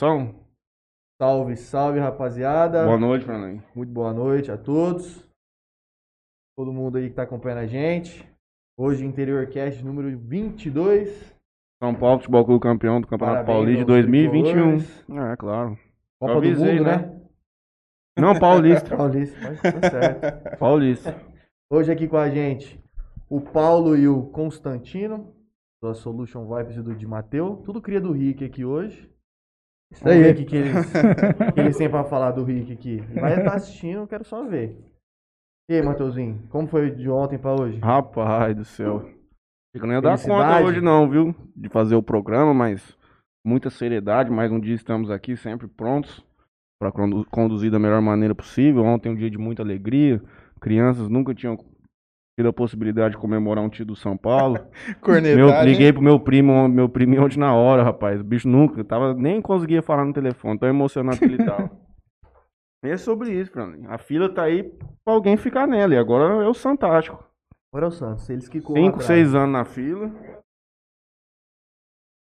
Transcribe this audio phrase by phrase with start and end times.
[0.00, 0.34] produção.
[1.20, 2.84] Salve, salve, rapaziada.
[2.84, 3.62] Boa noite, Fernando.
[3.74, 5.28] Muito boa noite a todos.
[6.56, 8.26] Todo mundo aí que tá acompanhando a gente.
[8.78, 11.38] Hoje, Interior Cast número 22.
[11.82, 14.42] São Paulo Futebol Clube campeão do Campeonato Paulista de aos 2021.
[14.42, 15.04] tricolores.
[15.10, 15.78] É, claro.
[16.18, 16.96] Copa avisei, do Mundo, né?
[16.96, 17.20] né?
[18.18, 18.96] Não, Paulista.
[18.96, 20.56] Paulista, mas tá certo.
[20.58, 21.22] Paulista.
[21.70, 22.80] Hoje aqui com a gente
[23.28, 25.34] o Paulo e o Constantino,
[25.82, 27.62] da Solution Vibes e do Di Mateu.
[27.64, 29.09] Tudo cria do Rick aqui hoje.
[29.92, 30.30] Isso Vamos aí.
[30.30, 30.92] o que, que eles,
[31.54, 32.98] que eles têm pra falar do Rick aqui.
[33.14, 34.76] Vai estar assistindo, eu quero só ver.
[35.68, 37.78] E aí, Mateuzinho, como foi de ontem pra hoje?
[37.78, 39.08] Rapaz do céu.
[39.72, 41.34] Eu não ia dar conta hoje não, viu?
[41.54, 42.96] De fazer o programa, mas
[43.44, 44.30] muita seriedade.
[44.30, 46.24] Mais um dia estamos aqui sempre prontos
[46.80, 46.90] para
[47.30, 48.82] conduzir da melhor maneira possível.
[48.82, 50.20] Ontem um dia de muita alegria.
[50.60, 51.56] Crianças nunca tinham
[52.40, 54.58] tido a possibilidade de comemorar um título do São Paulo.
[55.00, 55.36] Cornetagem.
[55.36, 58.20] Meu, liguei pro meu primo, meu primo ontem na hora, rapaz.
[58.20, 61.70] O bicho nunca, tava, nem conseguia falar no telefone, tão emocionado que ele tava.
[62.82, 63.86] E é sobre isso, Fernando.
[63.90, 64.62] A fila tá aí
[65.04, 65.92] pra alguém ficar nela.
[65.92, 67.22] E agora é o Santástico.
[67.70, 69.04] Agora é o Santos, eles que Cinco, atrás.
[69.04, 70.10] seis anos na fila.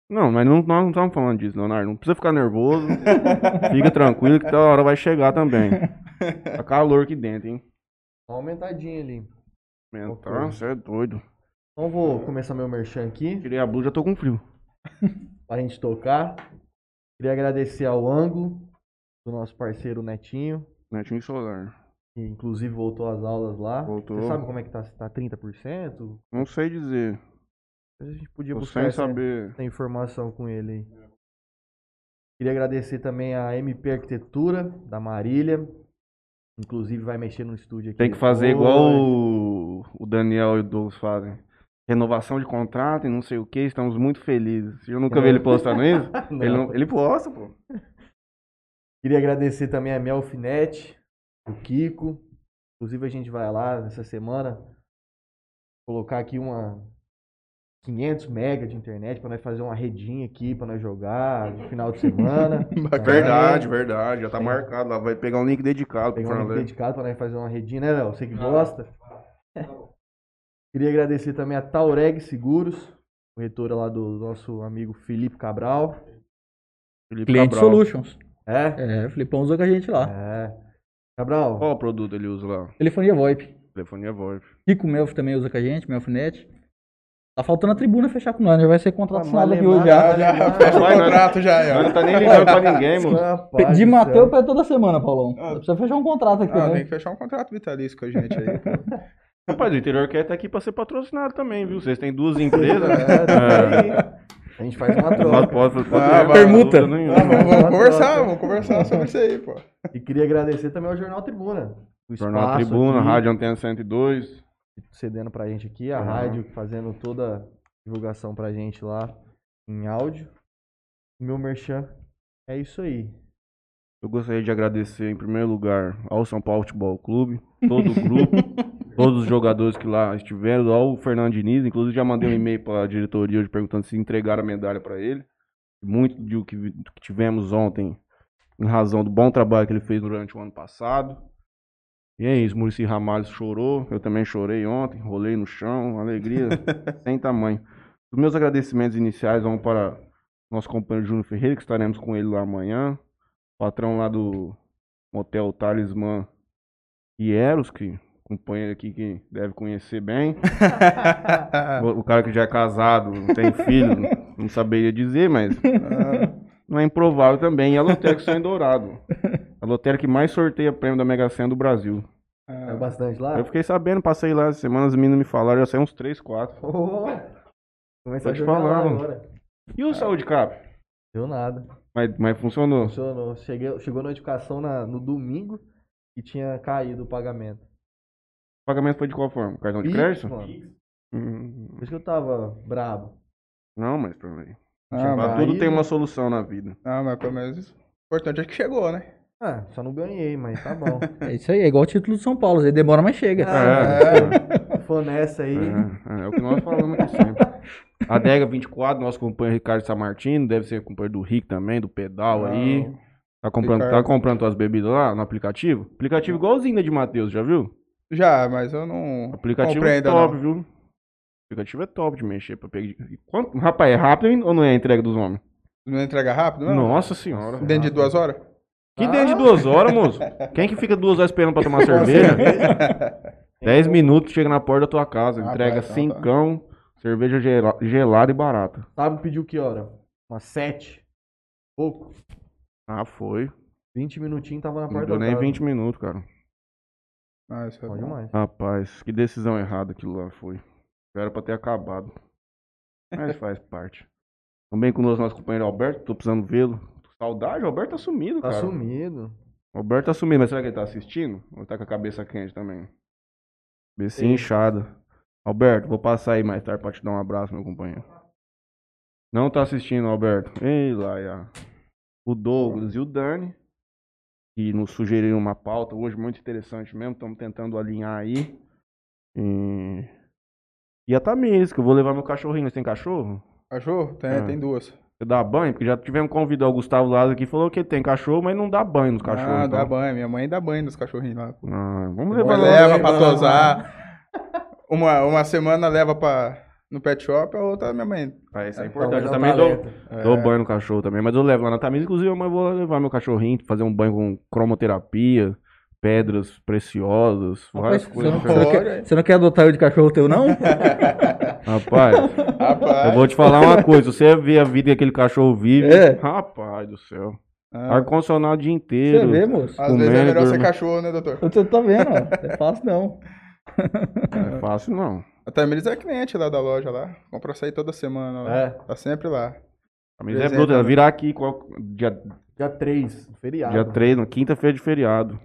[0.09, 1.87] Não, mas não, nós não estamos falando disso, Leonardo.
[1.87, 2.87] Não precisa ficar nervoso.
[3.71, 5.69] Fica tranquilo que da hora vai chegar também.
[6.43, 7.63] Tá calor aqui dentro, hein?
[8.27, 9.23] Uma aumentadinha ali.
[9.91, 11.21] Tá, você é doido.
[11.73, 14.39] Então vou começar meu merchan aqui, Tirei a blusa, já tô com frio.
[15.47, 16.35] pra gente tocar.
[17.19, 18.61] Queria agradecer ao ângulo
[19.25, 21.93] do nosso parceiro Netinho, Netinho solar.
[22.15, 23.81] que inclusive voltou às aulas lá.
[23.83, 24.19] Voltou.
[24.19, 24.81] Você sabe como é que tá?
[24.83, 26.17] Se tá 30%?
[26.31, 27.19] Não sei dizer.
[28.01, 29.49] A gente podia Tô buscar sem essa, saber.
[29.51, 30.87] essa informação com ele aí.
[32.39, 35.59] Queria agradecer também a MP Arquitetura, da Marília.
[36.61, 37.97] Inclusive vai mexer no estúdio aqui.
[37.97, 38.67] Tem que fazer depois.
[38.69, 41.37] igual o, o Daniel e o Douglas fazem.
[41.89, 44.87] Renovação de contrato e não sei o que, estamos muito felizes.
[44.87, 46.09] Eu nunca vi ele postando isso.
[46.31, 46.43] Não.
[46.43, 47.49] Ele, não- ele posta, pô.
[49.03, 50.95] Queria agradecer também a Melfinet,
[51.49, 52.21] o Kiko.
[52.77, 54.61] Inclusive a gente vai lá nessa semana
[55.87, 56.79] colocar aqui uma
[57.83, 61.91] 500 mega de internet para nós fazer uma redinha aqui para nós jogar no final
[61.91, 62.67] de semana.
[62.89, 63.03] Bacana.
[63.03, 64.21] Verdade, verdade.
[64.21, 64.99] Já tá marcado lá.
[64.99, 67.91] Vai pegar um link dedicado Pegar um link dedicado para nós fazer uma redinha, né,
[67.93, 68.13] Léo?
[68.13, 68.87] Você que gosta.
[70.73, 72.97] Queria agradecer também a Taureg Seguros,
[73.35, 75.99] corretora lá do nosso amigo Felipe Cabral.
[77.11, 77.71] Felipe Cliente Cabral.
[77.71, 78.17] Solutions.
[78.45, 79.03] É?
[79.03, 80.09] É, o Filipão usou com a gente lá.
[80.09, 80.71] É.
[81.17, 82.67] Cabral, Qual produto ele usa lá?
[82.77, 83.53] Telefonia VoIP.
[83.73, 84.45] Telefonia VoIP.
[84.67, 86.47] Kiko Melf também usa com a gente, Melfinet.
[87.33, 88.67] Tá faltando a tribuna fechar com nós, né?
[88.67, 90.17] Vai ser contrato assinado aqui hoje já.
[90.17, 91.83] Já, já fecha o contrato já, ó.
[91.83, 93.17] não tá nem ligando pra ninguém, mano.
[93.17, 94.29] Rapaz De do Mateu céu.
[94.29, 95.35] pra toda semana, Paulão.
[95.39, 95.51] Ah.
[95.55, 96.73] Precisa fechar um contrato aqui Ah, também.
[96.75, 98.59] tem que fechar um contrato vitalício com a gente aí.
[99.49, 101.79] Rapaz, o interior quer estar aqui pra ser patrocinado também, viu?
[101.79, 102.81] Vocês têm duas empresas.
[102.99, 103.91] É, tá aí.
[104.59, 105.47] A gente faz uma troca.
[105.47, 106.77] pode, pode, Ah, permuta.
[106.79, 109.55] Ah, vamos, conversar, vamos conversar sobre isso aí, pô.
[109.93, 111.73] E queria agradecer também ao Jornal Tribuna.
[112.09, 114.43] O Jornal Tribuna, aqui, Rádio Antena 102.
[114.91, 116.05] Cedendo pra gente aqui, a Aham.
[116.05, 117.47] rádio fazendo toda a
[117.85, 119.09] divulgação pra gente lá
[119.67, 120.29] em áudio.
[121.19, 121.87] O meu merchan
[122.47, 123.09] é isso aí.
[124.01, 128.35] Eu gostaria de agradecer, em primeiro lugar, ao São Paulo Futebol Clube, todo o grupo,
[128.97, 132.83] todos os jogadores que lá estiveram, ao Fernando Diniz, inclusive já mandei um e-mail para
[132.83, 135.23] a diretoria hoje perguntando se entregaram a medalha para ele.
[135.83, 136.55] Muito do que
[136.99, 137.95] tivemos ontem,
[138.59, 141.17] em razão do bom trabalho que ele fez durante o ano passado.
[142.21, 146.49] E é isso, Murici Ramalho chorou, eu também chorei ontem, rolei no chão, alegria
[147.03, 147.59] sem tamanho.
[148.11, 149.99] Os meus agradecimentos iniciais vão para
[150.51, 152.95] nosso companheiro Júnior Ferreira, que estaremos com ele lá amanhã
[153.57, 154.55] patrão lá do
[155.11, 156.27] Motel Talismã
[157.17, 160.35] e Eros, que companheiro aqui que deve conhecer bem.
[161.83, 163.97] o, o cara que já é casado, tem filho,
[164.37, 165.59] não saberia dizer, mas
[166.67, 167.73] não é improvável também.
[167.73, 168.97] E a lotérica Sonho Dourado.
[169.61, 172.03] A lotérica que mais sorteia prêmio da Mega Sena do Brasil.
[172.69, 173.37] É bastante lá?
[173.37, 176.19] Eu fiquei sabendo, passei lá essa semana, as meninas me falaram, já saiu uns 3,
[176.21, 176.57] 4.
[176.65, 177.05] Oh,
[178.05, 178.95] Tô a te falando.
[178.95, 179.29] agora.
[179.77, 180.55] E o Saúde Cap?
[181.13, 181.65] Deu nada.
[181.93, 182.87] Mas, mas funcionou.
[182.87, 183.35] Funcionou.
[183.35, 185.59] Cheguei, chegou a notificação na- no domingo
[186.17, 187.61] e tinha caído o pagamento.
[187.63, 189.57] O pagamento foi de qual forma?
[189.57, 190.29] Cartão de crédito?
[190.29, 190.47] mano.
[191.13, 193.17] Hum, Por isso que eu tava brabo.
[193.77, 194.55] não, mas peraí.
[194.89, 196.77] Ah, Pra mas, tudo aí- tem uma solução na vida.
[196.85, 197.75] ah, mas pelo menos o
[198.07, 199.13] importante é que chegou, né?
[199.43, 200.99] Ah, só não ganhei, mas tá bom.
[201.21, 202.61] É isso aí, é igual o título do São Paulo.
[202.61, 203.43] Aí demora, mas chega.
[203.43, 205.57] É, Se for nessa aí.
[205.57, 207.47] é, é o que nós falamos aqui sempre.
[208.07, 212.83] Adega 24, nosso companheiro Ricardo Samartino, deve ser companheiro do Rick também, do Pedal aí.
[212.85, 212.99] Não.
[213.41, 215.89] Tá comprando, tá comprando tuas bebidas lá no aplicativo?
[215.95, 217.75] Aplicativo igualzinho da de Matheus, já viu?
[218.11, 220.41] Já, mas eu não Aplicativo é top, não.
[220.41, 220.65] viu?
[221.47, 222.93] Aplicativo é top de mexer pra pegar.
[223.25, 223.57] Quanto...
[223.57, 225.41] Rapaz, é rápido ou não é a entrega dos homens?
[225.87, 226.75] Não entrega rápido, não?
[226.75, 227.57] Nossa senhora.
[227.57, 228.35] Dentro de duas horas?
[228.97, 230.19] Que dentro de duas horas, moço?
[230.53, 232.35] Quem que fica duas horas esperando pra tomar cerveja?
[233.63, 235.93] Dez minutos, chega na porta da tua casa, Ah, entrega tá, tá.
[235.93, 236.67] cincão,
[236.97, 238.85] cerveja gela- gelada e barata.
[238.95, 239.89] Sábado pediu que hora?
[240.29, 241.05] Umas sete.
[241.77, 242.13] Pouco.
[242.87, 243.49] Ah, foi.
[243.95, 245.35] 20 minutinhos tava na Não porta deu da nem.
[245.35, 246.23] 20 minutos, cara.
[247.49, 248.09] Ah, isso é Pode bom.
[248.09, 248.31] mais.
[248.31, 250.59] Rapaz, que decisão errada aquilo lá foi.
[251.15, 252.11] Era pra ter acabado.
[253.13, 254.07] Mas faz parte.
[254.71, 256.79] Também conosco nosso companheiro Alberto, tô precisando vê-lo.
[257.21, 258.61] Saudade, o Alberto tá sumido, Tá cara.
[258.61, 259.31] sumido.
[259.73, 261.43] O Alberto tá sumido, mas será que ele tá assistindo?
[261.55, 262.89] Ou tá com a cabeça quente também?
[264.09, 264.31] Sim.
[264.33, 264.87] inchada.
[265.45, 268.03] Alberto, vou passar aí mais tarde pra te dar um abraço, meu companheiro.
[269.31, 270.51] Não tá assistindo, Alberto.
[270.65, 271.47] Ei, Laia.
[272.25, 273.53] O Douglas e o Dani,
[274.57, 277.13] que nos sugeriram uma pauta hoje muito interessante mesmo.
[277.13, 278.59] Estamos tentando alinhar aí.
[279.35, 280.03] E,
[281.07, 282.67] e a Tamires, que eu vou levar meu cachorrinho.
[282.67, 283.41] Você tem cachorro?
[283.69, 284.15] Cachorro?
[284.15, 284.45] Tem, Ah.
[284.47, 284.91] tem duas.
[285.21, 285.71] Você dá banho?
[285.71, 288.83] Porque já tivemos convidar o Gustavo Lázaro aqui, falou que tem cachorro, mas não dá
[288.83, 289.53] banho nos cachorros.
[289.53, 289.77] ah, então.
[289.77, 290.15] dá banho.
[290.15, 291.53] Minha mãe dá banho nos cachorrinhos lá.
[291.53, 291.67] pô.
[291.71, 292.63] Ah, vamos levar lá.
[292.63, 293.93] leva pra lá, tosar.
[294.89, 296.57] Uma, uma semana leva pra,
[296.89, 298.33] no pet shop, a outra minha mãe.
[298.51, 299.25] Ah, isso é Então, importante.
[299.27, 299.85] Eu também dou,
[300.23, 301.21] dou banho no cachorro também.
[301.21, 302.05] Mas eu levo lá na Tamires.
[302.05, 305.55] Inclusive, eu vou levar meu cachorrinho, fazer um banho com cromoterapia,
[306.01, 308.33] pedras preciosas, várias Rapaz, coisas.
[308.41, 310.47] você, não quer, você não quer adotar eu de cachorro teu, não?
[311.65, 312.15] Rapaz,
[312.59, 313.05] Rapaz.
[313.07, 314.11] eu vou te falar uma coisa.
[314.11, 315.87] Você ver a vida que aquele cachorro vive.
[315.93, 316.11] É.
[316.21, 317.33] Rapaz do céu.
[317.73, 319.29] Ah, Ar-condicionado o dia Você inteiro.
[319.31, 319.81] vê, moço?
[319.81, 321.37] às vezes é melhor ser cachorro, né, doutor?
[321.41, 322.45] Você tá vendo, ó.
[322.45, 323.19] É fácil não.
[324.33, 325.23] Não é fácil, não.
[325.45, 327.15] A Tamires é cliente lá da loja lá.
[327.31, 328.41] Compra açaí toda semana.
[328.43, 328.57] lá.
[328.57, 328.69] É.
[328.71, 329.55] Tá sempre lá.
[330.21, 330.73] Mas é Presente, bruta.
[330.73, 330.87] Ela né?
[330.89, 332.19] virar aqui qual- dia,
[332.57, 333.73] Dia 3, feriado.
[333.73, 335.39] dia 3, na quinta-feira de feriado.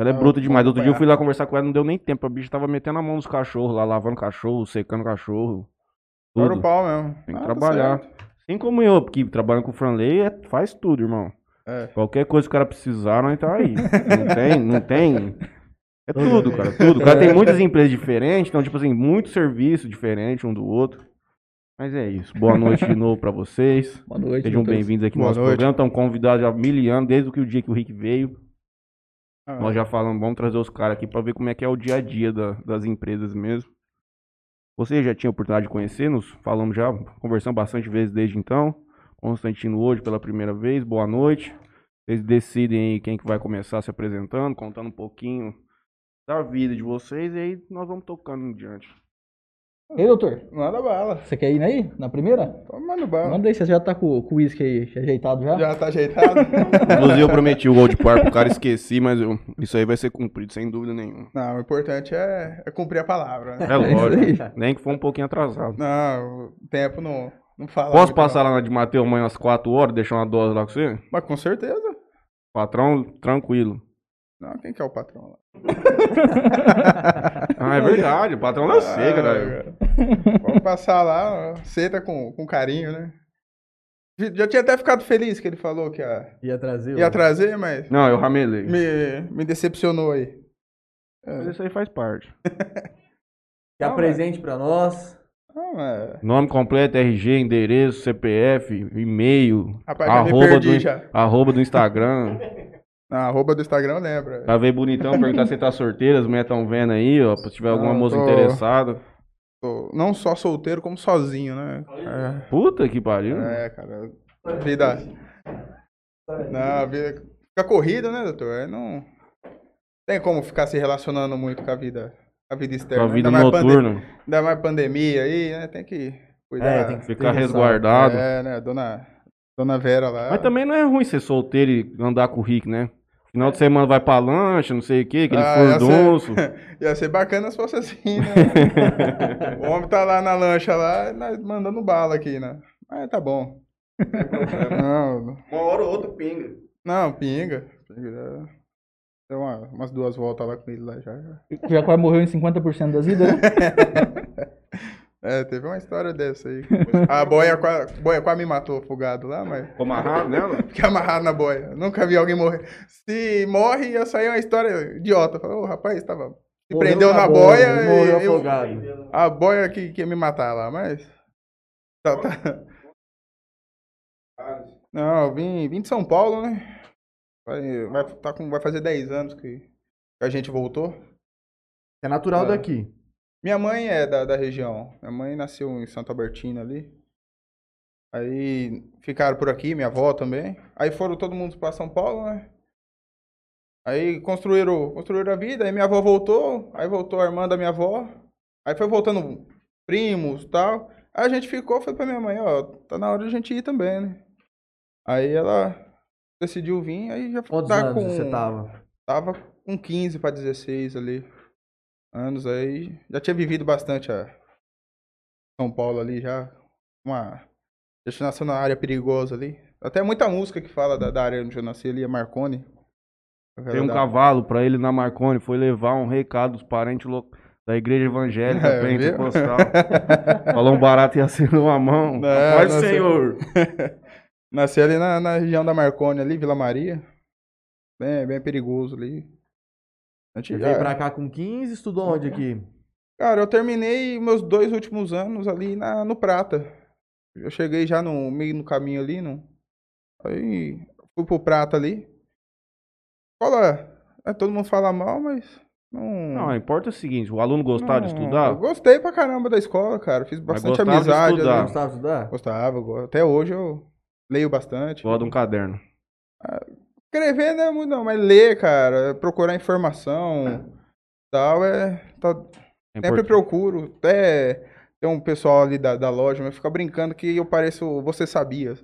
[0.00, 0.66] Ela é Ah, bruta demais.
[0.66, 2.24] Outro dia eu fui lá conversar com ela, não deu nem tempo.
[2.26, 5.68] A bicha tava metendo a mão nos cachorros lá, lavando cachorro, secando cachorro.
[6.32, 6.62] Fora o Tudo.
[6.62, 7.14] pau mesmo.
[7.26, 7.98] Tem que Ah, tá trabalhar.
[7.98, 8.24] certo.
[8.42, 11.30] Assim como eu, porque trabalhando com o Franley, é- faz tudo, irmão.
[11.66, 11.86] É.
[11.88, 13.74] Qualquer coisa que o cara precisar, nós tá aí.
[14.26, 15.36] Não tem, não tem.
[16.08, 17.00] É tudo, cara, tudo.
[17.00, 21.00] O cara tem muitas empresas diferentes, então, tipo assim, muito serviço diferente um do outro.
[21.78, 22.32] Mas é isso.
[22.38, 24.02] Boa noite de novo pra vocês.
[24.08, 24.42] Boa noite.
[24.44, 25.50] Sejam bem-vindos aqui no Boa nosso noite.
[25.52, 25.70] programa.
[25.70, 28.36] Estão convidados há mil anos, desde o que o dia que o Rick veio.
[29.46, 31.68] Ah, Nós já falamos, vamos trazer os caras aqui pra ver como é que é
[31.68, 33.70] o dia a dia da- das empresas mesmo.
[34.76, 36.26] Você já tinha oportunidade de conhecer-nos?
[36.42, 36.90] Falamos já,
[37.20, 38.74] conversamos bastante vezes desde então.
[39.16, 41.54] Constantino hoje pela primeira vez, boa noite.
[42.08, 45.54] Vocês decidem aí quem que vai começar se apresentando, contando um pouquinho
[46.26, 48.88] da vida de vocês e aí nós vamos tocando em diante.
[49.96, 50.40] Ei, doutor.
[50.52, 51.16] Manda bala.
[51.24, 51.90] Você quer ir aí?
[51.98, 52.54] Na primeira?
[52.64, 53.30] Então Manda bala.
[53.30, 55.58] Manda aí, você já tá com, com o uísque aí ajeitado já?
[55.58, 56.40] Já tá ajeitado?
[56.94, 60.10] Inclusive eu prometi o Gold Par pro cara, esqueci, mas eu- isso aí vai ser
[60.10, 61.26] cumprido, sem dúvida nenhuma.
[61.34, 63.66] Não, o importante é, é cumprir a palavra, né?
[63.68, 64.52] É lógico, isso aí.
[64.56, 65.76] nem que for um pouquinho atrasado.
[65.76, 67.90] Não, o tempo não, não fala.
[67.90, 70.72] Posso passar lá na de Mateus amanhã às 4 horas, deixar uma dose lá com
[70.72, 70.98] você?
[71.12, 71.82] Mas com certeza.
[72.54, 73.80] Patrão, tranquilo.
[74.40, 75.38] Não, quem que é o patrão lá?
[77.62, 79.74] Ah, é verdade, o patrão da seca, né?
[79.80, 83.12] Ah, Vamos passar lá, ó, senta com, com carinho, né?
[84.34, 86.98] Já tinha até ficado feliz que ele falou que ia, Ia trazer.
[86.98, 88.62] ia trazer, mas Não, eu ramelei.
[88.64, 90.38] me, me decepcionou aí.
[91.26, 92.32] Mas isso aí faz parte.
[93.78, 95.18] Que apresente pra nós.
[95.54, 96.18] Não, é...
[96.22, 101.02] Nome completo, RG, endereço, CPF, e-mail, Rapaz, arroba, perdi do, já.
[101.14, 102.38] arroba do Instagram.
[103.10, 104.42] Na arroba do Instagram lembra.
[104.42, 107.34] Pra ver bonitão, perguntar se tá solteiro, as mulheres tão vendo aí, ó.
[107.36, 109.00] Se tiver alguma moça tô- interessada.
[109.62, 111.84] Tô não só solteiro, como sozinho, né?
[112.48, 113.40] Puta que pariu.
[113.42, 114.10] É, é cara.
[114.64, 114.98] Vida.
[116.50, 117.22] Não, a vida.
[117.58, 118.60] Fica corrida, né, doutor?
[118.60, 119.04] Aí não.
[120.08, 122.14] Tem como ficar se relacionando muito com a vida.
[122.48, 123.04] Com a vida Com externa.
[123.04, 124.02] a vida ainda, mais pande- noturna.
[124.26, 125.66] ainda mais pandemia aí, né?
[125.66, 126.14] Tem que
[126.48, 126.66] cuidar.
[126.70, 128.16] É, tem que Ficar resguardado.
[128.16, 128.60] É, né?
[128.60, 129.06] Dona,
[129.58, 130.30] Dona Vera lá.
[130.30, 132.88] Mas também não é ruim ser solteiro e andar com o Rick, né?
[133.32, 136.32] Final de semana vai pra lancha, não sei o que, aquele Ah, ia furdunço.
[136.80, 138.26] Ia ser bacana se fosse assim, né?
[139.60, 142.58] o homem tá lá na lancha lá, nós mandando bala aqui, né?
[142.90, 143.60] Mas tá bom.
[144.70, 146.50] Não, Uma hora ou outra pinga.
[146.84, 147.66] não, pinga.
[147.86, 148.46] pinga já.
[149.28, 151.16] Deu uma- umas duas voltas lá com ele lá já.
[151.16, 151.40] já.
[151.68, 153.40] Já quase morreu em 50% das vidas, né?
[155.22, 156.62] É, teve uma história dessa aí.
[157.08, 157.58] A boia,
[158.02, 160.56] boia quase me matou afogado lá, mas Ficou amarrado nela?
[160.68, 161.74] fiquei amarrado na boia.
[161.76, 162.66] Nunca vi alguém morrer.
[162.88, 165.38] Se morre, ia sair uma história idiota.
[165.38, 166.30] Falei, ô rapaz, tava.
[166.30, 169.10] Se Morreu prendeu na, boia, boia, morreu e eu- afogado.
[169.12, 171.02] a boia que, que ia me matar lá, mas.
[172.02, 172.30] Tá, tá.
[174.92, 176.80] Não, eu vim, vim de São Paulo, né?
[177.46, 179.68] Vai, vai, tá com, vai fazer 10 anos que, que
[180.22, 180.94] a gente voltou.
[182.02, 182.48] É natural É.
[182.48, 182.90] daqui.
[183.42, 184.94] Minha mãe é da, da região.
[185.00, 186.92] Minha mãe nasceu em Santo Albertino ali.
[188.12, 190.56] Aí ficaram por aqui, minha avó também.
[190.74, 192.50] Aí foram todo mundo pra São Paulo, né?
[193.86, 197.70] Aí construíram, construíram a vida, aí minha avó voltou, aí voltou a irmã da minha
[197.70, 198.06] avó,
[198.64, 199.46] aí foi voltando
[199.86, 200.90] primos e tal.
[201.14, 203.54] Aí a gente ficou, foi pra minha mãe, ó, tá na hora de a gente
[203.54, 204.22] ir também, né?
[205.06, 205.74] Aí ela
[206.40, 208.84] decidiu vir, aí já Quantos tá anos com, você tava?
[209.06, 209.32] Tava
[209.64, 211.24] com 15 pra 16 ali.
[212.12, 212.98] Anos aí.
[213.10, 214.26] Já tinha vivido bastante a
[215.60, 216.50] São Paulo ali já.
[217.06, 217.42] Uma
[218.06, 219.58] destinação na área perigosa ali.
[219.82, 222.64] Até muita música que fala da, da área onde eu nasci ali, é Marconi.
[223.70, 227.30] Tem um Da- cavalo pra ele na Marconi, foi levar um recado dos parentes lo-
[227.66, 229.56] da igreja evangélica É, pentecostal.
[230.52, 232.20] Falou um barato ia ser numa mão.
[232.20, 232.80] Paz do.
[232.80, 233.36] Senhor.
[234.52, 237.00] Nasci ali na, na região da Marconi ali, Vila Maria.
[238.00, 239.24] Bem, bem perigoso ali.
[240.36, 242.62] Você já- veio pra cá com 15, estudou onde aqui?
[243.18, 246.64] Cara, eu terminei meus dois últimos anos ali na, no Prata.
[247.36, 249.42] Eu cheguei já no meio no caminho ali, não.
[250.24, 250.78] Aí
[251.14, 252.08] fui pro Prata ali.
[253.34, 253.88] Escola,
[254.24, 255.60] é, todo mundo fala mal, mas
[255.92, 256.02] não.
[256.34, 259.58] Não, importa o seguinte, o aluno gostar de não- estudar, Eu gostei pra caramba da
[259.58, 260.24] escola, cara.
[260.24, 261.52] Fiz bastante gostava de amizade estudar.
[261.54, 261.62] ali.
[261.62, 262.24] Gostava de estudar?
[262.28, 263.86] Gostava, eu go- até hoje eu
[264.30, 265.02] leio bastante.
[265.02, 265.80] gosta de um caderno.
[267.12, 270.64] Escrever não é muito não, mas ler, cara, procurar informação,
[271.32, 272.00] tal, é.
[272.20, 272.36] tá-
[272.94, 273.92] É Sempre procuro.
[273.98, 274.62] Até
[275.00, 278.74] tem um pessoal ali da, da loja, mas fica brincando que eu pareço você sabia.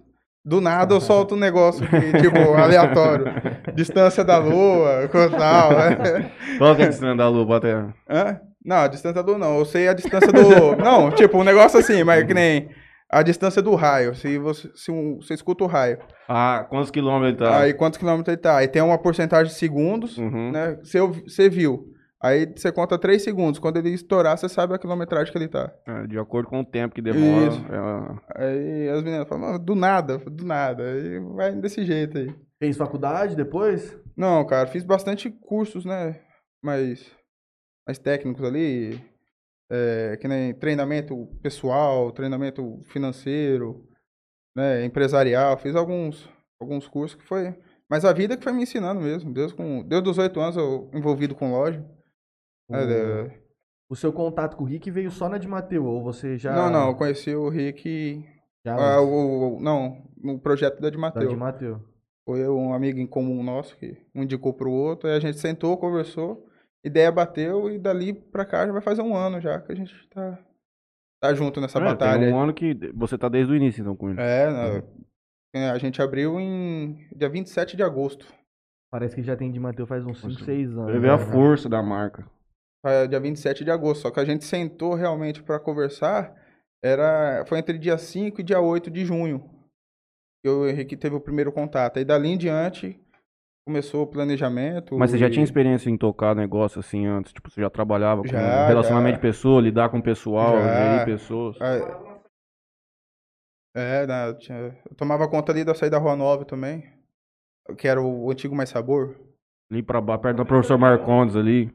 [0.44, 3.26] Do nada eu solto um negócio que, tipo, aleatório.
[3.74, 5.70] Distância da lua, tal.
[5.72, 6.30] né?
[6.56, 7.72] Qual que é a distância da lua até?
[8.08, 8.40] Hã?
[8.64, 9.58] Não, a distância do não.
[9.58, 10.76] Eu sei a distância do.
[10.76, 12.68] Não, tipo, um negócio assim, mas que nem
[13.10, 14.14] a distância do raio.
[14.14, 15.98] Se você, se um, você escuta o raio.
[16.28, 17.58] Ah, quantos quilômetros ele tá?
[17.60, 18.56] Aí quantos quilômetros ele tá?
[18.56, 20.50] Aí tem uma porcentagem de segundos, Uhum.
[20.52, 20.76] né?
[20.82, 21.92] Você, você viu.
[22.20, 23.60] Aí você conta 3 segundos.
[23.60, 25.70] Quando ele estourar, você sabe a quilometragem que ele tá.
[25.86, 27.48] É, de acordo com o tempo que demora.
[27.52, 27.64] Isso.
[28.34, 30.82] é, Aí as meninas falam, "Não, do nada, do nada.
[30.82, 32.34] Aí vai desse jeito aí.
[32.58, 33.96] Fez faculdade depois?
[34.16, 36.18] Não, cara, fiz bastante cursos, né?
[36.64, 37.06] Mais,
[37.86, 38.98] mais técnicos ali.
[39.70, 43.84] É, que nem treinamento pessoal, treinamento financeiro,
[44.56, 44.84] né?
[44.84, 45.56] Empresarial.
[45.58, 46.28] Fiz alguns,
[46.60, 47.54] alguns cursos que foi.
[47.88, 49.32] Mas a vida que foi me ensinando mesmo.
[49.32, 51.84] Desde, com, desde os oito anos eu envolvido com loja.
[52.68, 53.40] O- é,
[53.88, 56.52] O seu contato com o Rick veio só na de Mateu, ou você já...
[56.52, 58.24] Não, não, eu conheci o Rick.
[58.64, 61.28] Já ah, o, o- não, no projeto da de da Mateus.
[61.30, 61.80] de Mateu.
[62.24, 65.76] Foi um amigo em comum nosso que um indicou pro outro, aí a gente sentou,
[65.76, 66.45] conversou,
[66.86, 69.92] ideia bateu e dali pra cá já vai fazer um ano já que a gente
[70.08, 70.38] tá,
[71.20, 72.26] tá junto nessa é, batalha.
[72.26, 74.20] Tem um ano que você tá desde o início, então, com ele.
[74.20, 74.82] É,
[75.54, 78.26] é, a gente abriu em dia 27 de agosto.
[78.90, 80.88] Parece que já tem de Mateu faz uns 5, Nossa, 6 anos.
[80.90, 81.24] Ele vê a né?
[81.32, 82.24] força da marca.
[82.84, 86.32] Foi dia 27 de agosto, só que a gente sentou realmente pra conversar,
[86.82, 89.50] era, foi entre dia 5 e dia 8 de junho.
[90.40, 91.98] que o Henrique teve o primeiro contato.
[91.98, 93.00] Aí dali em diante
[93.66, 94.96] começou o planejamento.
[94.96, 97.32] Mas você já e- tinha experiência em tocar negócio assim antes?
[97.32, 99.16] Tipo, você já trabalhava com Já, relacionamento já.
[99.16, 100.82] de pessoa, lidar com o pessoal, Já.
[100.84, 101.56] gerir pessoas?
[101.60, 102.06] Ah,
[103.78, 104.58] É, né, eu, tinha-
[104.88, 106.82] eu tomava conta ali da saída da Rua Nova também,
[107.76, 109.14] que era o antigo Mais Sabor.
[109.70, 111.70] Ali pra baixo, perto do professor Marcondes ali.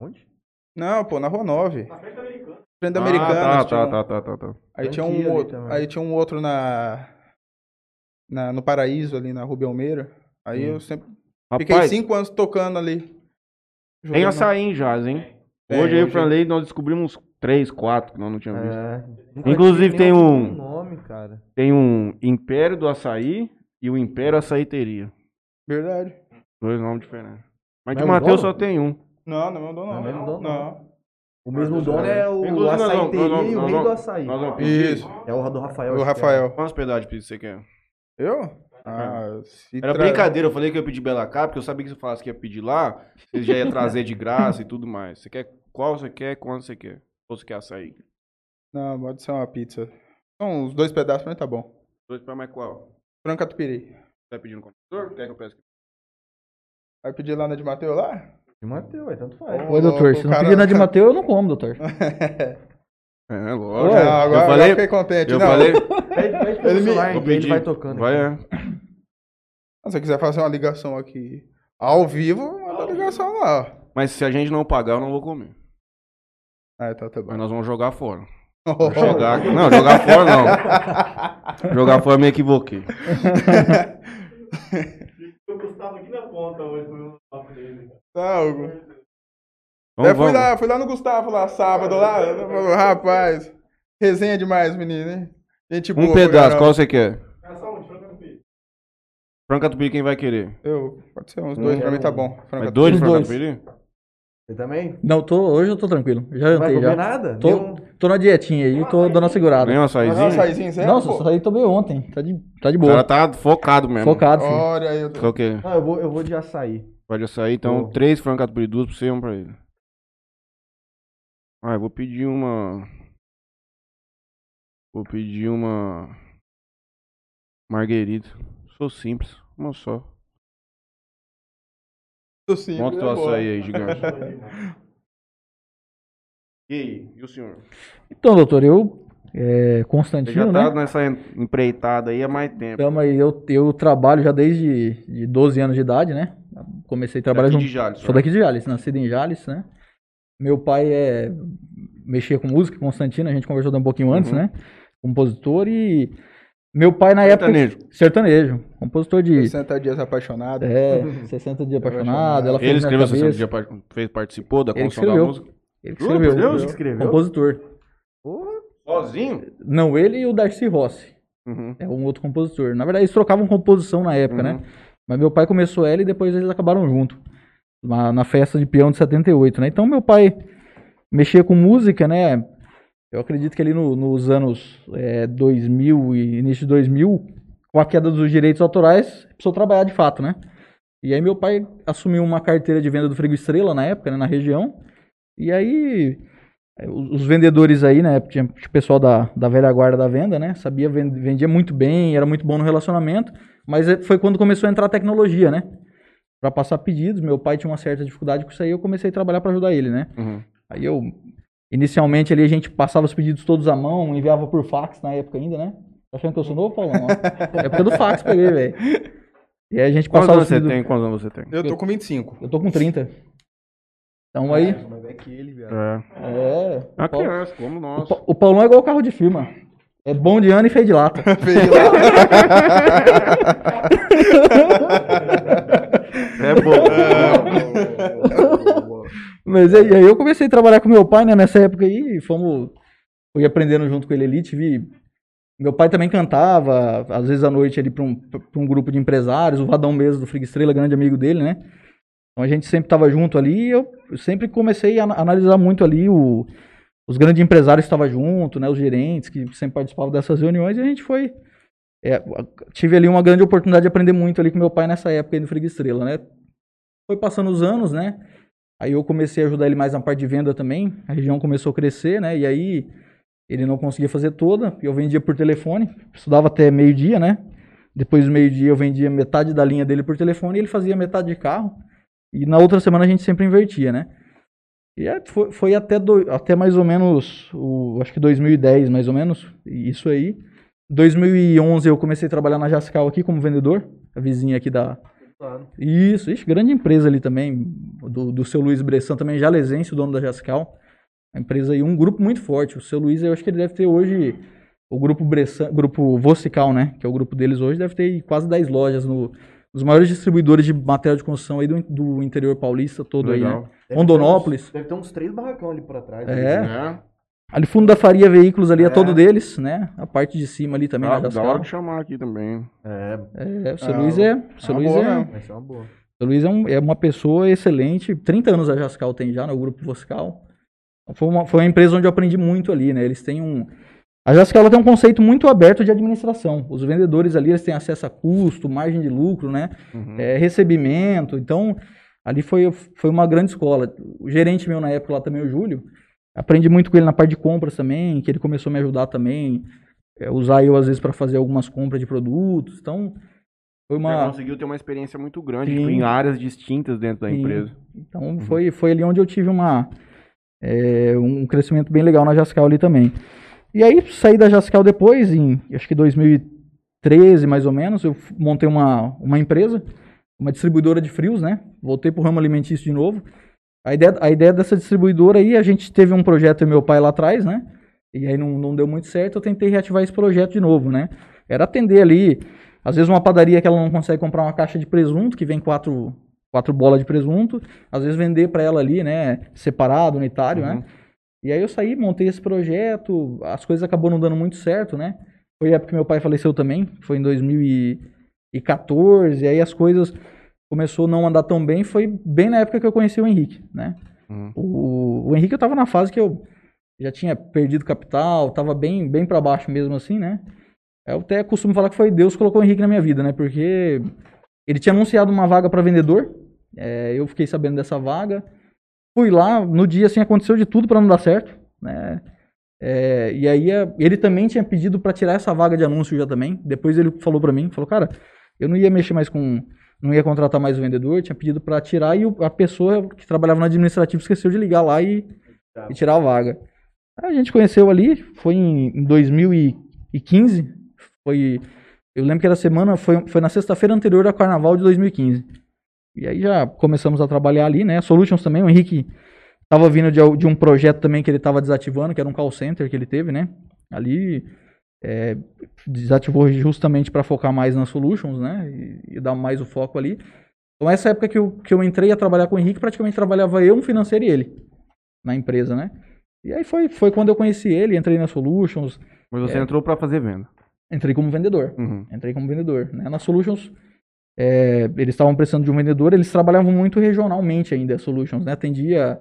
[0.00, 0.26] Onde?
[0.74, 1.84] Não, pô, na Rua 9.
[1.86, 3.64] Frente da Ah, Americana.
[3.64, 4.54] tá, tá, tá, tá, tá, tá.
[4.74, 7.08] Aí tinha um outro, aí tinha um outro na,
[8.28, 10.10] na no Paraíso ali na Rubem Almeida.
[10.46, 10.74] Aí Hum.
[10.74, 11.06] eu sempre
[11.58, 13.14] fiquei Rapaz, cinco anos tocando ali.
[14.10, 15.26] tem açaí em Jazz, hein?
[15.68, 18.78] Tem, hoje eu e hoje- Franley nós descobrimos três, quatro que nós não tínhamos visto.
[18.78, 19.04] É.
[19.34, 21.42] Nunca Inclusive, tem um- nome, cara.
[21.54, 23.50] Tem um Império do Açaí
[23.82, 25.12] e o Império Açaiteria.
[25.68, 26.14] Verdade.
[26.62, 27.44] Dois nomes diferentes.
[27.84, 28.96] Mas de Matheus só tem um.
[29.26, 30.00] Não, não é o dono, Não não.
[30.00, 30.86] o mesmo dono, não.
[31.44, 33.88] O mesmo dono é o Inclusive, nós vamos- açaiteria nós vamos- e o rei do
[33.90, 34.24] açaí.
[34.24, 34.92] Nós vamos pedir.
[34.94, 35.10] Isso.
[35.26, 35.94] É o do Rafael.
[35.94, 36.04] O é.
[36.04, 36.50] Rafael.
[36.50, 37.60] Quantos pedaços de pizza você quer?
[38.18, 38.50] Eu?
[38.88, 41.62] Ah, se Era tra- brincadeira, eu falei que eu ia pedir Bela Cá, porque eu
[41.62, 44.62] sabia que se eu falasse que ia pedir lá, você já ia trazer de graça
[44.62, 45.18] e tudo mais.
[45.18, 47.02] Você quer qual você quer, quando você quer.
[47.28, 47.96] Ou você quer açaí?
[48.72, 49.88] Não, pode ser uma pizza.
[50.40, 51.74] São uns dois pedaços, mas tá bom.
[52.08, 52.88] Dois pra mais qual?
[53.26, 53.96] Frango catupiry.
[54.30, 55.16] Tá pedindo computador?
[55.16, 55.62] Quer que eu peça aqui?
[57.04, 58.16] Vai pedir lá na de Mateu lá?
[58.62, 59.68] De Mateu, é tanto faz.
[59.68, 60.14] Oi, doutor.
[60.16, 61.76] Se não cara- pedir na de Mateu, eu não como, doutor.
[63.28, 63.96] É, Não, lógico.
[63.96, 65.32] agora, eu falei, fiquei contente.
[65.32, 65.46] eu não.
[65.48, 67.48] falei, Pede, pede Ele me- ele pedir.
[67.48, 67.98] vai tocando.
[67.98, 68.44] vai, aqui.
[68.54, 68.58] é.
[69.86, 71.44] Se você quiser fazer uma ligação aqui
[71.78, 73.60] ao vivo, manda ligação lá.
[73.62, 73.66] ó.
[73.94, 75.54] Mas se a gente não pagar, eu não vou comer.
[76.78, 77.36] Ah, tá, tá Mas bom.
[77.36, 78.26] nós vamos jogar fora.
[78.66, 79.44] Jogar...
[79.44, 81.72] Não, jogar fora não.
[81.74, 82.82] Jogar fora eu me equivoquei.
[85.48, 87.90] Eu Gustavo aqui na ponta hoje no papo dele.
[88.12, 88.62] Tá, Hugo.
[89.96, 90.32] Vamos, Eu fui vamos.
[90.32, 92.18] lá, fui lá no Gustavo lá sábado lá.
[92.76, 93.52] Rapaz,
[94.00, 95.30] resenha demais, menino, hein?
[95.70, 97.20] Gente boa, Um pedaço, qual você quer?
[99.46, 100.58] Franca tupi, quem vai querer?
[100.64, 102.36] Eu, pode ser uns dois, pra mim tá bom.
[102.48, 103.28] Franca dois de franca dois.
[103.28, 103.76] tupi?
[104.48, 104.98] Você também?
[105.02, 106.26] Não, tô, hoje eu tô tranquilo.
[106.32, 106.96] Já Não vai jantei comer já.
[106.96, 107.36] nada?
[107.38, 109.66] Tô, Nenhum- tô na dietinha aí, tô dando uma segurada.
[109.70, 110.26] Nem um Mas é um açaizinho?
[110.28, 111.14] açaizinho, zero, Nossa, pô?
[111.14, 112.02] isso aí tomei ontem.
[112.10, 112.92] Tá de, tá de O boa.
[112.92, 114.04] cara tá focado mesmo.
[114.12, 114.54] Focado, filho.
[114.54, 115.20] Olha aí, eu tô...
[115.20, 115.54] Qual que é?
[115.60, 116.84] Não, eu vou, eu vou de açaí.
[117.08, 117.90] Pode açaí, então Tô.
[117.90, 119.52] três franca tupi, duas pra você e um pra ele.
[121.64, 122.86] Ah, eu vou pedir uma...
[124.94, 126.08] Vou pedir uma...
[127.70, 128.28] Marguerita.
[128.76, 130.02] Sou simples, uma só.
[132.48, 133.30] tô simples, Monta o é teu boa.
[133.30, 134.00] açaí aí, gigante.
[136.68, 137.62] E aí, e o senhor?
[138.10, 140.80] Então, doutor, eu, é, Você Constantino, já tá né?
[140.80, 141.06] nessa
[141.36, 142.74] empreitada aí há mais tempo.
[142.82, 146.36] Então, aí eu, eu trabalho já desde de 12 anos de idade, né?
[146.88, 149.64] Comecei a trabalhar Daqui de Jales, Sou daqui de Jales, nascido em Jales, né?
[150.40, 151.30] Meu pai é
[152.04, 154.38] mexia com música, Constantino, a gente conversou um pouquinho antes, Uhum.
[154.38, 154.50] né?
[155.00, 156.12] Compositor e
[156.76, 157.74] meu pai na Sertanejo.
[157.76, 160.64] época sertanejo, compositor de 60 dias apaixonado.
[160.64, 163.30] é, 60 dias apaixonado, ela fez Ele escreveu cabeça.
[163.32, 165.26] 60 dias, fez, participou da Ele construção da escreveu.
[165.26, 165.56] música?
[165.82, 166.62] Ele Juro escreveu, Deus?
[166.62, 167.06] Ele escreveu?
[167.06, 167.60] compositor.
[168.86, 169.42] Sozinho?
[169.64, 171.14] Não, ele e o Darcy Rossi,
[171.46, 171.74] Uhum.
[171.78, 172.74] é um outro compositor.
[172.74, 174.48] Na verdade, eles trocavam composição na época, Uhum.
[174.48, 174.60] né?
[175.08, 177.16] Mas meu pai começou ela e depois eles acabaram junto.
[177.82, 179.68] Na, na festa de peão de 78, né?
[179.68, 180.36] Então meu pai
[181.12, 182.44] mexia com música, né?
[183.16, 187.26] Eu acredito que ali no- nos anos é, 2000 e início de 2000,
[187.72, 190.34] com a queda dos direitos autorais, precisou trabalhar de fato, né?
[191.02, 194.16] E aí meu pai assumiu uma carteira de venda do Frigo Estrela na época, né,
[194.18, 194.74] na região.
[195.38, 196.18] E aí
[196.78, 200.52] é, os vendedores aí, né, tinha o pessoal da, da velha guarda da venda, né?
[200.54, 203.32] Sabia, ven- vendia muito bem, era muito bom no relacionamento,
[203.66, 205.62] mas é- foi quando começou a entrar a tecnologia, né?
[206.38, 209.12] Pra passar pedidos, meu pai tinha uma certa dificuldade com isso aí, eu comecei a
[209.12, 210.06] trabalhar pra ajudar ele, né?
[210.18, 210.42] Uhum.
[210.70, 211.00] Aí eu,
[211.70, 215.38] inicialmente ali a gente passava os pedidos todos à mão, enviava por fax na época
[215.38, 215.72] ainda, né?
[216.10, 217.06] Tá achando que eu sou novo, Paulão?
[217.06, 217.08] Ó,
[217.60, 218.74] época do fax peguei, velho.
[219.72, 220.72] E aí a gente Quantos passava anos os você pedidos...
[220.72, 220.84] tem?
[220.84, 221.44] Quantos anos você tem?
[221.50, 222.38] Eu tô com 25.
[222.40, 223.10] Eu tô com 30.
[224.30, 224.74] Então aí...
[224.88, 225.74] Mas é que ele, viado.
[225.74, 226.04] É.
[226.22, 226.88] É...
[226.98, 228.08] A o Paulo- criança, como o, nós.
[228.08, 229.48] Pa- o Paulão é igual carro de firma.
[230.04, 231.20] É bom de ano e feio de lata.
[231.42, 231.90] Feio lá.
[236.38, 236.84] É bom.
[239.46, 242.70] Mas aí, aí eu comecei a trabalhar com meu pai, né, nessa época aí, fomos,
[243.34, 244.88] fui aprendendo junto com ele ali, tive,
[245.58, 248.98] meu pai também cantava, às vezes à noite ali para um, pra um grupo de
[248.98, 251.56] empresários, o Vadão mesmo do Frigo Estrela, grande amigo dele, né,
[252.32, 255.84] então a gente sempre estava junto ali, e eu sempre comecei a ana- analisar muito
[255.84, 256.46] ali o,
[257.08, 260.84] os grandes empresários estavam junto, né, os gerentes que sempre participavam dessas reuniões, e a
[260.84, 261.32] gente foi,
[262.04, 262.22] é,
[262.72, 265.40] tive ali uma grande oportunidade de aprender muito ali com meu pai nessa época aí
[265.40, 266.18] do Frigo Estrela, né,
[267.08, 268.18] foi passando os anos, né,
[268.80, 270.92] Aí eu comecei a ajudar ele mais na parte de venda também.
[271.08, 272.36] A região começou a crescer, né?
[272.36, 272.86] E aí
[273.48, 274.76] ele não conseguia fazer toda.
[274.82, 275.90] Eu vendia por telefone.
[276.14, 277.38] Estudava até meio-dia, né?
[277.94, 281.28] Depois do meio-dia eu vendia metade da linha dele por telefone e ele fazia metade
[281.28, 281.74] de carro.
[282.32, 284.08] E na outra semana a gente sempre invertia, né?
[284.98, 289.08] E é, foi, foi até, do- até mais ou menos, o, acho que 2010, mais
[289.08, 290.36] ou menos, isso aí.
[290.90, 294.98] 2011 eu comecei a trabalhar na Jascal aqui como vendedor, a vizinha aqui da,
[295.38, 295.66] Claro.
[295.78, 297.64] isso, ixi, grande empresa ali também,
[298.08, 300.78] do, do seu Luiz Bressan, também jalesense, o dono da Jascal.
[301.34, 302.78] A empresa aí, um grupo muito forte.
[302.78, 304.34] O seu Luiz, eu acho que ele deve ter hoje,
[304.90, 306.94] o grupo Bressan, grupo Vocical, né?
[306.98, 309.30] Que é o grupo deles hoje, deve ter quase 10 lojas no,
[309.74, 313.46] nos maiores distribuidores de material de construção aí do, do interior paulista todo aí, né?
[313.48, 313.68] Legal.
[313.88, 314.62] Deve Rondonópolis.
[314.62, 316.26] ter uns- Deve ter uns três barracão ali pra trás.
[316.26, 316.56] É.
[316.58, 316.98] ali.
[317.52, 317.56] É.
[317.56, 318.90] Ali fundo da Faria Veículos ali é, É.
[318.90, 319.90] todo deles, né?
[319.96, 321.46] A parte de cima ali também na da Jascal.
[321.50, 322.64] hora de chamar aqui também.
[322.84, 323.18] É,
[323.64, 325.60] É, o seu Ah, Luiz é, o seu uma Luiz boa é, vai ser uma
[325.60, 325.86] boa.
[326.20, 328.14] O Luiz é, um- é uma pessoa excelente.
[328.16, 330.42] 30 anos a Jascal tem já no grupo Voscal.
[331.14, 333.04] Foi uma, foi uma empresa onde eu aprendi muito ali, né?
[333.04, 333.66] Eles têm um.
[334.26, 336.66] A Jascal ela tem um conceito muito aberto de administração.
[336.68, 339.70] Os vendedores ali eles têm acesso a custo, margem de lucro, né?
[339.94, 340.16] Uhum.
[340.18, 341.38] É, recebimento.
[341.38, 341.76] Então,
[342.24, 343.94] ali foi, foi uma grande escola.
[344.18, 345.84] O gerente meu na época lá também, o Júlio,
[346.36, 349.06] aprendi muito com ele na parte de compras também, que ele começou a me ajudar
[349.08, 349.64] também.
[350.18, 352.78] é, usar eu às vezes para fazer algumas compras de produtos.
[352.80, 353.12] Então,
[353.88, 354.26] foi Você uma.
[354.26, 357.38] conseguiu ter uma experiência muito grande tipo, em áreas distintas dentro da Sim.
[357.40, 357.70] empresa.
[357.94, 359.88] Então foi, foi ali onde eu tive uma,
[360.62, 363.12] é, um crescimento bem legal na Jascal ali também.
[363.74, 368.68] E aí saí da Jascal depois, em acho que 2013 mais ou menos, eu montei
[368.68, 369.84] uma, uma empresa,
[370.40, 371.60] uma distribuidora de frios, né?
[371.82, 373.22] Voltei pro ramo alimentício de novo.
[373.86, 376.98] A ideia, a ideia dessa distribuidora aí, a gente teve um projeto e meu pai
[376.98, 377.64] lá atrás, né?
[378.12, 381.08] E aí não, não deu muito certo, eu tentei reativar esse projeto de novo, né?
[381.48, 382.40] Era atender ali,
[382.82, 385.60] às vezes uma padaria que ela não consegue comprar uma caixa de presunto, que vem
[385.60, 386.12] quatro,
[386.50, 390.68] quatro bolas de presunto, às vezes vender para ela ali, né, separado, unitário, Uhum.
[390.80, 390.84] né?
[391.44, 395.14] E aí eu saí, montei esse projeto, as coisas acabou não dando muito certo, né?
[395.62, 400.12] Foi a época que meu pai faleceu também, foi em 2014, aí as coisas
[400.70, 403.64] começou a não andar tão bem, foi bem na época que eu conheci o Henrique,
[403.72, 403.96] né?
[404.28, 404.52] Uhum.
[404.54, 406.42] O, o Henrique eu tava na fase que eu
[407.00, 410.40] já tinha perdido capital, tava bem, bem para baixo mesmo assim, né?
[411.06, 413.32] Eu até costumo falar que foi Deus que colocou o Henrique na minha vida, né?
[413.32, 414.02] Porque
[414.66, 416.34] ele tinha anunciado uma vaga para vendedor,
[416.76, 418.42] é, eu fiquei sabendo dessa vaga,
[419.16, 422.20] fui lá, no dia assim aconteceu de tudo para não dar certo, né?
[422.82, 426.26] É, e aí a- ele também tinha pedido para tirar essa vaga de anúncio já
[426.26, 426.60] também.
[426.64, 428.10] Depois ele falou para mim, falou, cara,
[428.60, 429.62] eu não ia mexer mais com,
[430.00, 433.60] não ia contratar mais o vendedor, tinha pedido para tirar e a pessoa que trabalhava
[433.60, 435.26] no administrativo esqueceu de ligar lá e,
[435.90, 436.58] e tirar a vaga.
[437.18, 440.74] Aí a gente conheceu ali, foi em, em 2015,
[441.24, 441.60] foi,
[442.14, 445.44] eu lembro que era semana, foi, foi na sexta-feira anterior ao Carnaval de 2015.
[446.14, 448.00] E aí já começamos a trabalhar ali, né?
[448.00, 449.06] Solutions também, o Henrique
[449.68, 452.50] tava vindo de, de um projeto também que ele tava desativando, que era um call
[452.50, 453.48] center que ele teve, né?
[453.90, 454.44] Ali
[455.02, 455.36] é,
[455.86, 458.68] desativou justamente para focar mais nas solutions, né?
[458.70, 460.18] E, e dar mais o foco ali.
[460.76, 463.62] Então essa época que eu, que eu entrei a trabalhar com o Henrique, praticamente trabalhava
[463.64, 464.56] eu, um financeiro e ele
[465.24, 465.90] na empresa, né?
[466.44, 469.60] E aí foi, foi quando eu conheci ele, entrei na Solutions, Mas você É.
[469.60, 470.48] entrou pra fazer venda.
[470.92, 471.74] entrei como vendedor.
[471.76, 472.06] Uhum.
[472.12, 472.90] Entrei como vendedor.
[472.92, 473.08] Né?
[473.08, 473.72] Na Solutions,
[474.38, 478.52] é, eles estavam precisando de um vendedor, eles trabalhavam muito regionalmente ainda, a Solutions, né?
[478.52, 479.18] Atendia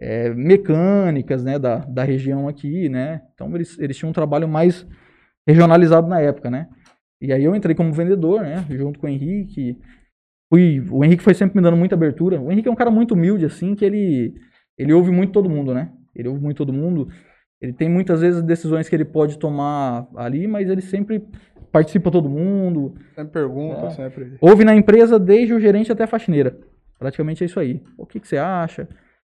[0.00, 3.22] é, mecânicas, né, da, da região aqui, né?
[3.32, 4.86] Então eles, eles tinham um trabalho mais
[5.48, 6.68] regionalizado na época, né?
[7.20, 9.76] E aí eu entrei como vendedor, né, junto com o Henrique.
[10.52, 12.40] Fui, o Henrique foi sempre me dando muita abertura.
[12.40, 14.34] O Henrique é um cara muito humilde, assim, que ele,
[14.78, 15.90] ele ouve muito todo mundo, né?
[16.14, 17.08] Ele ouve muito todo mundo.
[17.60, 21.26] Ele tem muitas vezes decisões que ele pode tomar ali, mas ele sempre
[21.72, 22.94] participa todo mundo.
[23.14, 23.90] Sempre pergunta, É.
[23.90, 24.36] sempre.
[24.40, 26.56] Houve na empresa desde o gerente até a faxineira.
[26.98, 27.82] Praticamente é isso aí.
[27.96, 28.88] O que, que você acha?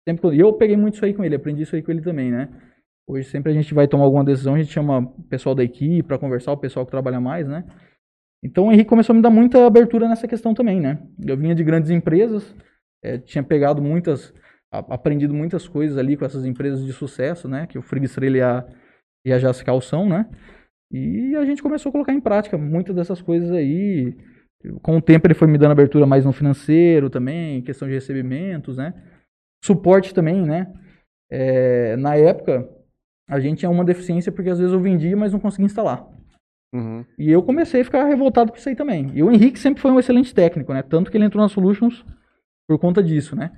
[0.08, 2.32] Sempre, e eu peguei muito isso aí com ele, aprendi isso aí com ele também,
[2.32, 2.49] né?
[3.08, 6.04] Hoje sempre a gente vai tomar alguma decisão, a gente chama o pessoal da equipe
[6.04, 7.63] para conversar, o pessoal que trabalha mais, né?
[8.44, 11.00] Então o Henrique começou a me dar muita abertura nessa questão também, né?
[11.24, 12.56] Eu vinha de grandes empresas,
[13.04, 14.34] eh, tinha pegado muitas,
[14.72, 17.68] aprendido muitas coisas ali com essas empresas de sucesso, né?
[17.68, 18.65] Que o Frig Estrela e a,
[19.26, 20.28] e a são, né?
[20.91, 24.18] E a gente começou a colocar em prática muitas dessas coisas aí.
[24.82, 28.78] Com o tempo ele foi me dando abertura mais no financeiro também, questão de recebimentos,
[28.78, 28.94] né?
[29.63, 30.74] Suporte também, né?
[31.30, 32.68] É, na época,
[33.28, 36.06] a gente tinha uma deficiência porque às vezes eu vendia, mas não conseguia instalar.
[36.74, 37.06] Uhum.
[37.18, 39.12] E eu comecei a ficar revoltado com isso aí também.
[39.14, 40.82] E o Henrique sempre foi um excelente técnico, né?
[40.82, 42.06] Tanto que ele entrou na Solutions
[42.68, 43.52] por conta disso, né?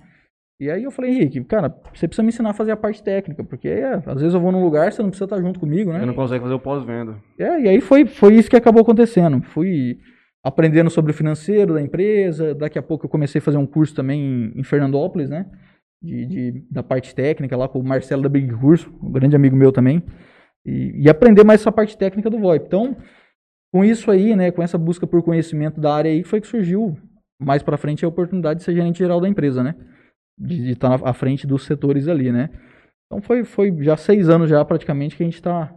[0.60, 3.44] E aí eu falei, Henrique, cara, você precisa me ensinar a fazer a parte técnica,
[3.44, 6.00] porque é, às vezes eu vou num lugar, você não precisa estar junto comigo, né?
[6.00, 7.16] Você não consegue fazer o pós-venda.
[7.38, 9.42] É, e aí foi, foi isso que acabou acontecendo.
[9.44, 10.00] Fui
[10.44, 12.56] aprendendo sobre o financeiro da empresa.
[12.56, 15.46] Daqui a pouco eu comecei a fazer um curso também em, em Fernandópolis, né?
[16.02, 19.56] De, de- da parte técnica lá com o Marcelo da Big Curso, um grande amigo
[19.56, 20.04] meu também.
[20.66, 22.66] E, e aprender mais essa parte técnica do VoIP.
[22.68, 22.96] Então,
[23.74, 24.52] com isso aí, né?
[24.52, 26.98] Com essa busca por conhecimento da área aí, foi que surgiu
[27.42, 29.76] mais pra frente a oportunidade de ser gerente geral da empresa, né?
[30.40, 32.50] De, de estar na- à frente dos setores ali, né?
[33.08, 35.74] Então foi, foi já seis anos já praticamente que a gente tá,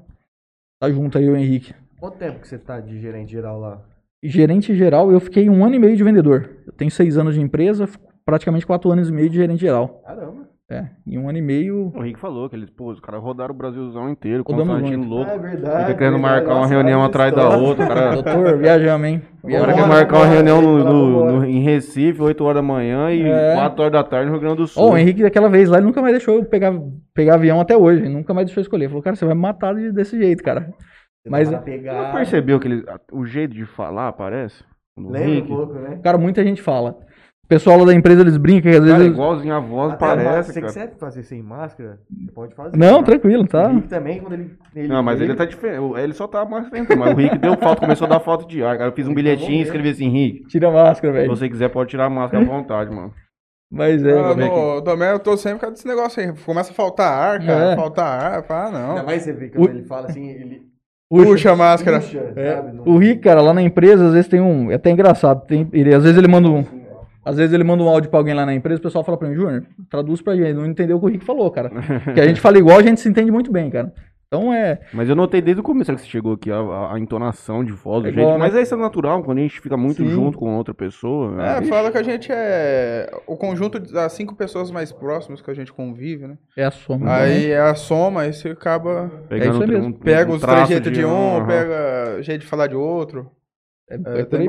[0.82, 1.72] tá junto aí, o Henrique.
[1.98, 3.82] Quanto tempo que você tá de gerente geral lá?
[4.22, 6.50] Gerente geral, eu fiquei um ano e meio de vendedor.
[6.66, 7.86] Eu tenho seis anos de empresa,
[8.30, 10.00] praticamente quatro anos e meio de gerente geral.
[10.06, 10.48] Caramba.
[10.72, 11.90] É, em um ano e meio.
[11.96, 15.28] O Henrique falou que eles, pô, os caras rodaram o Brasilzão inteiro, Constantino louco.
[15.28, 15.86] é verdade.
[15.86, 16.22] Fica querendo verdade.
[16.46, 18.10] marcar uma reunião atrás da outra, cara.
[18.22, 19.20] Doutor, viajamos, hein?
[19.42, 19.88] O cara quer Viajamos.
[19.88, 23.54] marcar uma reunião no, no- no- em Recife, 8 horas da manhã e É.
[23.54, 24.80] 4 horas da tarde no Rio Grande do Sul.
[24.80, 26.72] Ó, o Henrique, daquela vez lá, ele nunca mais deixou eu pegar,
[27.12, 28.02] pegar avião até hoje.
[28.02, 28.86] Ele nunca mais deixou eu escolher.
[28.86, 30.72] Falou, cara, você vai me matar de- desse jeito, cara.
[31.24, 32.00] Você Mas- pegada.
[32.06, 34.62] não percebeu que ele, o jeito de falar parece?
[34.96, 35.48] Lembra um Henrique?
[35.48, 35.98] pouco, né?
[36.00, 36.96] Cara, muita gente fala.
[37.50, 38.90] Pessoal lá da empresa, eles brincam que às vezes.
[38.92, 40.72] Cara, eles- igualzinho a voz Até a máscara, parece, Se cara.
[40.72, 42.76] você quiser fazer sem máscara, você pode fazer.
[42.76, 43.04] Não, tá?
[43.06, 43.68] tranquilo, tá?
[43.68, 44.50] O Rick também, quando ele.
[44.76, 45.82] ele Não, mas ele tá diferente.
[45.98, 46.96] Ele só tá mais tempo.
[46.96, 48.78] Mas o Rick deu falta, começou a dar falta de ar.
[48.78, 49.62] Cara, eu fiz um Então, bilhetinho e ver.
[49.64, 50.46] escrevi assim, Rick.
[50.46, 51.36] Tira a máscara, Se velho.
[51.36, 53.12] você quiser, pode tirar a máscara à vontade, mano.
[53.68, 54.18] Mas é.
[54.18, 54.74] Ah, velho.
[54.76, 56.32] no Domé, eu tô sempre com esse negócio aí.
[56.46, 57.64] Começa a faltar ar, cara.
[57.72, 57.76] É.
[57.76, 58.44] Faltar ar.
[58.48, 59.04] Ah, Ainda não.
[59.04, 60.62] mais você vê quando O- ele fala assim, ele
[61.08, 61.98] Puxa a máscara.
[61.98, 62.76] puxa, É, sabe?
[62.76, 64.70] Não- o Rick, cara, lá na empresa, às vezes tem um.
[64.70, 65.44] É até engraçado.
[65.46, 66.64] Tem, ele, às vezes ele manda um.
[67.24, 69.28] Às vezes ele manda um áudio pra alguém lá na empresa, o pessoal fala pra
[69.28, 71.70] mim, Júnior, traduz pra gente, não entendeu o que o Rick falou, cara.
[72.14, 73.92] Que a gente fala igual, a gente se entende muito bem, cara.
[74.32, 74.78] Então é.
[74.94, 78.04] Mas eu notei desde o começo que você chegou aqui, a, a- entonação de voz,
[78.04, 78.20] É jeito.
[78.20, 78.38] igual, né?
[78.38, 80.08] Mas isso é natural, quando a gente fica muito Sim.
[80.08, 81.32] junto com outra pessoa.
[81.42, 81.66] É, né?
[81.66, 85.72] fala que a gente é o conjunto das cinco pessoas mais próximas que a gente
[85.72, 86.38] convive, né?
[86.56, 87.12] É a soma.
[87.12, 89.10] Aí é a soma, aí você acaba.
[89.28, 89.86] Pegando isso aí um- mesmo.
[89.88, 91.46] um- Pega um os trejeitos de um, aham.
[91.48, 93.28] pega o jeito de falar de outro.
[93.90, 94.46] É, É, é tem,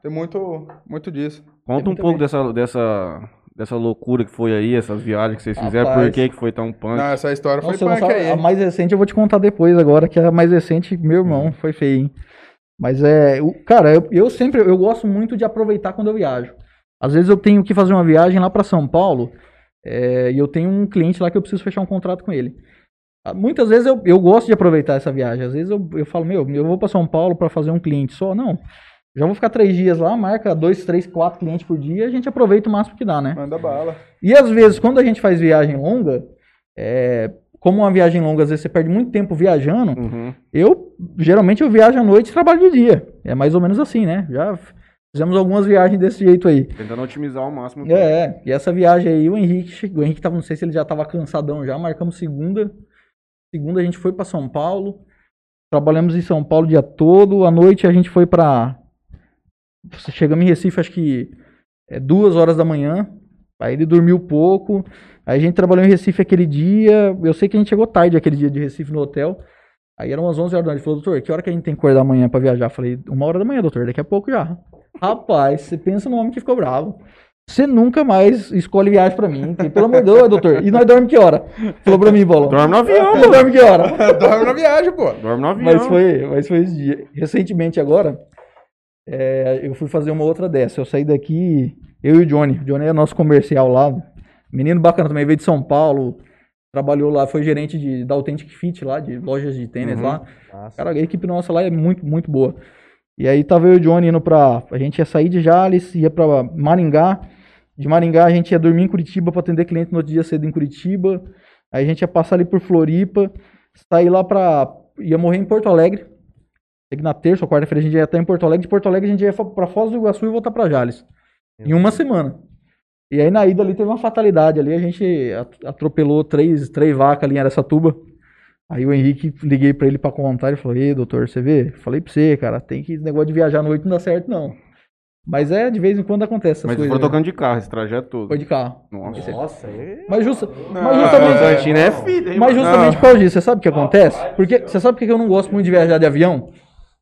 [0.00, 1.44] tem muito, muito disso.
[1.66, 2.24] Conta um muito pouco bem.
[2.26, 6.06] dessa, dessa, dessa loucura que foi aí, essas viagens que vocês fizeram, Rapaz.
[6.08, 6.96] por que que foi tão punk?
[6.98, 8.30] Não, essa história foi Nossa, não punk sabe- aí.
[8.30, 11.52] a mais recente eu vou te contar depois agora, que a mais recente, meu irmão,
[11.52, 12.10] foi feio, hein?
[12.78, 16.52] Mas é, o- cara, eu, eu sempre, eu gosto muito de aproveitar quando eu viajo.
[17.00, 19.30] Às vezes eu tenho que fazer uma viagem lá pra São Paulo,
[19.84, 22.54] é, e eu tenho um cliente lá que eu preciso fechar um contrato com ele.
[23.26, 25.44] Ah, Muitas vezes eu, eu gosto de aproveitar essa viagem.
[25.46, 28.12] Às vezes eu, eu falo, meu, eu vou pra São Paulo pra fazer um cliente
[28.14, 28.34] só.
[28.34, 28.58] Não,
[29.16, 32.28] já vou ficar três dias lá, marca dois, três, quatro clientes por dia, a gente
[32.28, 33.34] aproveita o máximo que dá, né?
[33.34, 33.96] Manda bala.
[34.22, 36.24] E às vezes, quando a gente faz viagem longa,
[36.76, 40.34] é, como uma viagem longa, às vezes você perde muito tempo viajando, Uhum.
[40.52, 43.06] eu geralmente eu viajo à noite e trabalho de dia.
[43.24, 44.26] É mais ou menos assim, né?
[44.30, 44.58] Já
[45.14, 46.64] fizemos algumas viagens desse jeito aí.
[46.64, 47.90] Tentando otimizar ao máximo.
[47.90, 50.02] É, e essa viagem aí, o Henrique chegou.
[50.02, 52.70] O Henrique tava, não sei se ele já tava cansadão já, marcamos segunda.
[53.54, 54.98] Segunda a gente foi pra São Paulo.
[55.72, 57.44] Trabalhamos em São Paulo o dia todo.
[57.46, 58.76] À noite a gente foi pra.
[60.10, 61.30] Chegamos em Recife, acho que
[61.88, 63.08] é duas horas da manhã.
[63.60, 64.84] Aí ele dormiu pouco.
[65.26, 67.16] Aí a gente trabalhou em Recife aquele dia.
[67.22, 69.38] Eu sei que a gente chegou tarde aquele dia de Recife no hotel.
[69.98, 70.78] Aí eram umas 11 horas da noite.
[70.80, 72.66] Ele falou, doutor, que hora que a gente tem que acordar amanhã pra viajar?
[72.66, 74.56] Eu falei, uma hora da manhã, doutor, daqui a pouco já.
[75.00, 76.98] Rapaz, você pensa no homem que ficou bravo.
[77.48, 79.54] Você nunca mais escolhe viagem pra mim.
[79.54, 80.64] que, Pelo amor de Deus, doutor.
[80.64, 81.44] E nós dormimos que hora?
[81.84, 82.48] Falou pra mim, Bolão.
[82.48, 83.32] Dorme no avião, Você mano.
[83.32, 83.88] dorme que hora?
[84.18, 85.12] Dorme na viagem, pô.
[85.12, 85.64] Dorme no avião.
[85.64, 87.04] Mas foi, mas foi esse dia.
[87.14, 88.18] Recentemente agora,
[89.06, 90.80] é, eu fui fazer uma outra dessa.
[90.80, 92.58] Eu saí daqui, eu e o Johnny.
[92.58, 93.94] O Johnny é nosso comercial lá.
[94.52, 96.18] Menino bacana também, veio de São Paulo.
[96.72, 100.04] Trabalhou lá, foi gerente de, da Authentic Fit lá, de lojas de tênis Uhum.
[100.06, 100.22] lá.
[100.52, 100.76] Massa.
[100.76, 102.54] Cara, a equipe nossa lá é muito, muito boa.
[103.16, 104.62] E aí tava eu e o Johnny indo pra.
[104.72, 107.20] A gente ia sair de Jales, ia pra Maringá.
[107.78, 110.46] De Maringá a gente ia dormir em Curitiba pra atender cliente no outro dia cedo
[110.46, 111.22] em Curitiba.
[111.72, 113.30] Aí a gente ia passar ali por Floripa,
[113.92, 114.68] sair lá pra.
[115.00, 116.06] ia morrer em Porto Alegre.
[116.88, 118.62] Sei que na terça ou quarta-feira a gente ia estar em Porto Alegre.
[118.62, 121.04] De Porto Alegre a gente ia pra Foz do Iguaçu e voltar pra Jales.
[121.58, 122.38] Em uma semana.
[123.10, 124.74] E aí na ida ali teve uma fatalidade ali.
[124.74, 127.94] A gente at- atropelou três, três vacas ali em Aracatuba.
[128.70, 131.70] Aí o Henrique, liguei pra ele pra contar, ele falou, ei, doutor, você vê?
[131.70, 134.28] Falei pra você, cara, tem que, esse negócio de viajar à noite não dá certo,
[134.28, 134.54] não.
[135.26, 136.88] Mas é, de vez em quando acontece essas Mas coisas.
[136.90, 137.08] foram né?
[137.08, 138.28] tocando de carro esse trajeto todo.
[138.28, 138.76] Foi de carro.
[138.90, 139.30] Nossa.
[139.30, 140.04] Nossa, é...
[140.08, 141.86] Mas, justa, mas Não, justamente, Santina é
[142.32, 144.18] hein, mas justamente por causa disso, você sabe o que acontece?
[144.34, 146.50] Porque, você sabe por que eu não gosto muito de viajar de avião?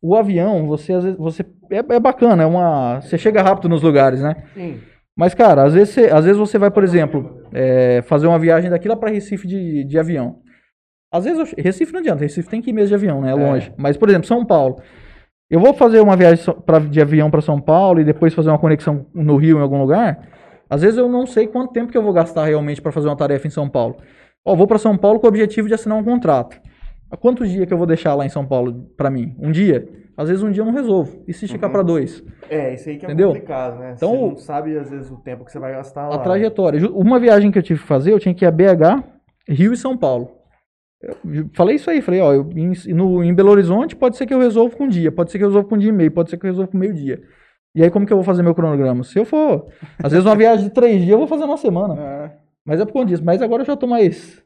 [0.02, 3.82] O avião, você, às vezes, você, é, é bacana, é uma, você chega rápido nos
[3.82, 4.34] lugares, né?
[4.52, 4.80] Sim.
[5.16, 8.68] Mas, cara, às vezes você, às vezes você vai, por exemplo, é, fazer uma viagem
[8.70, 10.38] daqui lá pra Recife de, de avião.
[11.12, 13.30] Às vezes, eu- Recife não adianta, Recife tem que ir mesmo de avião, né?
[13.30, 13.72] É longe.
[13.76, 14.76] Mas, por exemplo, São Paulo.
[15.50, 18.58] Eu vou fazer uma viagem pra, de avião pra São Paulo e depois fazer uma
[18.58, 20.26] conexão no Rio, em algum lugar.
[20.70, 23.16] Às vezes eu não sei quanto tempo que eu vou gastar realmente pra fazer uma
[23.16, 23.96] tarefa em São Paulo.
[24.44, 26.58] Ó, vou pra São Paulo com o objetivo de assinar um contrato.
[27.12, 29.36] Há quantos dias que eu vou deixar lá em São Paulo pra mim?
[29.38, 29.86] Um dia?
[30.16, 31.22] Às vezes um dia eu não resolvo.
[31.28, 32.24] E se esticar pra dois?
[32.48, 33.28] É, isso aí que é Entendeu?
[33.28, 33.92] complicado, né?
[33.96, 36.14] Então, você não sabe, às vezes, o tempo que você vai gastar lá.
[36.16, 36.78] a trajetória.
[36.80, 39.04] Ju- Uma viagem que eu tive que fazer, eu tinha que ir a BH,
[39.48, 40.30] Rio e São Paulo.
[41.24, 44.32] Eu falei isso aí, falei, ó, eu, em, no, em Belo Horizonte pode ser que
[44.32, 46.12] eu resolva com um dia, pode ser que eu resolva com um dia e meio,
[46.12, 47.20] pode ser que eu resolva com meio dia.
[47.74, 49.02] E aí como que eu vou fazer meu cronograma?
[49.02, 49.66] Se eu for,
[50.02, 52.00] às vezes uma viagem de três dias eu vou fazer numa semana.
[52.00, 52.30] É.
[52.64, 53.24] Mas é por conta disso.
[53.24, 54.41] Mas agora eu já tô mais,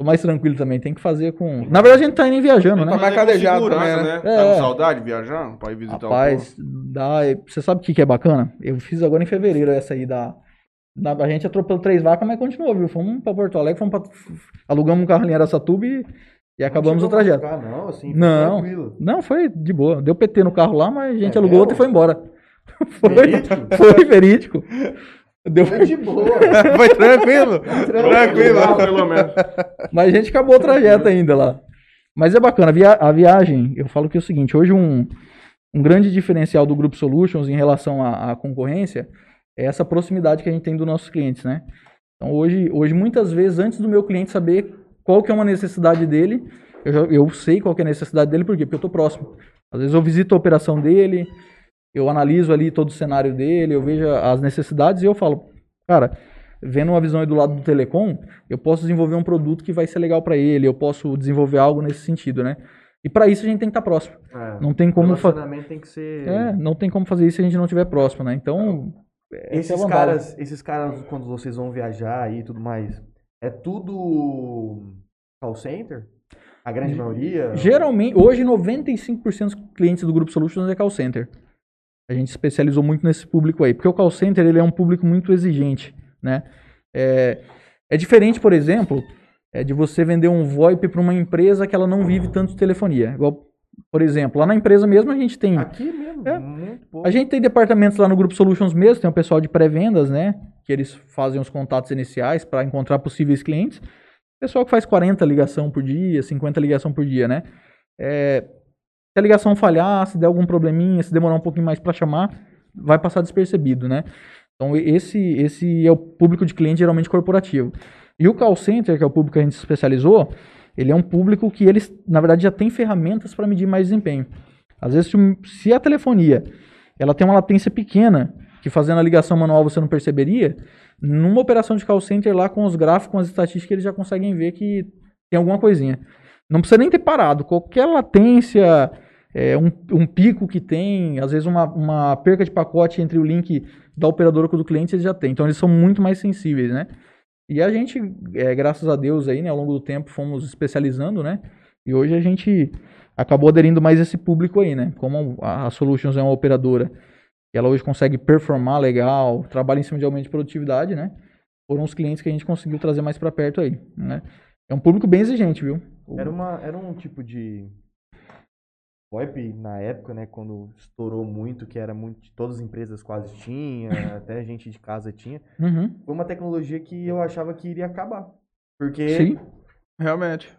[0.00, 1.66] tô mais tranquilo também, tem que fazer com...
[1.68, 2.92] Na verdade a gente tá indo viajando, né?
[2.92, 4.20] Tá mais segurança, também, né?
[4.20, 4.52] Tá É.
[4.54, 5.56] com saudade de viajar?
[5.58, 8.52] Pra ir visitar Rapaz, dá, você sabe o que, que é bacana?
[8.62, 10.34] Eu fiz agora em fevereiro essa aí da.
[10.96, 12.88] da- a gente atropelou três vacas, mas continuou, viu?
[12.88, 14.02] Fomos pra Porto Alegre, fomos pra,
[14.66, 16.02] alugamos um carro ali em Aracatuba e,
[16.58, 17.42] e acabamos o trajeto.
[17.44, 18.96] machucar, Não, assim, foi Não, tranquilo.
[18.98, 20.00] não, foi de boa.
[20.00, 21.60] Deu PT no carro lá, mas a gente É alugou mesmo?
[21.60, 22.18] outro e foi embora.
[23.00, 23.76] Foi, Verídico?
[23.76, 24.64] foi verídico.
[25.48, 26.26] Deu, Foi de boa.
[26.76, 27.60] Foi tranquilo?
[27.60, 28.60] Tranquilo.
[28.60, 29.32] Não, pelo menos.
[29.92, 31.60] Mas a gente acabou o trajeto ainda lá.
[32.14, 35.06] Mas é bacana, a, via- a viagem, eu falo que é o seguinte, hoje um,
[35.74, 39.08] um grande diferencial do Grupo Solutions em relação à, à concorrência
[39.58, 41.62] é essa proximidade que a gente tem dos nossos clientes, né?
[42.16, 46.04] Então hoje, hoje muitas vezes, antes do meu cliente saber qual que é uma necessidade
[46.04, 46.42] dele,
[46.84, 48.66] eu, já, eu sei qual que é a necessidade dele, por quê?
[48.66, 49.36] Porque eu estou próximo.
[49.72, 51.26] Às vezes eu visito a operação dele,
[51.94, 55.50] eu analiso ali todo o cenário dele, eu vejo as necessidades e eu falo,
[55.88, 56.16] cara,
[56.62, 58.16] vendo uma visão aí do lado do telecom,
[58.48, 61.80] eu posso desenvolver um produto que vai ser legal para ele, eu posso desenvolver algo
[61.82, 62.56] nesse sentido, né?
[63.02, 64.14] E para isso a gente tem que estar próximo.
[64.30, 66.28] É, Não tem como o fa- relacionamento tem que ser...
[66.28, 68.34] é, não tem como fazer isso se a gente não estiver próximo, né?
[68.34, 68.92] Então,
[69.32, 73.02] é a Esses caras, esses caras, quando vocês vão viajar e tudo mais,
[73.42, 74.92] é tudo
[75.42, 76.06] call center?
[76.62, 77.56] A grande maioria?
[77.56, 81.26] Geralmente, hoje 95% dos clientes do Grupo Solutions é call center.
[82.10, 85.06] A gente especializou muito nesse público aí, porque o call center ele é um público
[85.06, 86.42] muito exigente, né?
[86.92, 87.38] É,
[87.88, 89.00] é diferente, por exemplo,
[89.54, 92.56] é de você vender um VoIP para uma empresa que ela não vive tanto de
[92.56, 93.12] telefonia.
[93.14, 93.46] Igual,
[93.92, 96.36] por exemplo, lá na empresa mesmo a gente tem Aqui mesmo, É.
[96.36, 97.06] muito pouco.
[97.06, 100.34] A gente tem departamentos lá no Grupo Solutions mesmo, tem o pessoal de pré-vendas, né?
[100.64, 103.80] que eles fazem os contatos iniciais para encontrar possíveis clientes.
[104.40, 107.44] Pessoal que faz 40 ligação por dia, 50 ligação por dia, né?
[108.00, 108.44] É,
[109.12, 112.30] se a ligação falhar, se der algum probleminha, se demorar um pouquinho mais para chamar,
[112.74, 114.04] vai passar despercebido, né?
[114.54, 117.72] Então esse, esse é o público de cliente geralmente corporativo.
[118.18, 120.32] E o call center, que é o público que a gente se especializou,
[120.76, 124.26] ele é um público que eles, na verdade, já tem ferramentas para medir mais desempenho.
[124.80, 125.12] Às vezes,
[125.44, 126.44] se a telefonia
[126.98, 130.54] ela tem uma latência pequena, que fazendo a ligação manual você não perceberia,
[131.00, 134.36] numa operação de call center lá com os gráficos, com as estatísticas, eles já conseguem
[134.36, 134.84] ver que
[135.30, 135.98] tem alguma coisinha.
[136.50, 137.44] Não precisa nem ter parado.
[137.44, 138.90] Qualquer latência,
[139.32, 143.24] é, um, um, pico que tem, às vezes uma, uma perca de pacote entre o
[143.24, 143.64] link
[143.96, 145.30] da operadora com o do cliente, eles já têm.
[145.30, 146.88] Então eles são muito mais sensíveis, né?
[147.48, 148.00] E a gente,
[148.34, 151.40] é, graças a Deus aí, né, ao longo do tempo, fomos especializando, né?
[151.86, 152.72] E hoje a gente
[153.16, 154.92] acabou aderindo mais a esse público aí, né?
[154.98, 156.90] Como a Solutions é uma operadora
[157.52, 161.10] ela hoje consegue performar legal, trabalha em cima de aumento de produtividade, né?
[161.68, 164.22] Foram os clientes que a gente conseguiu trazer mais para perto aí, né?
[164.68, 165.82] É um público bem exigente, viu?
[166.18, 167.68] Era, uma, era um tipo de
[169.12, 173.90] VoIP na época, né, quando estourou muito, que era muito, todas as empresas quase tinham,
[174.16, 175.42] até gente de casa tinha.
[175.58, 175.94] Uhum.
[176.04, 178.30] Foi uma tecnologia que eu achava que iria acabar.
[178.78, 179.38] Porque Sim.
[179.98, 180.56] Realmente.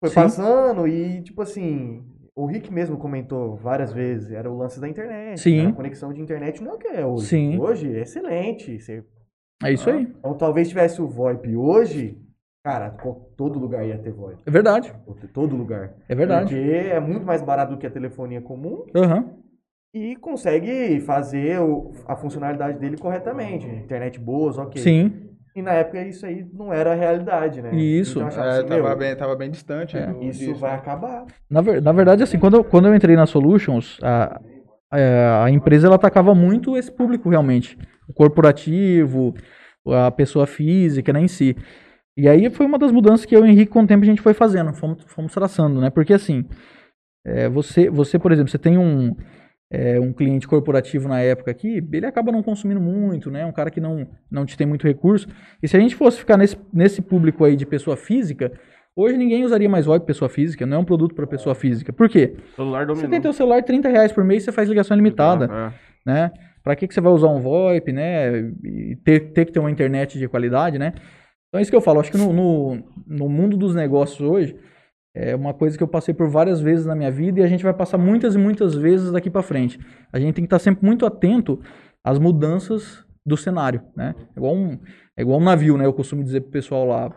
[0.00, 0.14] foi Sim.
[0.16, 2.04] passando e, tipo assim,
[2.36, 5.40] o Rick mesmo comentou várias vezes, era o lance da internet.
[5.40, 5.64] Sim.
[5.64, 5.70] né?
[5.70, 7.26] A conexão de internet não é o que é hoje.
[7.26, 7.58] Sim.
[7.58, 8.78] Hoje é excelente.
[8.78, 9.04] Você
[9.62, 10.02] É isso aí.
[10.02, 12.20] Então, talvez tivesse o VoIP hoje,
[12.64, 12.90] cara,
[13.36, 14.38] todo lugar ia ter VoIP.
[14.46, 14.92] É verdade.
[15.34, 15.92] Todo lugar.
[16.08, 16.54] É verdade.
[16.54, 19.34] Porque é muito mais barato do que a telefonia comum Aham.
[19.92, 23.66] e consegue fazer o- a funcionalidade dele corretamente.
[23.68, 24.80] Internet boas, ok.
[24.80, 25.12] Sim.
[25.54, 27.72] E na época isso aí não era a realidade, né?
[27.76, 28.18] Isso.
[28.20, 29.96] Então, É, assim, tava, bem, tava bem distante.
[29.96, 30.06] É.
[30.06, 30.54] do- isso disso.
[30.60, 31.26] vai acabar.
[31.50, 34.40] Na, ver- na verdade, assim, quando eu, quando eu entrei na Solutions, a,
[34.90, 37.78] a, a empresa ela atacava muito esse público realmente.
[38.08, 39.34] O corporativo,
[39.86, 41.54] a pessoa física, né, em si.
[42.16, 44.06] E aí foi uma das mudanças que eu e o Henrique, com o tempo, a
[44.06, 45.90] gente foi fazendo, fomos, fomos traçando, né?
[45.90, 46.44] Porque assim,
[47.26, 49.16] é, você, você, por exemplo, você tem um,
[49.70, 53.44] é, um cliente corporativo na época aqui, ele acaba não consumindo muito, né?
[53.44, 55.26] Um cara que não, não te tem muito recurso.
[55.60, 58.52] E se a gente fosse ficar nesse, nesse público aí de pessoa física,
[58.94, 61.92] hoje ninguém usaria mais VoIP pessoa física, não é um produto para pessoa física.
[61.92, 62.34] Por quê?
[62.54, 65.72] Celular Você tem teu celular 30 reais por mês, você faz ligação ilimitada, É.
[66.06, 66.30] né?
[66.62, 68.38] Pra que, que você vai usar um VoIP, né?
[68.62, 70.94] E ter, ter que ter uma internet de qualidade, né?
[71.54, 72.00] Então é isso que eu falo.
[72.00, 74.56] Acho que no, no, no mundo dos negócios hoje,
[75.14, 77.62] é uma coisa que eu passei por várias vezes na minha vida e a gente
[77.62, 79.78] vai passar muitas e muitas vezes daqui pra frente.
[80.12, 81.60] A gente tem que estar sempre muito atento
[82.02, 84.16] às mudanças do cenário, né?
[84.34, 84.80] É igual um,
[85.16, 85.86] é igual um navio, né?
[85.86, 87.08] Eu costumo dizer pro pessoal lá.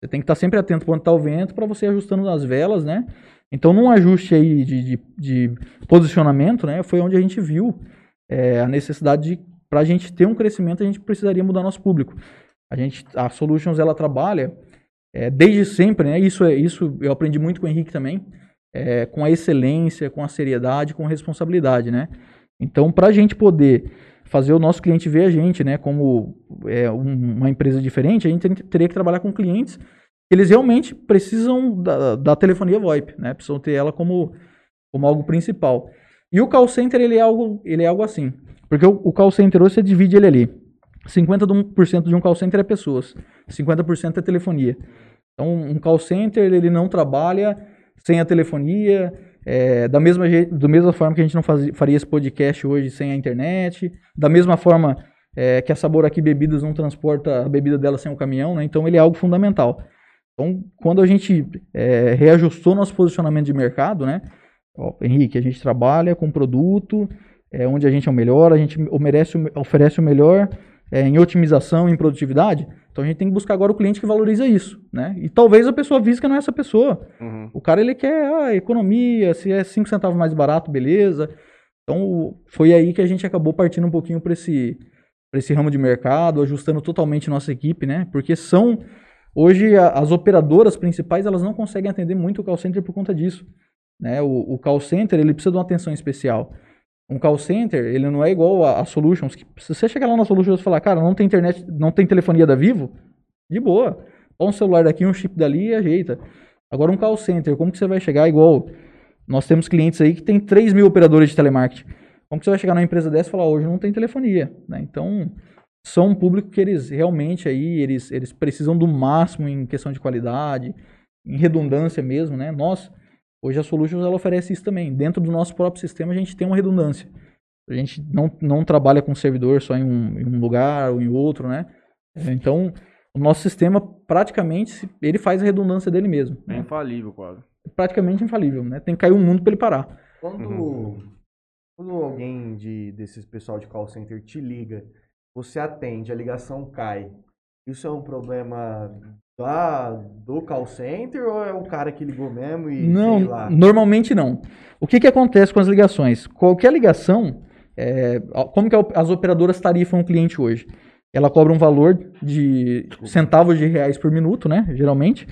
[0.00, 2.84] Você tem que estar sempre atento quando tá o vento para você ajustando as velas,
[2.84, 3.04] né?
[3.50, 5.54] Então, num ajuste aí de, de, de
[5.88, 6.84] posicionamento, né?
[6.84, 7.80] Foi onde a gente viu
[8.30, 11.82] é, a necessidade de, para a gente ter um crescimento, a gente precisaria mudar nosso
[11.82, 12.14] público.
[12.72, 14.50] A gente, a Solutions, ela trabalha
[15.14, 16.18] é, desde sempre, né?
[16.18, 18.24] Isso, é, isso eu aprendi muito com o Henrique também,
[18.74, 22.08] é, com a excelência, com a seriedade, com responsabilidade, né?
[22.58, 23.90] Então, para a gente poder
[24.24, 26.34] fazer o nosso cliente ver a gente, né, como
[26.66, 29.84] é, um- uma empresa diferente, a gente teria que trabalhar com clientes que
[30.34, 33.34] eles realmente precisam da, da telefonia VoIP, né?
[33.34, 34.32] Precisam ter ela como,
[34.90, 35.90] como algo principal.
[36.32, 38.32] E o call center, ele é algo, ele é algo assim.
[38.66, 40.61] Porque o, o call center hoje você divide ele ali.
[41.06, 43.14] 50% de um call center é pessoas,
[43.48, 44.76] 50% é telefonia.
[45.34, 47.56] Então, um call center, ele não trabalha
[47.96, 49.12] sem a telefonia,
[49.44, 52.90] é, da, mesma, da mesma forma que a gente não fazia, faria esse podcast hoje
[52.90, 54.96] sem a internet, da mesma forma
[55.36, 58.64] é, que a Sabor Aqui Bebidas não transporta a bebida dela sem o caminhão, né?
[58.64, 59.82] então ele é algo fundamental.
[60.34, 64.22] Então, quando a gente é, reajustou nosso posicionamento de mercado, né?
[64.76, 67.06] Ó, Henrique, a gente trabalha com produto
[67.52, 68.78] é, onde a gente é o melhor, a gente
[69.54, 70.48] oferece o melhor
[70.92, 72.68] é, em otimização, em produtividade.
[72.92, 75.16] Então a gente tem que buscar agora o cliente que valoriza isso, né?
[75.18, 77.08] E talvez a pessoa física não é essa pessoa.
[77.18, 77.50] Uhum.
[77.54, 81.30] O cara ele quer ah, economia, se é 5 centavos mais barato, beleza.
[81.82, 84.76] Então foi aí que a gente acabou partindo um pouquinho para esse,
[85.30, 88.06] pra esse ramo de mercado, ajustando totalmente nossa equipe, né?
[88.12, 88.78] Porque são
[89.34, 93.14] hoje a- as operadoras principais elas não conseguem atender muito o call center por conta
[93.14, 93.46] disso,
[93.98, 94.20] né?
[94.20, 96.52] O, o call center ele precisa de uma atenção especial.
[97.12, 99.34] Um call center ele não é igual a, a Solutions.
[99.34, 102.06] Que, se você chegar lá na Solutions e falar, cara, não tem internet, não tem
[102.06, 102.92] telefonia da Vivo,
[103.50, 104.04] de boa.
[104.38, 106.18] Põe um celular daqui, um chip dali e ajeita.
[106.70, 108.66] Agora um call center, como que você vai chegar igual...
[109.28, 111.84] Nós temos clientes aí que tem 3 mil operadores de telemarketing.
[112.28, 114.80] Como que você vai chegar numa empresa dessa e falar, hoje não tem telefonia, né?
[114.80, 115.30] Então,
[115.84, 120.00] são um público que eles realmente aí, eles, eles precisam do máximo em questão de
[120.00, 120.74] qualidade,
[121.26, 122.50] em redundância mesmo, né?
[122.50, 122.90] Nós,
[123.42, 124.94] hoje a Solutions, ela oferece isso também.
[124.94, 127.08] Dentro do nosso próprio sistema, a gente tem uma redundância.
[127.68, 131.08] A gente não, não trabalha com servidor só em um, em um lugar ou em
[131.08, 131.66] outro, né?
[132.14, 132.72] É, Então,
[133.14, 136.42] o nosso sistema praticamente ele faz a redundância dele mesmo.
[136.48, 136.58] É né?
[136.58, 137.42] infalível, quase.
[137.76, 138.80] Praticamente infalível, né?
[138.80, 140.00] Tem que cair o mundo para ele parar.
[140.20, 141.12] Quando, Uhum.
[141.76, 144.84] quando alguém de, desses pessoal de call center te liga,
[145.34, 147.10] você atende, a ligação cai.
[147.66, 148.90] Isso é um problema
[149.38, 153.50] da, do call center ou é o cara que ligou mesmo e Não, lá?
[153.50, 154.42] normalmente não.
[154.80, 156.26] O que, que acontece com as ligações?
[156.26, 157.42] Qualquer ligação,
[157.76, 158.20] é,
[158.52, 160.66] como que as operadoras tarifam o cliente hoje?
[161.14, 164.66] Ela cobra um valor de centavos de reais por minuto, né?
[164.70, 165.26] Geralmente.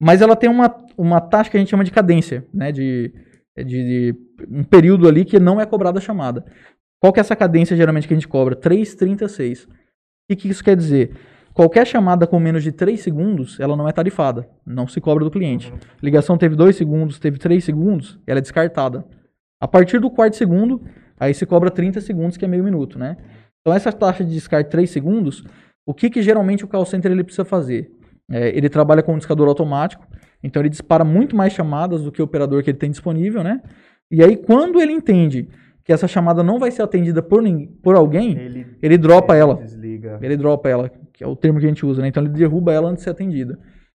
[0.00, 2.72] Mas ela tem uma, uma taxa que a gente chama de cadência, né?
[2.72, 3.12] De,
[3.56, 4.14] de, de
[4.50, 6.44] um período ali que não é cobrada a chamada.
[7.00, 8.56] Qual que é essa cadência geralmente que a gente cobra?
[8.56, 9.66] 3,36.
[9.66, 9.70] O
[10.30, 11.14] que, que isso quer dizer?
[11.58, 14.48] Qualquer chamada com menos de 3 segundos, ela não é tarifada.
[14.64, 15.72] Não se cobra do cliente.
[16.00, 19.04] Ligação teve 2 segundos, teve 3 segundos, ela é descartada.
[19.60, 20.80] A partir do quarto segundo,
[21.18, 23.16] aí se cobra 30 segundos, que é meio minuto, né?
[23.60, 25.42] Então essa taxa de descarte 3 segundos,
[25.84, 27.90] o que, que geralmente o call center ele precisa fazer?
[28.30, 30.06] É, ele trabalha com um discador automático,
[30.44, 33.60] então ele dispara muito mais chamadas do que o operador que ele tem disponível, né?
[34.12, 35.48] E aí quando ele entende
[35.82, 39.56] que essa chamada não vai ser atendida por, nin- por alguém, Ele, ele dropa ela.
[39.56, 40.20] Desliga.
[40.22, 40.88] Ele dropa ela,
[41.18, 42.08] que é o termo que a gente usa, né?
[42.08, 43.58] Então ele derruba ela antes de ser atendida.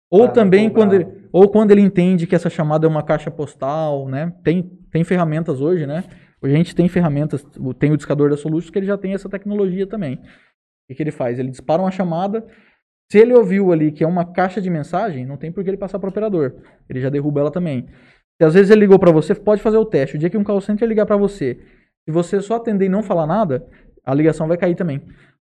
[0.08, 3.28] Ou não também quando ele, ou quando ele entende que essa chamada é uma caixa
[3.28, 4.32] postal, né?
[4.44, 4.62] Tem,
[4.92, 6.04] tem ferramentas hoje, né?
[6.40, 7.44] Hoje a gente tem ferramentas,
[7.80, 10.14] tem o discador da Solutions que ele já tem essa tecnologia também.
[10.14, 10.20] O
[10.88, 11.40] que, que ele faz?
[11.40, 12.46] Ele dispara uma chamada.
[13.10, 15.76] Se ele ouviu ali que é uma caixa de mensagem, não tem por que ele
[15.76, 16.54] passar para o operador.
[16.88, 17.88] Ele já derruba ela também.
[18.40, 20.14] Se às vezes ele ligou para você, pode fazer o teste.
[20.14, 21.58] O dia que um call center ligar para você,
[22.04, 23.66] se você só atender e não falar nada,
[24.06, 25.02] a ligação vai cair também.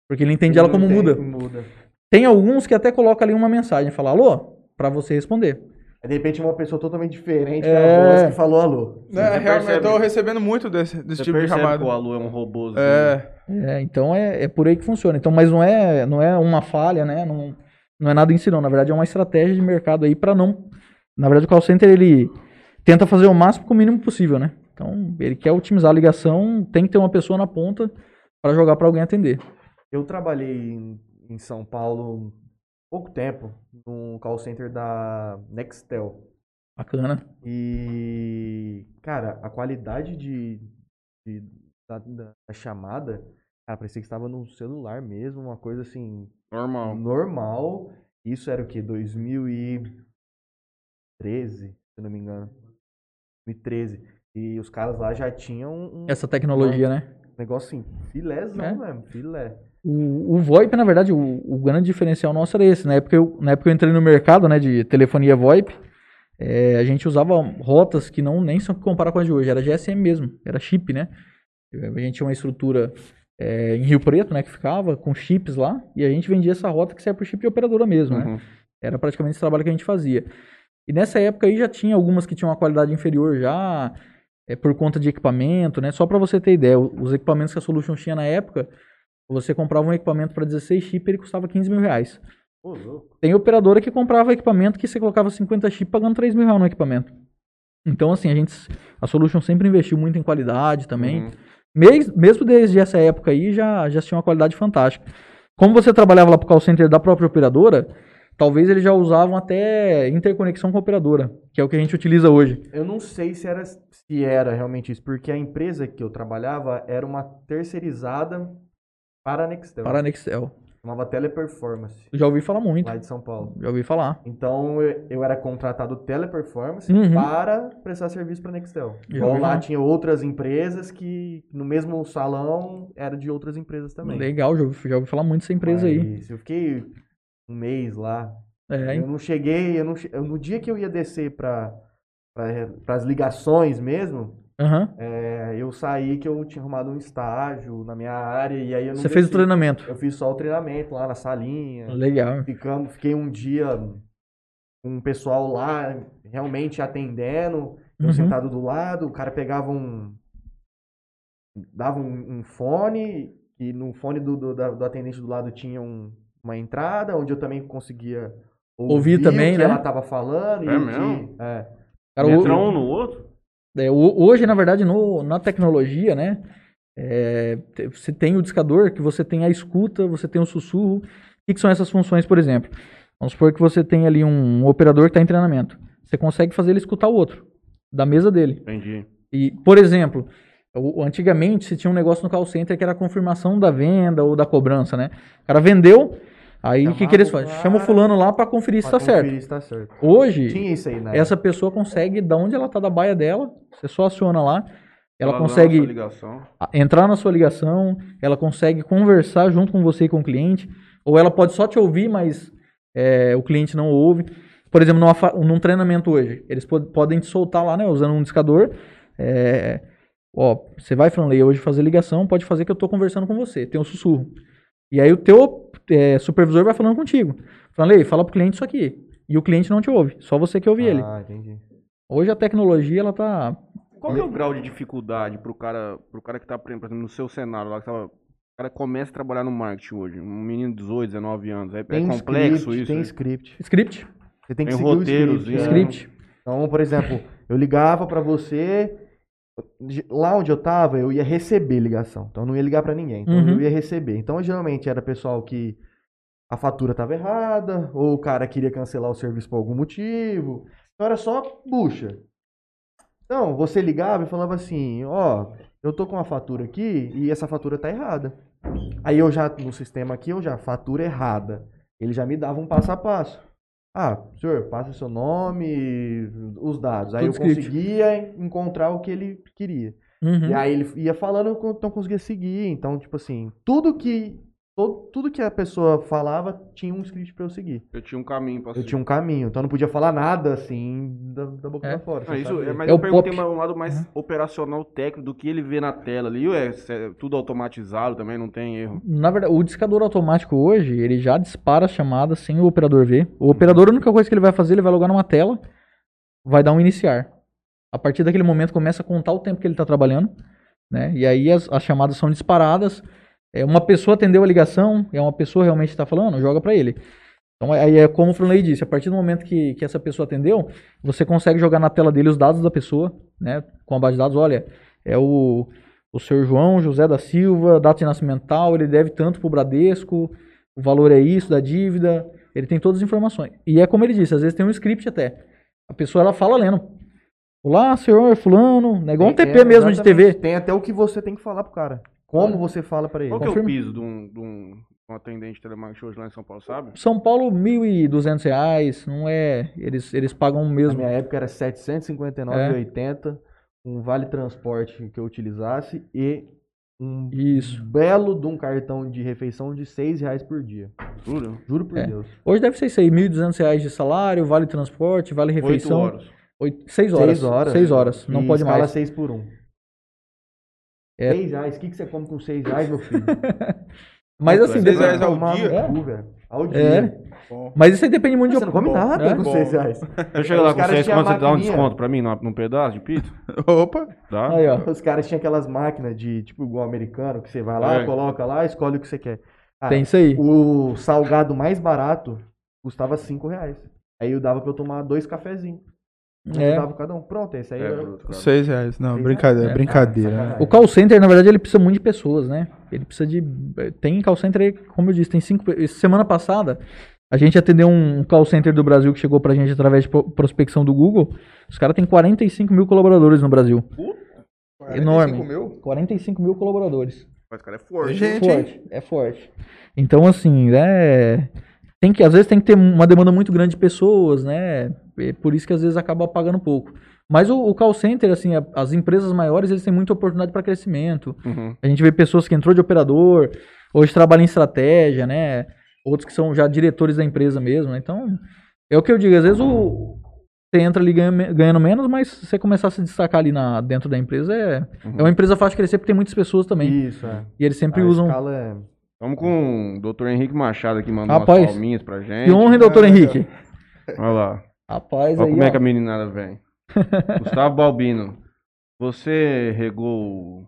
[0.10, 1.16] Porque ele entende ela como tem- muda.
[1.16, 1.64] muda.
[2.12, 5.62] Tem alguns que até colocam ali uma mensagem, fala alô, para você responder.
[6.04, 7.74] De repente uma pessoa totalmente diferente É.
[7.74, 9.04] da voz que falou alô.
[9.12, 11.78] Né, Você realmente, eu tô percebe- recebendo muito desse, desse Você tipo de percebe chamada.
[11.78, 12.74] que o Alu é um robô.
[12.78, 15.18] É, É, então é, é por aí que funciona.
[15.18, 17.26] Então, mas não é, não é uma falha, né?
[17.26, 17.54] Não,
[18.00, 18.62] não é nada em si, não.
[18.62, 20.70] Na verdade, é uma estratégia de mercado aí para não.
[21.18, 22.30] Na verdade, o call center ele
[22.86, 24.52] tenta fazer o máximo com o mínimo possível, né?
[24.74, 27.92] Então, ele quer otimizar a ligação, tem que ter uma pessoa na ponta
[28.42, 29.38] para jogar para alguém atender.
[29.92, 32.32] Eu trabalhei em, em São Paulo
[32.92, 33.52] pouco tempo,
[33.86, 36.24] num call center da Nextel.
[36.78, 37.26] Bacana.
[37.44, 40.62] E, cara, a qualidade de,
[41.26, 41.44] de-
[41.88, 43.18] da, da- da chamada,
[43.68, 46.96] cara, parecia que estava no celular mesmo, uma coisa assim, Normal.
[46.96, 47.92] normal.
[48.24, 48.82] Isso era o quê?
[48.82, 52.50] 2013, se eu não me engano.
[53.48, 54.04] 2013.
[54.36, 57.16] E os caras lá já tinham um Essa tecnologia, né?
[57.38, 58.76] negócio assim, filézão É.
[58.76, 59.58] mesmo, filé.
[59.84, 62.86] O, o VoIP, na verdade, o, o grande diferencial nosso era esse.
[62.86, 65.74] Na época eu, na época eu entrei no mercado né, de telefonia VoIP,
[66.38, 69.62] é, a gente usava rotas que não nem são comparar com as de hoje, era
[69.62, 71.10] GSM mesmo, era chip, né?
[71.74, 72.94] A gente tinha uma estrutura
[73.40, 76.70] é, em Rio Preto, né, que ficava com chips lá, e a gente vendia essa
[76.70, 78.26] rota que saia por chip de operadora mesmo, né?
[78.26, 78.40] Uhum.
[78.82, 80.26] Era praticamente esse trabalho que a gente fazia.
[80.88, 83.94] E nessa época aí já tinha algumas que tinham uma qualidade inferior já,
[84.48, 85.92] é, por conta de equipamento, né?
[85.92, 88.68] Só para você ter ideia, os equipamentos que a Solution tinha na época,
[89.30, 92.20] você comprava um equipamento para 16 chip, ele custava 15 mil reais.
[92.64, 93.16] Ô, louco.
[93.22, 96.66] Tem operadora que comprava equipamento que você colocava 50 chip pagando 3 mil reais no
[96.66, 97.14] equipamento.
[97.86, 98.54] Então, assim, a gente,
[99.02, 101.24] a Solution sempre investiu muito em qualidade também.
[101.24, 101.32] Uhum.
[101.76, 105.06] Mes- mesmo desde essa época aí, já, já tinha uma qualidade fantástica.
[105.56, 107.88] Como você trabalhava lá pro call center da própria operadora,
[108.38, 111.96] talvez eles já usavam até interconexão com a operadora, que é o que a gente
[111.96, 112.62] utiliza hoje.
[112.74, 116.84] Eu não sei se era, se era realmente isso, porque a empresa que eu trabalhava
[116.88, 118.50] era uma terceirizada
[119.24, 119.84] para a Nextel.
[119.84, 120.52] Para a Nextel.
[120.82, 122.86] Chamava Teleperformance, Já ouvi falar muito.
[122.88, 123.54] lá de São Paulo.
[123.60, 124.22] Já ouvi falar.
[124.26, 127.14] Então eu, eu era contratado Teleperformance Uhum.
[127.14, 128.96] para prestar serviço para a Nextel.
[129.10, 129.60] Já Igual lá falar.
[129.60, 134.18] tinha outras empresas que no mesmo salão era de outras empresas também.
[134.18, 136.00] Legal, já ouvi, já ouvi falar muito dessa empresa aí.
[136.18, 136.86] Mas Eu fiquei
[137.50, 138.34] um mês lá.
[138.72, 141.76] É, Eu não cheguei, eu não eu- no dia que eu ia descer para
[142.34, 144.94] para as ligações mesmo, aham.
[144.98, 148.94] é, eu saí que eu tinha arrumado um estágio na minha área e aí eu
[148.94, 149.86] não Você fez o treinamento.
[149.88, 151.88] Eu fiz só o treinamento lá na salinha.
[151.94, 152.44] Legal.
[152.44, 153.68] Ficamos, fiquei um dia
[154.84, 158.14] com o pessoal lá realmente atendendo, eu Uhum.
[158.14, 160.14] sentado do lado, o cara pegava um
[161.74, 165.82] dava um, um fone e no fone do, do, da- do atendente do lado tinha
[165.82, 166.12] um-
[166.44, 168.34] uma entrada onde eu também conseguia
[168.78, 169.64] Ouvir também, o que né?
[169.66, 171.36] ela tava falando e É que- mesmo?
[171.42, 171.68] é.
[172.16, 173.29] Cara, o- Entra um no outro?
[173.78, 176.42] É, ho- hoje, na verdade, no- na tecnologia, né?
[177.02, 177.58] é,
[177.94, 180.98] você tem o discador, que você tem a escuta, você tem o sussurro.
[180.98, 181.02] O
[181.48, 182.70] que, que são essas funções, por exemplo?
[183.20, 185.80] Vamos supor que você tem ali um operador que está em treinamento.
[186.04, 187.46] Você consegue fazer ele escutar o outro,
[187.94, 188.60] da mesa dele.
[188.64, 189.06] Entendi.
[189.32, 190.28] E, por exemplo,
[190.76, 194.22] o- antigamente se tinha um negócio no call center que era a confirmação da venda
[194.24, 195.10] ou da cobrança, né?
[195.44, 196.18] O cara vendeu,
[196.62, 197.54] Aí o que, que eles fazem?
[197.62, 199.22] Chama o fulano lá pra conferir se Pra tá certo.
[199.24, 199.96] conferir se tá certo.
[200.02, 201.18] Hoje, Tinha isso aí, né?
[201.18, 204.66] essa pessoa consegue, da onde ela tá da baia dela, você só aciona lá,
[205.18, 206.42] ela Ela consegue ligação.
[206.60, 210.70] a- entrar na sua ligação, ela consegue conversar junto com você e com o cliente,
[211.06, 212.52] ou ela pode só te ouvir, mas
[212.96, 214.26] é, o cliente não ouve.
[214.72, 218.22] Por exemplo, numa num treinamento hoje, eles po- podem te soltar lá, né, usando um
[218.24, 218.72] discador.
[219.18, 219.82] é,
[220.36, 223.66] ó, você vai, Franley, hoje fazer ligação, pode fazer que eu tô conversando com você,
[223.66, 224.30] tem um sussurro.
[224.92, 227.36] E aí o teu é, supervisor vai falando contigo.
[227.72, 228.98] Franley, fala pro cliente isso aqui.
[229.28, 231.02] E o cliente não te ouve, só você que ouve ele.
[231.04, 231.58] Ah, entendi.
[232.10, 233.56] Hoje a tecnologia, ela tá...
[234.00, 237.04] Qual é o grau de dificuldade pro cara, pro cara que tá aprendendo, por exemplo,
[237.04, 238.12] no seu cenário lá, que tava, o
[238.58, 241.84] cara começa a trabalhar no marketing hoje, um menino de 18, 19 anos, é, é
[241.84, 242.88] Tem complexo script, isso?
[242.88, 243.02] Tem né?
[243.04, 243.58] script.
[243.60, 244.08] Script,
[244.48, 245.60] Você tem que Tem seguir o roteiros, script.
[245.60, 245.66] é.
[245.66, 246.10] script.
[246.42, 249.09] Então, por exemplo, eu ligava pra você,
[250.10, 252.28] lá onde eu tava, eu ia receber ligação.
[252.32, 253.24] Então, eu não ia ligar pra ninguém.
[253.24, 253.50] Então, Uhum.
[253.50, 254.18] eu ia receber.
[254.18, 255.78] Então, geralmente era pessoal que
[256.52, 260.66] a fatura tava errada, ou o cara queria cancelar o serviço por algum motivo.
[260.96, 262.18] Então, era só bucha.
[263.26, 265.52] Então, você ligava e falava assim: Ó,
[265.84, 268.34] eu tô com uma fatura aqui e essa fatura tá errada.
[269.04, 271.66] Aí eu já, no sistema aqui, eu já, fatura errada.
[272.00, 273.40] Ele já me dava um passo a passo.
[273.94, 276.30] Ah, senhor, passa seu nome,
[276.60, 277.16] os dados.
[277.16, 277.68] Aí Tudo eu script.
[277.68, 279.96] conseguia encontrar o que ele queria.
[280.22, 280.50] Uhum.
[280.50, 282.68] E aí ele ia falando, eu então conseguia seguir.
[282.68, 284.40] Então, tipo assim, tudo que
[284.80, 287.84] todo, tudo que a pessoa falava tinha um script pra eu seguir.
[287.92, 288.88] Eu tinha um caminho pra Eu seguir.
[288.88, 291.92] tinha um caminho, então eu não podia falar nada assim da, da boca É.
[291.98, 292.24] pra fora.
[292.26, 293.44] Ah, sem isso, é, mas É eu o perguntei pop.
[293.46, 294.06] um lado mais Uhum.
[294.14, 296.48] operacional técnico do que ele vê na tela ali.
[296.48, 299.02] Ué, é tudo automatizado também, não tem erro.
[299.04, 303.28] Na verdade, o discador automático hoje, ele já dispara as chamadas sem o operador ver.
[303.38, 305.60] O operador, a única coisa que ele vai fazer, ele vai logar numa tela,
[306.46, 307.30] vai dar um iniciar.
[307.92, 310.30] A partir daquele momento, começa a contar o tempo que ele está trabalhando,
[310.90, 311.12] né?
[311.14, 313.04] E aí as, as chamadas são disparadas.
[313.54, 316.96] É, uma pessoa atendeu a ligação, é uma pessoa realmente está falando, joga para ele.
[317.56, 320.26] Então, aí é como o Franley disse, a partir do momento que, que essa pessoa
[320.26, 320.70] atendeu,
[321.04, 323.64] você consegue jogar na tela dele os dados da pessoa, né?
[323.86, 324.66] Com a base de dados, olha,
[325.04, 325.68] é o,
[326.14, 330.32] o senhor João José da Silva, data de nascimento tal, ele deve tanto pro Bradesco,
[330.76, 332.26] o valor é isso da dívida,
[332.56, 333.52] ele tem todas as informações.
[333.68, 335.46] E é como ele disse, às vezes tem um script até.
[335.90, 336.82] A pessoa ela fala lendo.
[337.62, 339.16] Olá, senhor fulano, né?
[339.16, 340.02] igual um TP é, mesmo de.
[340.02, 340.34] TV.
[340.34, 342.02] Tem até o que você tem que falar pro cara.
[342.30, 343.30] Como você fala pra ele.
[343.32, 343.68] Qual que é o Confirma.
[343.70, 346.62] piso de um, de um, de um atendente de telemarketing hoje lá em São Paulo,
[346.64, 346.92] sabe?
[347.00, 349.72] São Paulo, 1.200 reais, não é...
[349.78, 350.98] Eles, eles pagam Na mesmo.
[351.00, 353.38] minha época era R$ 759,80,
[353.86, 356.44] um vale transporte que eu utilizasse e
[357.02, 357.82] um Isso.
[357.84, 360.92] belo de um cartão de refeição de 6 reais por dia.
[361.26, 361.58] Juro.
[361.68, 362.06] Juro por É.
[362.08, 362.28] Deus.
[362.44, 366.02] Hoje deve ser isso aí, 1.200 reais de salário, vale transporte, vale Oito refeição.
[366.02, 366.30] horas.
[366.60, 367.38] Oito, seis horas.
[367.40, 367.72] Seis horas.
[367.72, 368.28] Seis horas.
[368.28, 368.92] Não E pode mais.
[368.92, 369.46] 6 por 1.
[371.20, 371.32] É.
[371.32, 371.78] 6 reais.
[371.78, 373.24] O que, que você come com 6 reais, meu filho?
[374.42, 375.84] Mas assim, Seis depende- reais ao dia?
[375.84, 376.26] cu, velho.
[376.50, 376.80] Ao dia.
[376.82, 377.30] É.
[377.76, 378.66] Mas isso aí depende muito Você de.
[378.66, 379.36] não come nada É?
[379.36, 379.52] com Bom.
[379.52, 380.02] 6 reais.
[380.34, 382.22] Eu chego lá Os com caras seis tinham conto, você dá um desconto pra mim
[382.22, 383.32] num pedaço de pizza?
[383.68, 384.08] Opa!
[384.32, 384.50] Dá?
[384.56, 384.78] Aí, ó.
[384.90, 388.06] Os caras tinham aquelas máquinas de, tipo, igual americano, que você vai lá, É.
[388.06, 389.42] coloca lá, escolhe o que você quer.
[389.82, 390.36] Ah, Tem isso aí.
[390.40, 392.40] O salgado mais barato
[392.84, 393.76] custava 5 reais.
[394.22, 395.82] Aí eu dava pra eu tomar dois cafezinhos.
[396.58, 396.76] É.
[396.76, 397.22] dava cada um.
[397.22, 398.02] Pronto, esse aí É, era...
[398.02, 398.34] bruto, cara.
[398.34, 398.98] Seis reais.
[399.00, 399.74] Não, Seis brincadeira, reais?
[399.74, 400.30] brincadeira.
[400.30, 400.32] É.
[400.34, 400.38] né?
[400.40, 400.64] sacanagem.
[400.64, 402.68] O call center, na verdade, ele precisa muito de pessoas, né?
[402.92, 403.44] Ele precisa de.
[404.02, 405.66] Tem call center como eu disse, tem cinco.
[405.88, 406.80] Semana passada,
[407.32, 410.24] a gente atendeu um call center do Brasil que chegou pra gente através de pro-
[410.32, 411.34] prospecção do Google.
[411.70, 413.84] Os caras têm 45 mil colaboradores no Brasil.
[414.80, 415.48] 45 Enorme.
[415.48, 415.70] mil?
[415.82, 417.28] 45 mil colaboradores.
[417.52, 418.14] Mas, cara, é forte.
[418.14, 418.64] Gente, É hein?
[418.64, 419.52] forte, é forte.
[419.98, 421.50] Então, assim, é.
[422.02, 424.90] Tem que, às vezes tem que ter uma demanda muito grande de pessoas, né?
[425.22, 426.94] É por isso que às vezes acaba pagando pouco.
[427.32, 430.64] Mas o, o call center, assim, a- as empresas maiores, eles têm muita oportunidade para
[430.64, 431.36] crescimento.
[431.46, 431.76] Uhum.
[431.82, 433.52] A gente vê pessoas que entrou de operador,
[433.94, 435.66] hoje trabalham em estratégia, né?
[436.06, 437.98] Outros que são já diretores da empresa mesmo, né?
[438.00, 438.26] Então,
[438.92, 440.18] é o que eu digo, às vezes o
[440.72, 443.82] você entra ali ganha- ganhando menos, mas se você começar a se destacar ali na,
[443.82, 445.16] dentro da empresa, é, Uhum.
[445.18, 447.08] é uma empresa fácil de crescer porque tem muitas pessoas também.
[447.08, 447.44] Isso, é.
[447.60, 448.28] E eles sempre a usam.
[448.28, 448.76] escala é...
[449.20, 450.28] Vamos com o Dr.
[450.28, 452.46] Henrique Machado aqui mandando Rapaz, umas palminhas pra gente.
[452.46, 453.46] Que honra, doutor Henrique?
[454.18, 454.64] Olha lá.
[454.90, 455.72] Rapaz, Olha aí, como é ó.
[455.72, 456.60] que a meninada vem.
[457.44, 458.38] Gustavo Balbino,
[459.00, 460.68] você regou o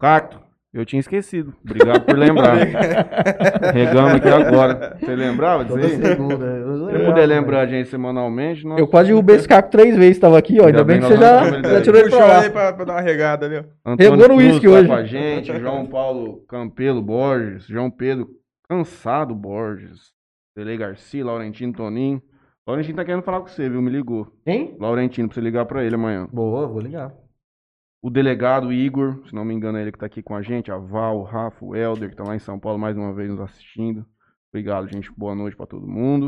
[0.00, 0.40] cacto?
[0.72, 1.54] Eu tinha esquecido.
[1.64, 2.56] Obrigado por lembrar.
[3.72, 4.96] Regamos aqui agora.
[5.00, 5.96] Você lembrava disso aí?
[5.96, 6.44] segunda.
[6.44, 8.78] Eu Se puder lembrar a gente semanalmente, nós...
[8.78, 10.66] Eu quase derrubei esse caco três vezes, tava aqui, ó.
[10.66, 12.38] Ainda Ainda bem bem que você já, já tirou ele pra lá.
[12.40, 13.64] ali pra, pra dar uma regada ali, ó.
[13.90, 14.88] Antônio Regou no uísque tá hoje.
[14.88, 18.28] com a gente, João Paulo Campelo Borges, João Pedro
[18.68, 20.12] Cansado Borges,
[20.56, 22.22] Delei Garcia, Laurentino Toninho.
[22.68, 23.80] Laurentino tá querendo falar com você, viu?
[23.80, 24.30] Me ligou.
[24.44, 24.76] Quem?
[24.78, 26.28] Laurentino, pra você ligar pra ele amanhã.
[26.30, 27.14] Boa, vou ligar.
[28.02, 30.70] O delegado Igor, se não me engano, é ele que tá aqui com a gente.
[30.70, 33.30] A Val, o Rafa, o Helder, que tá lá em São Paulo mais uma vez
[33.30, 34.06] nos assistindo.
[34.52, 35.10] Obrigado, gente.
[35.16, 36.26] Boa noite pra todo mundo.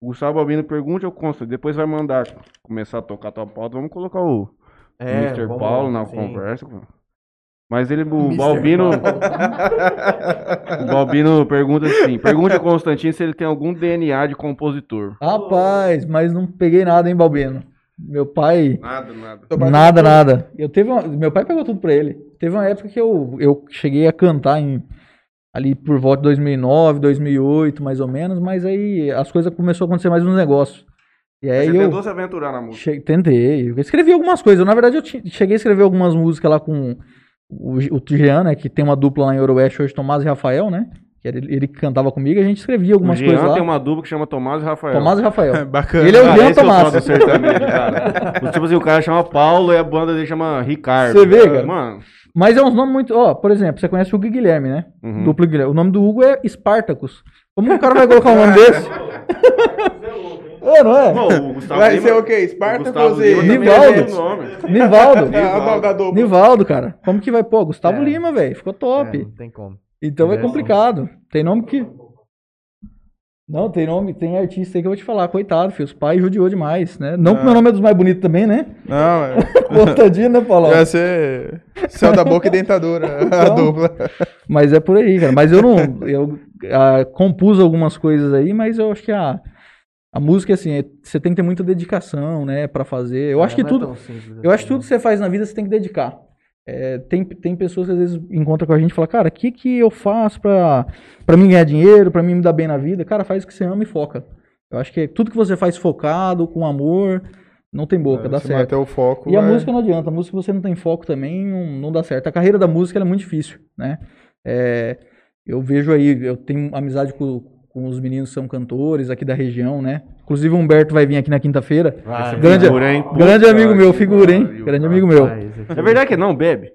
[0.00, 1.46] O Gustavo Albino pergunte ou consta.
[1.46, 2.24] Depois vai mandar
[2.62, 3.76] começar a tocar tua pauta.
[3.76, 4.48] Vamos colocar o
[4.98, 5.48] É, Mr.
[5.48, 6.14] Paulo lá, na sim.
[6.14, 6.66] conversa.
[7.70, 8.36] Mas ele, o.
[8.36, 8.90] Balbino,
[10.80, 15.16] o Balbino pergunta assim: pergunte ao Constantino se ele tem algum DNA de compositor.
[15.20, 17.62] Rapaz, mas não peguei nada, hein, Balbino?
[17.98, 18.78] Meu pai.
[18.82, 19.40] Nada, nada.
[19.48, 20.50] Batendo Nada, nada.
[20.58, 22.14] Eu teve uma- meu pai pegou tudo pra ele.
[22.40, 24.82] Teve uma época que eu, eu cheguei a cantar em,
[25.54, 29.88] ali por volta de 2009, 2008, mais ou menos, mas aí as coisas começaram a
[29.90, 30.84] acontecer mais nos negócios.
[31.40, 32.90] E aí Você eu tentou se aventurar na música.
[32.92, 34.66] che- tentei, eu escrevi algumas coisas.
[34.66, 36.96] Na verdade, eu cheguei a escrever algumas músicas lá com
[37.50, 40.70] o, o Jean, né, que tem uma dupla lá em Euroeste hoje, Tomás e Rafael,
[40.70, 40.86] né?
[41.24, 43.54] Ele, ele que cantava comigo, a gente escrevia O algumas Jean coisas lá.
[43.54, 44.92] tem uma dupla que chama Tomás e Rafael.
[44.92, 45.64] Tomás e Rafael.
[45.66, 46.06] Bacana.
[46.06, 46.92] Ele é o Jean eu Tomás.
[46.92, 48.50] do sertanejo, cara.
[48.52, 51.18] tipo assim, o cara chama Paulo e a banda dele chama Ricardo.
[51.18, 51.66] Você vê, cara?
[51.66, 52.00] Mano.
[52.34, 53.14] Mas é uns nomes muito.
[53.16, 54.84] Ó, por exemplo, você conhece o Hugo Guilherme, né?
[55.02, 55.24] Uhum.
[55.24, 55.70] Duplo Guilherme.
[55.70, 57.22] O nome do Hugo é Spartacus.
[57.54, 58.90] Como que o cara vai colocar um nome desse?
[60.64, 61.12] É, não é?
[61.12, 62.48] Pô, o Gustavo Vai Lima- ser o quê?
[62.48, 64.66] Spartacus e- Nivaldo.
[64.66, 64.70] é.
[64.70, 65.36] Nivaldo.
[65.36, 66.14] É, o nome da dupla.
[66.14, 66.98] Nivaldo, cara.
[67.04, 67.42] Como que vai?
[67.44, 68.04] Pô, Gustavo É.
[68.04, 68.56] Lima, velho.
[68.56, 69.16] Ficou top.
[69.18, 69.76] É, não tem como.
[70.02, 71.08] Então é É, complicado.
[71.30, 71.86] Tem nome que.
[73.46, 75.84] Não, tem nome, tem artista aí que eu vou te falar, coitado, filho.
[75.84, 77.14] Os pais judiou demais, né?
[77.14, 77.44] Não que Ah.
[77.44, 78.64] meu nome é dos mais bonitos também, né?
[78.88, 79.36] Não, é.
[79.68, 80.68] Contadinho, né, Paulo?
[80.70, 81.60] Vai ser
[81.90, 83.54] céu da boca e dentadura, a Então.
[83.54, 83.94] dupla.
[84.48, 85.32] Mas é por aí, cara.
[85.32, 85.76] Mas eu não.
[86.08, 86.38] Eu
[86.72, 89.38] ah, compus algumas coisas aí, mas eu acho que a,
[90.16, 93.32] a música, assim, é- você tem que ter muita dedicação, né, pra fazer.
[93.32, 93.86] Eu acho que é tudo.
[93.86, 95.70] tão simples Eu acho assim, que tudo que você faz na vida você tem que
[95.70, 96.16] dedicar.
[96.66, 99.32] É, tem, tem pessoas que às vezes encontram com a gente e falam, cara, o
[99.32, 100.86] que, que eu faço pra,
[101.26, 103.04] pra mim ganhar dinheiro, pra mim me dar bem na vida?
[103.04, 104.24] Cara, faz o que você ama e foca.
[104.70, 107.22] Eu acho que tudo que você faz focado, com amor,
[107.72, 108.60] não tem boca, dá Se certo.
[108.60, 109.28] manter o foco.
[109.28, 111.92] E a vai- música não adianta, a música você não tem foco também, não, não
[111.92, 112.28] dá certo.
[112.28, 113.98] A carreira da música é muito difícil, né?
[114.44, 114.96] É,
[115.46, 117.44] eu vejo aí, eu tenho amizade com,
[117.74, 120.02] com os meninos que são cantores aqui da região, né?
[120.22, 121.96] Inclusive o Humberto vai vir aqui na quinta-feira.
[122.06, 123.04] Vai, Grande- Figura, hein?
[123.16, 124.44] Grande Puta amigo meu, figura, hein?
[124.64, 125.26] Grande amigo meu.
[125.26, 126.70] É verdade que não, bebe?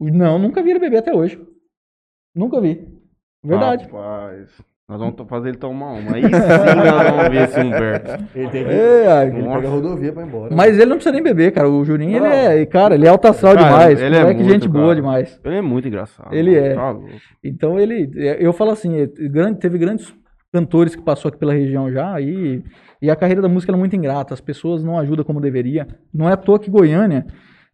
[0.00, 1.38] Não, nunca vi ele beber até hoje.
[2.34, 2.82] Nunca vi.
[3.44, 3.84] Verdade.
[3.84, 4.48] Rapaz.
[4.88, 6.14] Nós vamos fazer ele tomar uma.
[6.16, 8.10] Aí sim nós vamos ver esse Humberto.
[8.34, 8.70] Ele tem que.
[8.70, 9.56] É, Ele Nossa.
[9.56, 10.54] pega a rodovia pra ir embora.
[10.56, 11.68] mas ele não precisa nem beber, cara.
[11.68, 12.26] O Juninho, ele Não.
[12.32, 14.00] é, cara, ele é alto astral Cara, demais.
[14.00, 14.94] ele é muito, gente boa cara.
[14.96, 15.38] demais.
[15.44, 16.34] Ele é muito engraçado.
[16.34, 16.74] Ele é.
[16.74, 16.96] Tá.
[17.44, 20.10] Então ele, eu falo assim, é, grande, teve grandes
[20.52, 22.62] cantores que passou aqui pela região já e,
[23.02, 25.86] e a carreira da música é muito ingrata, as pessoas não ajudam como deveria.
[26.12, 27.26] Não é à toa que Goiânia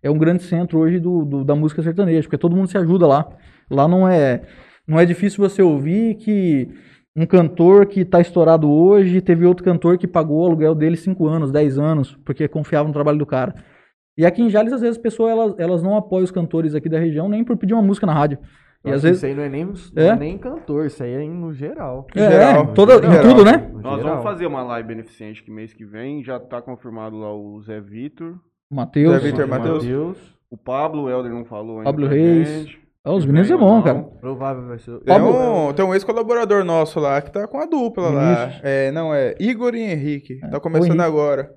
[0.02, 3.06] é um grande centro hoje do, do- da música sertaneja, porque todo mundo se ajuda
[3.06, 3.28] lá.
[3.70, 4.42] Lá não é,
[4.86, 6.68] não é difícil você ouvir que
[7.16, 11.26] um cantor que está estourado hoje teve outro cantor que pagou o aluguel dele 5
[11.28, 13.54] anos, 10 anos, porque confiava no trabalho do cara.
[14.18, 16.88] E aqui em Jales, às vezes, as pessoas elas, elas não apoiam os cantores aqui
[16.88, 18.38] da região nem por pedir uma música na rádio.
[18.84, 19.16] Eu E às vezes.
[19.18, 20.06] Isso aí não é nem, É?
[20.08, 22.06] é nem cantor, isso aí é no geral.
[22.14, 23.22] É, geral, toda, geral.
[23.22, 23.56] tudo, né?
[23.72, 24.10] No Nós geral.
[24.10, 26.22] vamos fazer uma live beneficente que mês que vem.
[26.22, 28.38] Já tá confirmado lá o Zé Vitor.
[28.70, 29.12] Matheus.
[29.14, 29.86] Zé Vitor, Matheus.
[30.50, 31.84] O Pablo, o Helder não falou ainda.
[31.90, 32.48] Pablo Reis.
[32.48, 32.84] gente.
[33.06, 33.82] Ah, os meninos é bom, não.
[33.82, 34.02] cara.
[34.02, 34.98] Provável vai ser.
[35.00, 38.50] Tem um, tem um ex-colaborador nosso lá que tá com a dupla lá.
[38.62, 40.40] É, não, é Igor e Henrique.
[40.42, 41.02] É, Tá começando Henrique.
[41.02, 41.50] agora.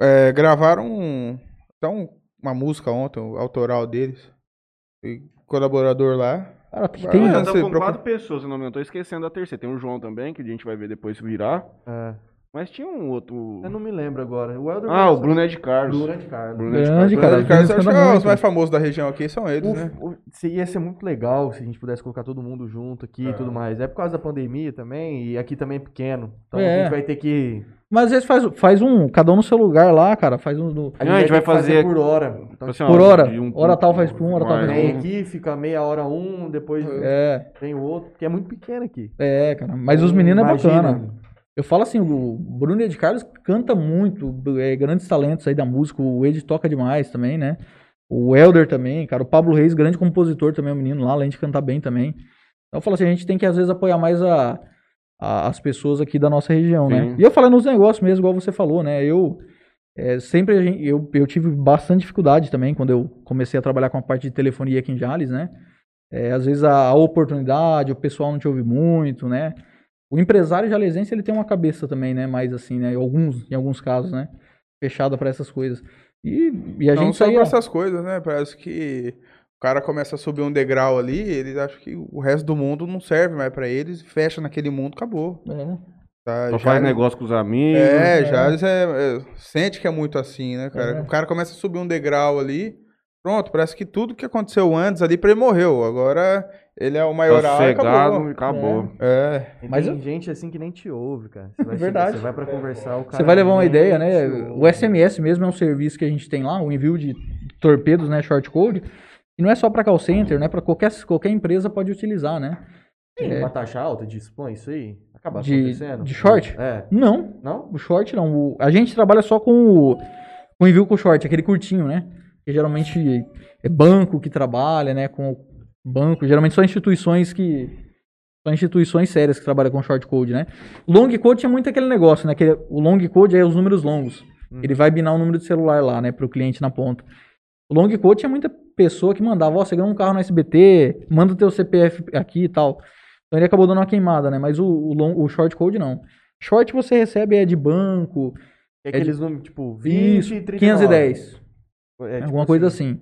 [0.00, 1.38] É, gravaram um,
[1.76, 2.08] então,
[2.42, 4.30] uma música ontem, o autoral deles.
[5.04, 5.20] E
[5.50, 6.46] colaborador lá.
[6.70, 8.72] Cara, tem, estamos sei, com quatro pessoas, se não me engano.
[8.74, 9.60] Tô esquecendo a terceira.
[9.60, 11.66] Tem o João também, que a gente vai ver depois se virar.
[11.84, 12.14] É,
[12.52, 13.60] Mas tinha um outro.
[13.62, 14.58] eu não me lembro agora.
[14.60, 15.96] O Elder Ah, o Bruno é de Carlos.
[15.96, 16.56] Bruno é de Carlos.
[16.56, 17.14] Bruno é de Carlos.
[17.14, 17.20] cara.
[17.20, 19.70] Cara, cara, Vinícius acho que canta é os mais famosos da região aqui são eles,
[19.70, 19.90] O- né?
[20.00, 20.14] o-
[20.48, 23.52] ia ser muito legal se a gente pudesse colocar todo mundo junto aqui e tudo
[23.52, 23.78] mais.
[23.78, 26.32] É por causa da pandemia também, e aqui também é pequeno.
[26.48, 26.74] Então É.
[26.74, 27.64] a gente vai ter que.
[27.88, 30.36] Mas às vezes faz, faz um, cada um no seu lugar lá, cara.
[30.36, 30.70] Faz um.
[30.70, 32.36] no- Não, a gente vai que fazer- por hora.
[32.52, 33.26] Então, Assim, ó, Por hora.
[33.26, 36.04] um- Hora tal faz por um, hora tal faz vem um- aqui, fica meia hora
[36.04, 39.08] um, depois É, vem o outro, porque é muito pequeno aqui.
[39.20, 39.76] é, cara.
[39.76, 41.10] Mas os meninos é imagina, bacana.
[41.56, 46.00] Eu falo assim, o Bruno de Carlos canta muito, é, grandes talentos aí da música.
[46.00, 47.56] O Ed toca demais também, né?
[48.08, 49.22] O Elder também, cara.
[49.22, 52.10] O Pablo Reis, grande compositor também, é um menino lá, além de cantar bem também.
[52.10, 54.60] Então eu falo assim, a gente tem que às vezes apoiar mais a,
[55.20, 57.10] a- as pessoas aqui da nossa região, né?
[57.10, 57.16] Sim.
[57.18, 59.04] E eu falei nos negócios mesmo, igual você falou, né?
[59.04, 59.38] Eu
[59.96, 63.98] é, sempre gente- eu, eu tive bastante dificuldade também quando eu comecei a trabalhar com
[63.98, 65.50] a parte de telefonia aqui em Jales, né?
[66.12, 69.52] É, às vezes a, a oportunidade, o pessoal não te ouve muito, né?
[70.10, 72.26] O empresário jalesense, ele tem uma cabeça também, né?
[72.26, 72.92] Mais assim, né?
[72.92, 74.28] Em alguns, em alguns casos, né?
[74.82, 75.82] Fechada para essas coisas.
[76.24, 78.20] E, e a Não gente só pra essas coisas, né?
[78.20, 79.14] Parece que
[79.56, 82.86] o cara começa a subir um degrau ali, eles acham que o resto do mundo
[82.86, 85.42] não serve mais pra eles, fecha naquele mundo, acabou.
[85.48, 85.78] É.
[86.24, 86.50] Tá?
[86.50, 87.80] Só Já- faz negócio com os amigos.
[87.80, 90.98] É, já eles é, é, sente que é muito assim, né, cara?
[90.98, 91.00] É.
[91.00, 92.76] O cara começa a subir um degrau ali,
[93.22, 95.84] Pronto, parece que tudo que aconteceu antes ali pra ele morreu.
[95.84, 96.48] Agora
[96.78, 98.28] ele é o e Sossegado acabou.
[98.28, 98.92] e acabou.
[98.98, 99.46] É.
[99.62, 101.50] E Mas tem eu- gente assim que nem te ouve, cara.
[101.54, 102.16] Você vai, Verdade.
[102.16, 104.26] Você vai pra conversar, o cara Você vai levar uma ideia, né?
[104.54, 107.14] O SMS mesmo é um serviço que a gente tem lá, o envio de
[107.60, 108.82] torpedos, né, short code.
[109.38, 110.48] E não é só para call center, né?
[110.48, 112.56] Para qualquer, qualquer empresa pode utilizar, né?
[113.18, 113.38] Tem É.
[113.40, 114.96] uma taxa alta de spam, isso aí?
[115.14, 116.04] Acaba De- acontecendo?
[116.04, 116.56] de short?
[116.58, 116.84] É.
[116.90, 117.68] Não, Não?
[117.70, 118.34] o short não.
[118.34, 119.96] O- a gente trabalha só com o,
[120.58, 122.06] com o envio com short, aquele curtinho, né?
[122.44, 123.24] Que geralmente
[123.62, 125.08] é banco que trabalha, né?
[125.08, 125.36] Com
[125.84, 126.26] banco.
[126.26, 127.68] Geralmente são instituições que.
[128.42, 130.46] São instituições sérias que trabalham com short code, né?
[130.88, 132.34] Long code tinha muito aquele negócio, né?
[132.34, 134.24] Que o long code é os números longos.
[134.50, 134.60] Uhum.
[134.62, 136.10] Ele vai binar o número de celular lá, né?
[136.10, 137.04] Para o cliente na ponta.
[137.70, 141.06] O long code tinha muita pessoa que mandava, ó, você ganhou um carro no SBT,
[141.10, 142.80] manda o teu CPF aqui e tal.
[143.26, 144.38] Então ele acabou dando uma queimada, né?
[144.38, 146.00] Mas o, o, long, o short code não.
[146.42, 148.34] Short você recebe é de banco,
[148.82, 150.86] É aqueles números, tipo, 20 isso, e 39.
[150.88, 151.40] 510.
[152.02, 152.98] É, tipo alguma coisa assim.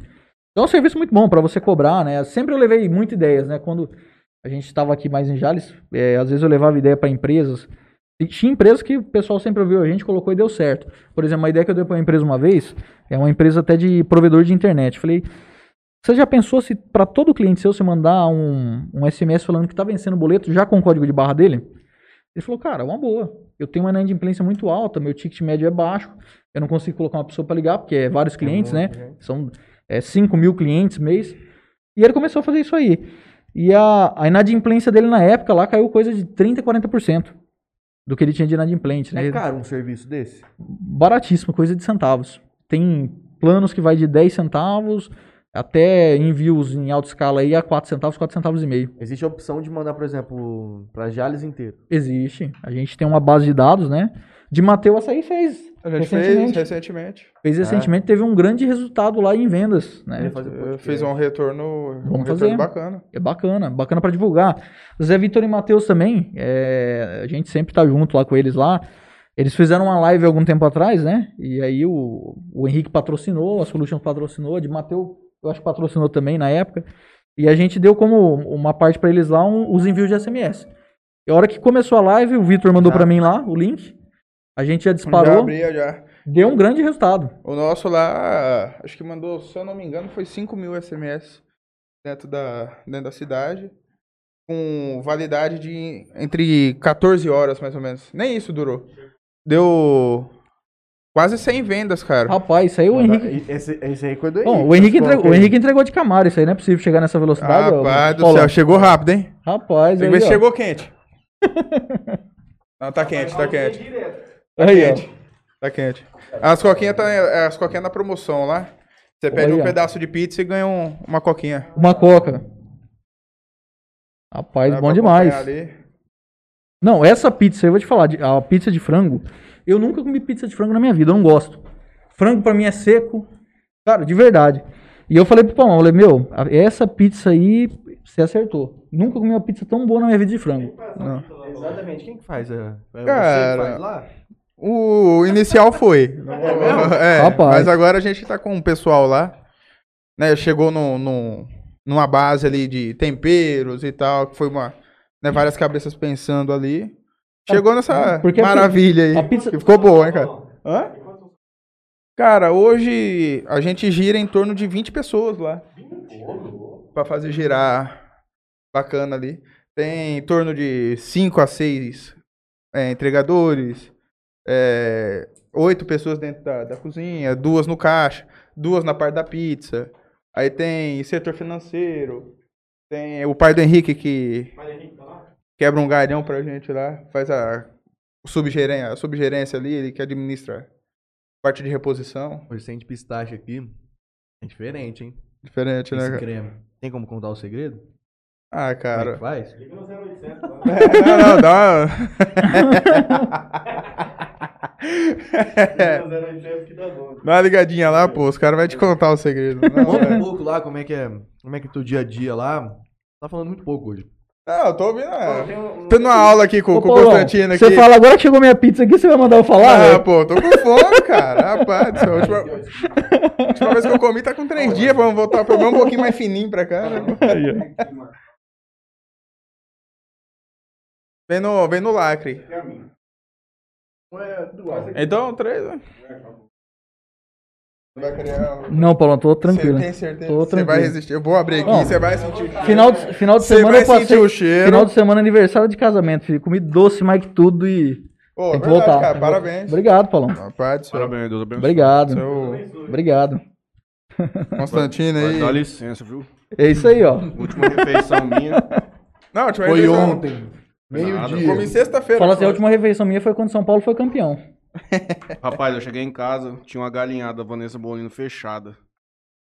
[0.53, 2.22] Então é um serviço muito bom para você cobrar, né?
[2.24, 3.59] Sempre eu levei muitas ideias, né?
[3.59, 3.90] Quando
[4.44, 7.68] a gente estava aqui mais em Jales, é, às vezes eu levava ideia para empresas.
[8.20, 10.90] E tinha empresas que o pessoal sempre ouviu a gente, colocou e deu certo.
[11.14, 12.74] Por exemplo, uma ideia que eu dei para uma empresa uma vez,
[13.09, 14.96] é uma empresa até de provedor de internet.
[14.96, 15.22] Eu Falei,
[16.05, 19.72] você já pensou se para todo cliente seu você mandar um, um SMS falando que
[19.72, 21.64] está vencendo o boleto já com o código de barra dele?
[22.39, 23.36] Ele falou, cara, uma boa.
[23.59, 26.09] Eu tenho uma inadimplência muito alta, meu ticket médio é baixo,
[26.55, 28.91] eu não consigo colocar uma pessoa para ligar, porque é vários clientes, né?
[29.18, 29.51] São
[29.89, 31.34] é, 5 mil clientes mês.
[31.97, 33.09] E ele começou a fazer isso aí.
[33.53, 37.34] E a, a inadimplência dele na época lá caiu coisa de 30%, 40%
[38.07, 39.26] do que ele tinha de inadimplente, né?
[39.26, 40.45] É caro um serviço desse?
[40.57, 42.41] Baratíssimo, coisa de centavos.
[42.68, 45.11] Tem planos que vai de 10 centavos
[45.53, 48.94] até envios em alta escala aí a 4 centavos, 4 centavos e meio.
[49.01, 51.76] Existe a opção de mandar, por exemplo, pra Jales inteiro.
[51.90, 52.53] Existe.
[52.62, 54.11] A gente tem uma base de dados, né?
[54.51, 55.68] De Mateu Açaí fez.
[55.84, 56.59] A gente fez recentemente.
[56.59, 57.26] recentemente.
[57.42, 60.30] Fez recentemente, teve um grande resultado lá em vendas, né?
[60.78, 62.57] Fiz um retorno, um Vamos retorno fazer.
[62.57, 63.03] bacana.
[63.12, 64.57] É bacana, bacana pra divulgar.
[65.03, 68.80] Zé Vitor e Matheus também, é, a gente sempre tá junto lá com eles lá.
[69.36, 71.28] Eles fizeram uma live algum tempo atrás, né?
[71.38, 75.11] E aí o, o Henrique patrocinou, a Solution patrocinou, a de Matheus,
[75.43, 76.84] eu acho que patrocinou também na época.
[77.36, 80.66] E a gente deu como uma parte pra eles lá um- os envios de SMS.
[81.26, 82.99] E a hora que começou a live, o Vitor mandou Já.
[82.99, 83.97] pra mim lá o link.
[84.59, 86.05] A gente já Já disparou, abria já.
[86.26, 87.30] deu um grande resultado.
[87.45, 91.41] O nosso lá, acho que mandou, se eu não me engano, foi 5 mil SMS
[92.05, 93.70] dentro da, dentro da cidade.
[94.49, 98.11] Com validade de entre 14 horas, mais ou menos.
[98.14, 98.86] Nem isso durou.
[99.47, 100.28] Deu
[101.18, 102.28] quase 100 vendas, cara.
[102.28, 103.44] Rapaz, isso aí o Henrique.
[103.50, 104.68] Esse, esse aí foi do Bom, Henrique.
[104.68, 105.36] o Henrique, entregou, o que?
[105.36, 107.74] Henrique entregou de Camaro, isso aí não é possível chegar nessa velocidade.
[107.74, 107.82] ó.
[107.82, 109.32] Rapaz do Paulo, céu, chegou rápido, hein?
[109.44, 110.30] Rapaz, Tem aí, que ver se ó.
[110.30, 110.92] chegou quente.
[112.80, 113.78] Não, tá quente, tá quente.
[114.56, 114.94] Tá Aí, ó.
[114.94, 115.10] quente.
[115.60, 116.06] Tá quente.
[116.40, 118.68] As coquinhas tá, as coquinhas na promoção lá.
[119.20, 119.60] Você pede Olha.
[119.60, 121.66] um pedaço de pizza e ganha um- uma coquinha.
[121.76, 122.44] Uma coca.
[124.32, 125.34] Rapaz, Dá bom demais.
[125.34, 125.74] ali.
[126.83, 129.22] Não, essa pizza, eu vou te falar, de- a pizza de frango,
[129.66, 131.59] eu nunca comi pizza de frango na minha vida, eu não gosto.
[132.16, 133.26] Frango pra mim é seco,
[133.85, 134.62] cara, de verdade.
[135.11, 137.68] E eu falei pro Pão, eu falei, meu, essa pizza aí,
[138.05, 138.87] você acertou.
[138.93, 140.74] Nunca comi uma pizza tão boa na minha vida de frango.
[140.99, 141.22] Não.
[141.49, 142.05] Exatamente.
[142.05, 142.51] Quem que faz?
[142.51, 144.05] É, é Cara, você que faz lá?
[144.57, 146.18] O inicial foi.
[147.01, 147.57] É, Rapaz.
[147.59, 149.35] mas agora a gente tá com o pessoal lá.
[150.18, 151.47] Né, chegou no, no-
[151.87, 154.74] numa base ali de temperos e tal, que foi uma.
[155.22, 156.96] Né, várias cabeças pensando ali.
[157.50, 159.28] Chegou nessa Porque a pi- maravilha aí.
[159.28, 160.28] pizza- Que ficou boa, hein, cara?
[160.64, 160.92] Hã?
[162.16, 165.62] Cara, hoje a gente gira em torno de 20 pessoas lá.
[166.92, 168.22] Pra fazer girar
[168.74, 169.42] bacana ali.
[169.74, 172.14] Tem em torno de 5 a 6
[172.90, 173.92] entregadores,
[174.46, 179.90] é, oito pessoas dentro da, da cozinha, duas no caixa, duas na parte da pizza.
[180.34, 182.36] Aí tem setor financeiro,
[182.89, 184.55] tem o pai do Henrique que
[185.59, 187.68] quebra um galhão pra gente lá, faz a,
[188.24, 190.70] o subgerência, a subgerência ali, ele que administra
[191.43, 192.47] parte de reposição.
[192.64, 193.70] Tem de pistache aqui.
[194.43, 195.14] É diferente, hein?
[195.43, 196.20] Diferente, né, Esse cara?
[196.20, 196.51] creme.
[196.80, 197.82] Tem como contar o segredo?
[198.51, 199.18] Ah, Como é que cara.
[199.18, 199.55] faz?
[199.68, 201.86] não, não, dá uma...
[207.24, 209.61] Dá uma ligadinha lá, pô, os caras vão te contar o segredo.
[209.70, 210.16] Conta é.
[210.16, 211.11] um pouco lá como é que é.
[211.49, 212.76] Como é que é teu dia a dia lá.
[213.22, 214.07] Tá falando muito pouco hoje.
[214.46, 215.09] Não, eu tô ouvindo.
[215.09, 215.46] É.
[215.88, 217.64] Tendo uma aula aqui com, Ô, com o Constantino aqui.
[217.64, 219.94] Você fala agora que chegou minha pizza aqui, você vai mandar eu falar?
[219.94, 221.57] Ah, pô, tô com fome, cara.
[221.57, 222.36] Rapaz, a última,
[223.40, 224.94] a última vez que eu comi tá com três dias.
[224.94, 226.90] Vamos voltar pra um pouquinho mais fininho pra cá.
[226.90, 227.01] Né?
[231.30, 232.44] Vem no, vem no lacre.
[234.96, 235.80] Então, três, né?
[237.97, 238.12] Vai.
[238.70, 239.78] Não, Paulão, tô tranquilo.
[239.78, 240.30] Você tem certeza?
[240.32, 241.12] Tô Você vai resistir.
[241.14, 242.64] Eu vou abrir aqui, você vai sentir o cheiro.
[242.64, 244.07] Final de, final de semana vai eu passei.
[244.07, 244.64] sentir o cheiro.
[244.66, 246.41] Final de semana aniversário de casamento, filho.
[246.41, 247.97] Comi doce mais que tudo e.
[248.36, 249.01] Pô, tem que verdade, voltar.
[249.01, 249.18] cara.
[249.18, 249.68] Parabéns.
[249.72, 250.28] Obrigado, Paulão.
[250.28, 250.89] Rapaz.
[250.91, 251.59] Parabéns, Deus abençoe.
[251.59, 252.12] Obrigado.
[252.12, 253.41] Seu Obrigado.
[254.57, 255.41] Constantino aí.
[255.41, 256.24] Dá licença, viu?
[256.57, 257.14] É isso aí, ó.
[257.36, 258.62] Última refeição minha.
[259.34, 260.30] Não, última Foi eu- ontem.
[260.30, 261.47] Eu Meio-dia.
[261.49, 262.18] comi sexta-feira.
[262.20, 264.39] Fala assim, a última refeição minha foi quando São Paulo foi campeão.
[265.43, 268.76] Rapaz, eu cheguei em casa, tinha uma galinhada da Vanessa Bolino fechada.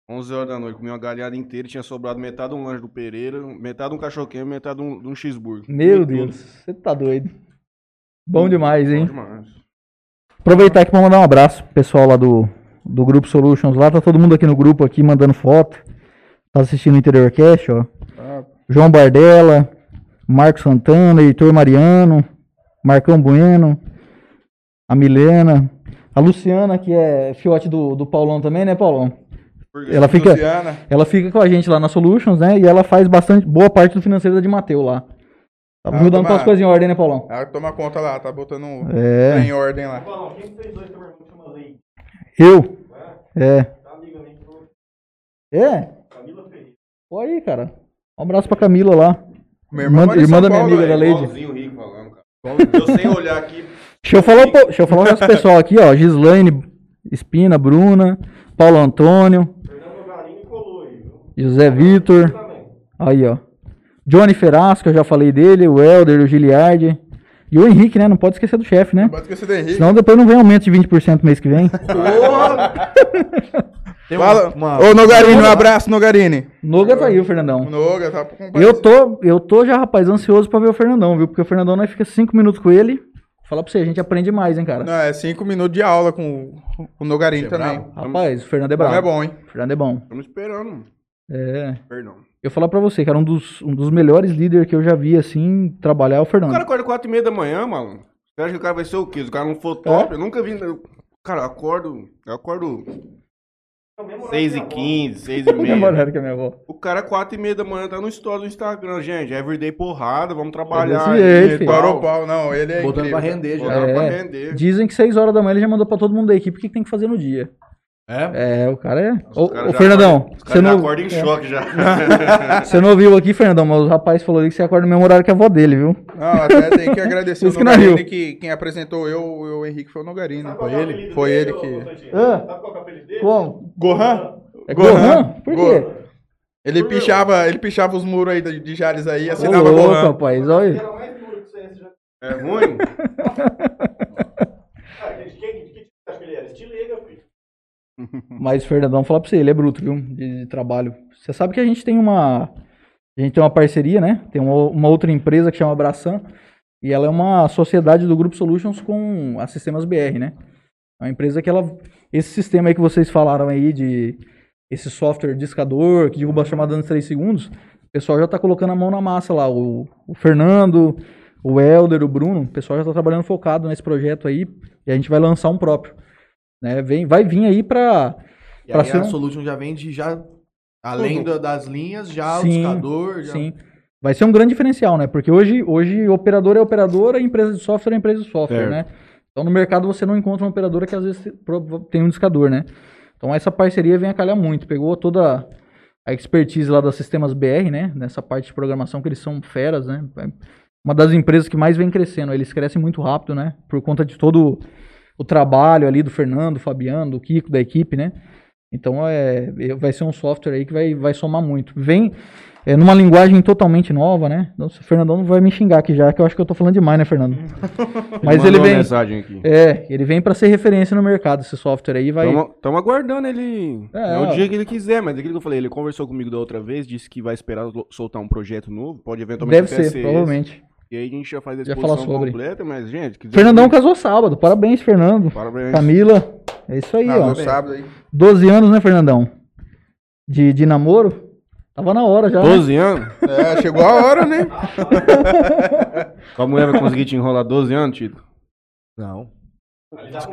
[0.09, 2.89] 11 horas da noite, comi uma galinhada inteira, tinha sobrado metade de um lanche do
[2.89, 5.65] Pereira, metade de um cachorro-quente, metade de um, de um cheeseburger.
[5.69, 7.31] Meu Comi Deus, você tá doido.
[8.27, 9.07] Bom demais, hein?
[9.07, 9.47] Bom demais.
[10.39, 12.47] Aproveitar aqui pra mandar um abraço pro pessoal lá do,
[12.85, 13.91] do Grupo Solutions lá.
[13.91, 15.83] Tá todo mundo aqui no grupo aqui mandando foto.
[16.53, 17.87] Tá assistindo o Interior Cast, ó.
[18.19, 19.71] Ah, João Bardella,
[20.29, 22.23] Marcos Santana, Heitor Mariano,
[22.85, 23.81] Marcão Bueno,
[24.89, 25.71] a Milena,
[26.15, 29.13] a Luciana, que é fiote do, do Paulão também, né, Paulão?
[29.91, 30.77] Ela fica, Luciana.
[30.89, 32.59] ela fica com a gente lá na Solutions, né?
[32.59, 35.01] E ela faz bastante, boa parte do financeiro da de Mateu lá.
[35.83, 37.27] Tá Ah, ajudando com toma- as coisas em ordem, né, Paulão?
[37.29, 38.65] Ela toma conta lá, tá botando
[38.97, 39.41] É.
[39.41, 40.03] em ordem lá.
[42.39, 42.79] Eu?
[43.37, 43.67] É.
[45.53, 45.89] É?
[47.11, 47.73] Pô aí, cara.
[48.19, 49.25] Um abraço pra Camila lá.
[49.71, 50.95] Minha Irmã- irmã São da minha Paulo, amiga da.
[50.95, 51.19] Leide.
[51.19, 52.25] Igualzinho o Rico falando, cara.
[52.73, 53.65] Eu sem olhar aqui.
[54.05, 55.95] Deixa eu falar, um po- deixa eu falar com esse pessoal aqui, ó.
[55.95, 56.63] Gislaine,
[57.11, 58.19] Espina, Bruna,
[58.57, 59.49] Paulo Antônio,
[61.37, 62.33] José Vitor.
[62.99, 63.39] Aí, ó.
[64.07, 66.99] Johnny que eu já falei dele, o Helder, o Giliardi.
[67.51, 68.07] E o Henrique, né?
[68.09, 69.03] Não pode esquecer do chefe, né?
[69.03, 69.75] Não pode esquecer do Henrique.
[69.75, 71.71] Senão depois não vem aumento de 20% mês que vem.
[74.09, 74.53] Tem Fala.
[74.55, 76.47] uma- Ô, Nogarini, um abraço, Nogarini.
[76.63, 77.65] Noga tá aí, o O Fernandão.
[77.71, 78.51] Noga, tá pra.
[78.61, 81.27] Eu tô, eu tô já, rapaz, ansioso pra ver o Fernandão, viu?
[81.27, 83.01] Porque o Fernandão nós fica cinco minutos com ele.
[83.45, 84.85] Falar pra você, a gente aprende mais, hein, cara.
[84.85, 87.79] Não, é cinco minutos de aula com o- o Nogarini Você é também.
[87.81, 87.93] bravo?
[87.95, 88.95] Rapaz, o Fernando é Não brabo.
[88.97, 89.31] é bom, hein?
[89.47, 89.99] O Fernando é bom.
[90.03, 90.85] Estamos esperando.
[91.31, 91.77] É.
[91.89, 92.17] Perdão.
[92.43, 95.17] Eu falar pra você, cara, um dos, um dos melhores líderes que eu já vi,
[95.17, 96.53] assim, trabalhar é o O Fernando.
[96.53, 98.01] cara acorda 4 e meia da manhã, mano.
[98.35, 99.23] Você acha que o cara vai ser o quê?
[99.23, 100.53] Se o cara não for top, eu nunca vi.
[100.61, 100.83] eu-
[101.23, 102.09] Cara, eu acordo.
[102.27, 102.85] Eu acordo.
[104.31, 105.87] 6 e 15, 6 e O mesmo meia.
[105.87, 106.53] horário que a minha avó.
[106.67, 109.33] O cara, 4 e meia da manhã, tá no story do Instagram, gente.
[109.33, 111.17] Everyday porrada, vamos trabalhar.
[111.17, 111.59] e filho.
[111.67, 111.75] tal.
[111.77, 112.53] Parou o pau, não.
[112.53, 113.21] Ele é Botando incrível.
[113.21, 113.73] pra render já.
[113.73, 113.95] É.
[113.95, 114.55] pra render.
[114.55, 116.61] Dizem que 6 horas da manhã ele já mandou pra todo mundo da equipe o
[116.61, 117.49] que que tem que fazer no dia.
[118.11, 118.65] É?
[118.65, 119.13] É, o cara é.
[119.31, 121.11] Os Ô, caras ô, já Fernandão, Os você não, acordam em é.
[121.11, 121.65] choque já.
[122.65, 125.05] você não ouviu aqui, Fernandão, mas o rapaz falou ali que você acorda no mesmo
[125.05, 125.97] horário que a avó dele, viu?
[126.17, 128.07] Não, até tem que agradecer o que Nogarini, riu.
[128.07, 130.51] que quem apresentou eu e o Henrique foi o Nogarini.
[130.57, 131.11] Foi ele?
[131.13, 132.11] Foi ele que...
[132.13, 132.47] Hã?
[133.21, 133.73] Como?
[133.77, 134.39] Gohan?
[134.69, 135.25] É Gohan?
[135.45, 135.81] Por quê?
[135.81, 135.95] Gohan.
[136.65, 140.03] Ele pichava, ele pichava os muros aí de, de Jales aí, Ô, assinava louco, Gohan.
[140.03, 140.83] rapaz, olha.
[142.23, 142.79] É ruim?
[148.29, 149.95] Mas o Fernandão, falar pra você, ele é bruto, viu?
[150.01, 150.95] De, de trabalho.
[151.17, 152.51] Você sabe que a gente tem uma.
[153.17, 154.23] A gente tem uma parceria, né?
[154.33, 156.21] Tem uma, outra empresa que chama Abraçan.
[156.83, 160.35] E ela é uma sociedade do Grupo Solutions com a Sistemas BR, né?
[161.01, 161.79] É uma empresa que ela.
[162.13, 164.19] Esse sistema aí que vocês falaram aí de.
[164.71, 167.47] Esse software discador que derruba a chamada nos 3 segundos.
[167.47, 169.49] O pessoal já tá colocando a mão na massa lá.
[169.49, 170.97] O, o Fernando,
[171.43, 172.43] o Helder, o Bruno.
[172.43, 174.47] O pessoal já tá trabalhando focado nesse projeto aí.
[174.87, 175.95] E a gente vai lançar um próprio.
[176.61, 176.83] Né?
[176.83, 178.17] Vem, vai vir aí pra.
[178.67, 180.23] E aí a Solution já vende já,
[180.85, 183.33] além da- das linhas, já Sim, o discador, já...
[183.33, 183.53] Sim.
[184.03, 185.07] Vai ser um grande diferencial, né?
[185.07, 188.71] Porque hoje, hoje operador é operadora, empresa de software é empresa de software, Certo.
[188.71, 188.85] né?
[189.33, 191.33] Então no mercado você não encontra uma operadora que às vezes
[191.91, 192.65] tem um discador, né?
[193.17, 194.67] Então essa parceria vem a calhar muito.
[194.67, 195.49] Pegou toda
[196.07, 197.91] a expertise lá das sistemas BR, né?
[197.95, 200.05] Nessa parte de programação que eles são feras, né?
[200.19, 200.27] É
[200.85, 202.35] Uma das empresas que mais vem crescendo.
[202.35, 203.55] Eles crescem muito rápido, né?
[203.69, 204.61] Por conta de todo
[205.17, 208.13] o trabalho ali do Fernando, do Fabiano, do Kiko, da equipe, né?
[208.75, 211.73] Então é, é- vai ser um software aí que vai, vai somar muito.
[211.77, 212.13] Vem
[212.67, 214.51] é, numa linguagem totalmente nova, né?
[214.57, 216.55] Nossa, o Fernandão não vai me xingar aqui já, que eu acho que eu tô
[216.55, 217.37] falando demais, né, Fernando?
[218.23, 218.77] Mas ele uma vem.
[218.77, 219.39] mensagem aqui.
[219.45, 222.29] É, ele vem pra ser referência no mercado, esse software aí vai.
[222.29, 223.87] Estamos aguardando ele.
[223.93, 224.25] É, É, ó.
[224.31, 226.59] o dia que ele quiser, mas aquilo que eu falei, ele conversou comigo da outra
[226.61, 230.03] vez, disse que vai esperar soltar um projeto novo, pode eventualmente Deve ser, esse.
[230.91, 232.31] E aí a gente já faz a Já exposição fala sobre.
[232.31, 233.19] completa, mas, gente...
[233.19, 235.31] quiser- Fernandão casou sábado, parabéns, Fernando.
[235.31, 235.73] Parabéns.
[235.73, 237.35] Camila, é isso aí, Ah, ó.
[237.35, 237.85] sábado aí.
[238.13, 239.29] 12 anos, né, Fernandão?
[240.29, 241.23] De, de namoro?
[241.75, 242.41] Tava na hora já.
[242.41, 242.49] né?
[242.49, 243.09] 12 anos?
[243.23, 244.47] É, chegou a hora, né?
[246.39, 248.23] A mulher vai conseguir te enrolar 12 anos, Tito?
[248.97, 249.29] Não.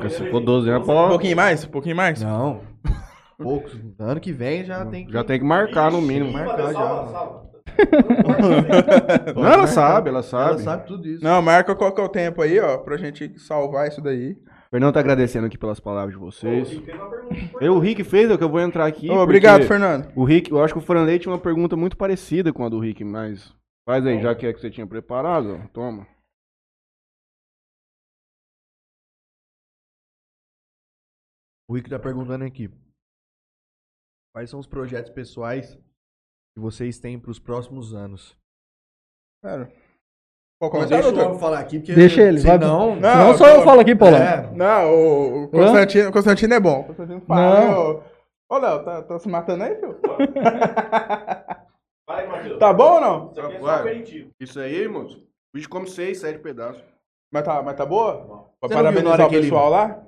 [0.09, 1.63] Se for 12 anos, Um pô, pouquinho mais?
[1.65, 2.21] Um pouquinho mais?
[2.21, 2.61] Não.
[3.41, 3.75] Poucos.
[3.99, 6.31] Ano que vem já tem que já tem que marcar no mínimo.
[6.31, 7.41] marcar já.
[9.35, 10.51] Não, ela sabe, ela sabe.
[10.51, 11.23] Ela sabe tudo isso.
[11.23, 14.37] Não, marca qual que é o tempo aí, ó, pra gente salvar isso daí.
[14.69, 16.69] Fernando tá agradecendo aqui pelas palavras de vocês.
[17.59, 19.09] Eu, o Rick fez, é o que eu vou entrar aqui.
[19.09, 20.09] Ô, obrigado, Fernando.
[20.15, 22.79] O Rick, eu acho que o Franley tinha uma pergunta muito parecida com a do
[22.79, 23.53] Rick, mas
[23.85, 26.07] faz aí, já que é que você tinha preparado, ó, toma.
[31.69, 32.69] O Rick tá perguntando aqui.
[34.33, 35.77] Quais são os projetos pessoais
[36.53, 38.37] que vocês têm pros próximos anos?
[39.43, 39.71] Cara,
[40.59, 41.27] pode começar, deixa doutor?
[41.27, 42.57] homem falar aqui, porque Deixa ele, vai.
[42.57, 44.21] Não, Senão só eu falo aqui, Paulão.
[44.21, 46.81] É, Não, o, o Constantino, o Constantino é bom.
[46.81, 47.65] O Constantino fala.
[47.65, 48.03] Não.
[48.49, 49.97] Ô, Léo, tá, tá se matando aí, filho?
[52.59, 53.33] Tá bom ou não?
[53.61, 54.03] Vai.
[54.39, 55.17] Isso aí, moço.
[55.17, 56.83] O bicho come seis, sete pedaços.
[57.31, 58.51] Mas tá, mas tá boa?
[58.59, 60.03] Pra não viu na parabenizar o pessoal lá?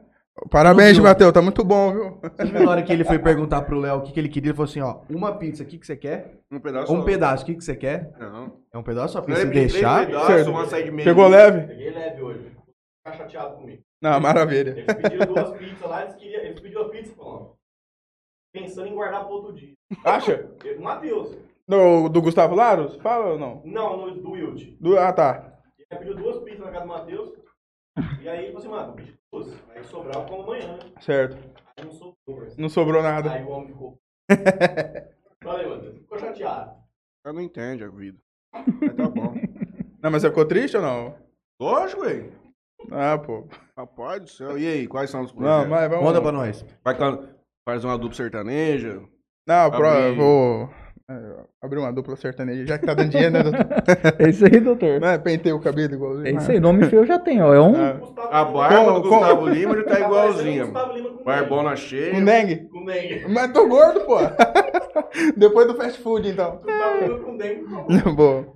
[0.49, 0.97] Parabéns?
[0.97, 2.19] Matheus, tá muito bom, viu?
[2.21, 4.55] Você na hora que ele foi perguntar pro Léo o que, que ele queria, ele
[4.57, 6.39] falou assim, ó, uma pizza, o que, que você quer?
[6.51, 7.03] Um pedaço Um só.
[7.03, 8.11] pedaço, o que, que você quer?
[8.19, 8.57] Não.
[8.73, 10.25] É um pedaço só, porque Não, se ele pediu deixar...
[10.25, 10.49] Certo.
[10.49, 11.07] uma açaí de meio.
[11.07, 11.67] Chegou leve?
[11.67, 12.51] Peguei leve hoje.
[13.05, 13.83] Ficar chateado comigo.
[14.01, 14.71] Não, maravilha.
[14.71, 17.51] Eles pediram duas pizzas lá, eles, queriam, eles pediram a pizza falando.
[18.53, 19.73] Pensando em guardar pro outro dia.
[20.03, 20.49] Acha?
[20.63, 21.37] Eu- Matheus.
[21.67, 22.95] Do, do Gustavo Laros?
[22.97, 23.61] Fala ou não?
[23.63, 24.77] Não, no, do Wild.
[24.81, 25.53] Do, ah, tá.
[25.79, 27.29] Ele pediu duas pizzas na casa do Matheus.
[28.21, 29.69] E aí ele falou assim, mano, eu pedi duas.
[29.69, 30.79] Aí sobrar eu como amanhã, né?
[31.01, 31.37] Certo.
[31.77, 32.61] Aí não sobrou, parceiro.
[32.61, 33.31] Não sobrou nada.
[33.31, 33.99] Aí o homem ficou.
[35.43, 35.97] Falei, Matheus.
[35.99, 36.71] Ficou chateado.
[37.25, 38.17] Eu não entende a vida.
[38.53, 39.33] Mas tá bom.
[40.01, 41.15] Não, mas você ficou triste ou não?
[41.59, 42.33] Lógico, velho.
[42.91, 43.47] Ah, pô.
[43.77, 44.57] Rapaz do céu.
[44.57, 45.69] E aí, quais são os Não, projetos?
[45.69, 46.05] mas vamos.
[46.05, 46.65] Conta pra nós.
[46.83, 46.95] Vai
[47.65, 49.01] faz uma dupla sertaneja?
[49.47, 50.69] Não, pro, eu vou
[51.09, 53.65] é, abrir uma dupla sertaneja, já que tá dando dinheiro, né, doutor?
[54.19, 54.99] É isso aí, doutor.
[55.01, 56.27] Não é penteio o cabelo igualzinho.
[56.27, 57.53] É isso aí, nome feio eu já tenho, ó.
[57.53, 57.75] É um.
[58.31, 60.63] A barba Com- do com- Gustavo Lima já tá igualzinha.
[60.65, 62.15] Gustavo Lima com Barbona cheia.
[62.15, 62.67] Um dengue?
[62.69, 63.27] Com dengue.
[63.27, 64.17] Mas tô gordo, pô.
[65.37, 66.57] Depois do fast food, então.
[66.57, 67.65] Gustavo Lima com dengue.
[68.15, 68.53] Boa.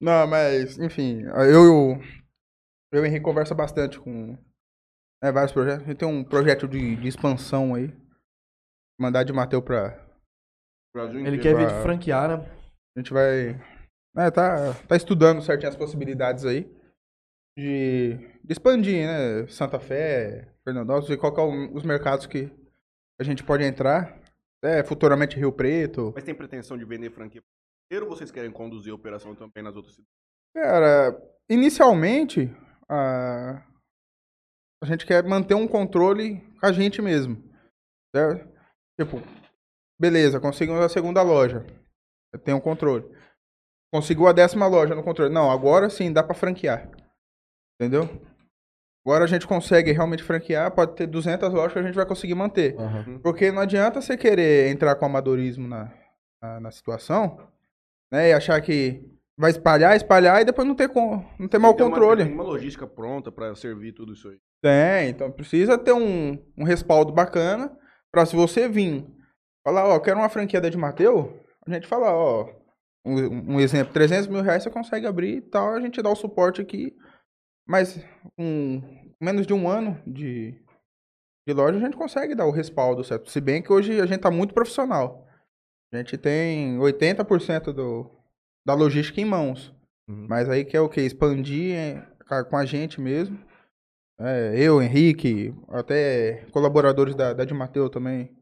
[0.00, 2.00] Não, mas, enfim, eu, eu
[2.94, 4.36] e o Henrique conversa bastante com
[5.22, 5.84] né, vários projetos.
[5.84, 7.92] A gente tem um projeto de, de expansão aí.
[9.00, 10.07] Mandar de Mateu pra.
[10.98, 11.42] Brasil Ele inteiro.
[11.42, 12.50] quer vir de franquear, né?
[12.96, 13.54] A gente vai.
[14.14, 16.68] né, tá, tá estudando certinho as possibilidades aí.
[17.56, 19.46] De, de expandir, né?
[19.48, 22.50] Santa Fé, Fernandópolis, ver qual que é o- os mercados que
[23.20, 24.16] a gente pode entrar.
[24.62, 26.12] É, futuramente Rio Preto.
[26.14, 27.40] Mas tem pretensão de vender franquia
[27.88, 30.12] primeiro ou vocês querem conduzir a operação também nas outras cidades?
[30.54, 31.16] Cara,
[31.48, 32.50] inicialmente,
[32.88, 33.62] a,
[34.82, 37.42] a gente quer manter um controle com a gente mesmo.
[38.14, 38.48] Certo?
[39.00, 39.18] Tipo,
[40.00, 41.64] beleza, conseguimos a segunda loja.
[42.32, 43.04] Eu tenho um controle.
[43.92, 45.32] Conseguiu a décima loja no controle.
[45.32, 46.90] Não, agora sim dá pra franquear.
[47.80, 48.08] Entendeu?
[49.06, 52.34] Agora a gente consegue realmente franquear, pode ter 200 lojas que a gente vai conseguir
[52.34, 52.76] manter.
[53.22, 55.90] Porque não adianta você querer entrar com amadorismo na,
[56.42, 57.48] na, na situação,
[58.12, 58.28] né?
[58.28, 59.02] E achar que
[59.38, 62.24] vai espalhar, espalhar e depois não ter, com, não ter mau Tem uma- controle.
[62.24, 64.36] Tem uma logística pronta pra servir tudo isso aí.
[64.62, 67.74] Tem, então precisa ter um, um respaldo bacana
[68.12, 69.06] pra se você vir
[69.64, 72.48] falar, ó, quero uma franquia da de Mateu, a gente fala, ó,
[73.04, 76.16] um, um exemplo, 300 mil reais você consegue abrir e tal, a gente dá o
[76.16, 76.96] suporte aqui,
[77.66, 77.98] mas
[78.36, 78.82] com
[79.20, 80.54] menos de um ano de,
[81.46, 83.30] de loja a gente consegue dar o respaldo, certo?
[83.30, 85.26] Se bem que hoje a gente tá muito profissional.
[85.92, 88.10] A gente tem 80% do,
[88.66, 89.74] da logística em mãos.
[90.08, 90.26] Uhum.
[90.28, 91.02] Mas aí quer o quê?
[91.02, 92.06] Expandir é,
[92.44, 93.38] com a gente mesmo.
[94.20, 98.36] É, eu, Henrique, até colaboradores da, da de Mateu também.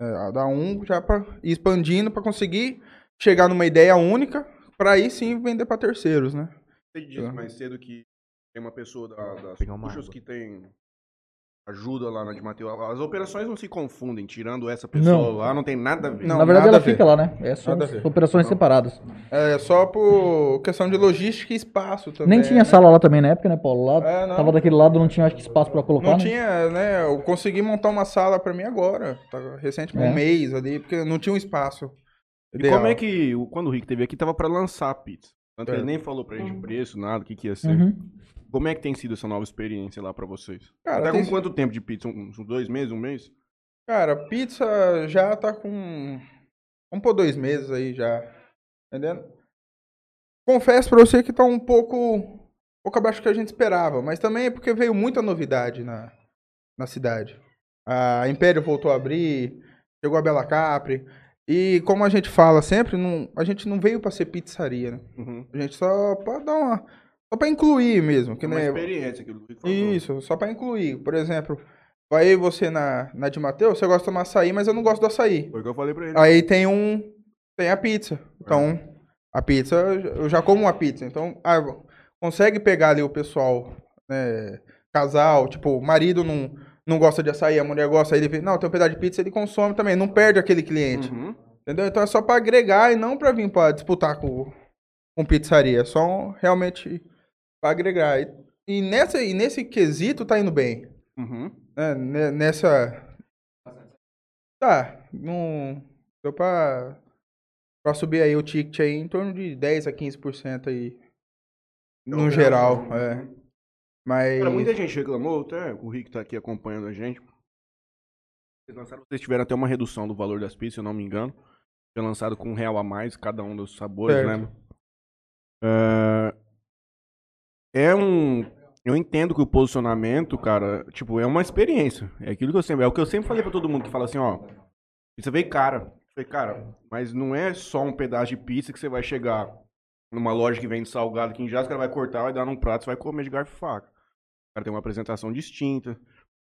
[0.00, 2.82] É, a da um já para ir expandindo para conseguir
[3.20, 4.44] chegar numa ideia única
[4.76, 6.48] para aí sim vender para terceiros, né?
[6.92, 7.32] Você disse Uhum.
[7.32, 8.04] mais cedo que
[8.52, 10.68] tem uma pessoa da, das puxas que tem
[11.66, 12.70] ajuda lá na de Mateus.
[12.92, 15.36] As operações não se confundem, tirando essa pessoa Não.
[15.38, 16.26] lá, não tem nada a ver.
[16.26, 17.32] Não, Na verdade, ela fica lá, né?
[17.40, 17.72] É só
[18.04, 18.50] operações Não.
[18.50, 19.00] separadas.
[19.30, 22.38] É só por questão de logística e espaço também.
[22.38, 22.64] Nem tinha né?
[22.64, 23.86] sala lá também na época, né, Paulo?
[23.86, 24.36] Lá É, não.
[24.36, 26.08] tava daquele lado, não tinha acho que espaço pra colocar.
[26.10, 26.22] Não né?
[26.24, 27.04] tinha, né?
[27.04, 30.10] Eu consegui montar uma sala para mim agora, tá, recentemente, É.
[30.10, 31.90] um mês ali, porque não tinha um espaço.
[32.52, 32.74] E ideal.
[32.76, 35.30] como é que, quando o Rick teve aqui, tava pra lançar a pizza.
[35.56, 35.76] Tanto que É.
[35.76, 37.68] ele nem falou pra gente preço, nada, o que, que ia ser.
[37.70, 38.10] Uhum.
[38.50, 40.72] Como é que tem sido essa nova experiência lá pra vocês?
[40.84, 42.08] Cara, tá tem- com quanto tempo de pizza?
[42.08, 43.32] Uns uns dois meses, um mês?
[43.88, 46.18] Cara, pizza já tá com.
[46.92, 48.22] Vamos por dois meses aí já.
[48.92, 49.24] Entendendo?
[50.46, 52.16] Confesso pra você que tá um pouco.
[52.16, 52.38] Um
[52.84, 54.02] pouco abaixo do que a gente esperava.
[54.02, 56.12] Mas também é porque veio muita novidade na,
[56.78, 57.40] na cidade.
[57.86, 59.62] A Império voltou a abrir,
[60.04, 61.04] chegou a Bela Capri.
[61.46, 65.00] E como a gente fala sempre, não, a gente não veio pra ser pizzaria, né?
[65.16, 65.46] Uhum.
[65.52, 66.84] A gente só pra dar uma.
[67.32, 68.36] Só pra incluir mesmo.
[68.36, 70.96] Que uma nem, experiência, aquilo que isso, só pra incluir.
[70.98, 71.60] Por exemplo,
[72.10, 74.82] vai aí você na, na de Mateus, você gosta de tomar açaí, mas eu não
[74.82, 75.50] gosto do açaí.
[75.50, 76.18] Foi o que eu falei pra ele.
[76.18, 77.02] Aí tem um.
[77.58, 78.18] Tem a pizza.
[78.40, 78.78] Então,
[79.32, 79.76] a pizza,
[80.16, 81.04] eu já como uma pizza.
[81.04, 81.62] Então, ah,
[82.22, 83.76] consegue pegar ali o pessoal
[84.08, 84.60] né,
[84.92, 86.54] casal, tipo, marido não,
[86.86, 88.98] não gosta de açaí, a mulher gosta, aí ele vê, não, tem um pedaço de
[88.98, 91.10] pizza, ele consome também, não perde aquele cliente.
[91.10, 91.34] Uhum.
[91.62, 91.86] Entendeu?
[91.86, 94.52] Então é só pra agregar e não pra vir pra disputar com,
[95.16, 95.80] com pizzaria.
[95.80, 97.00] É só realmente
[97.62, 98.20] pra agregar.
[98.20, 98.28] E,
[98.68, 100.86] e nessa, e nesse quesito tá indo bem.
[101.18, 101.50] Uhum.
[101.74, 101.94] né?
[101.94, 103.02] Ne- Nessa.
[104.60, 105.82] Tá, não.
[106.22, 106.96] Deu pra.
[107.82, 110.98] Pra subir aí o ticket aí em torno de 10 a 15% aí.
[112.06, 113.26] No geral, é.
[114.06, 114.38] Mas.
[114.38, 117.20] Cara, muita gente reclamou, até o Rick tá aqui acompanhando a gente.
[117.20, 121.02] Vocês lançaram, vocês tiveram até uma redução do valor das pizzas, se eu não me
[121.02, 121.34] engano.
[121.96, 124.42] Foi lançado com um real a mais, cada um dos sabores, Certo.
[124.42, 124.52] né?
[125.62, 126.34] É,
[127.88, 128.44] é um.
[128.84, 132.10] Eu entendo que o posicionamento, cara, tipo, é uma experiência.
[132.20, 132.84] É aquilo que eu sempre.
[132.84, 134.40] É o que eu sempre falei pra todo mundo que fala assim, ó.
[135.16, 135.92] Pizza veio cara.
[136.14, 139.52] Falei, cara, mas não é só um pedaço de pizza que você vai chegar
[140.12, 142.90] numa loja que vende salgado aqui em cara vai cortar, vai dar num prato, você
[142.90, 143.93] vai comer de garfo e faca.
[144.54, 145.98] O cara tem uma apresentação distinta.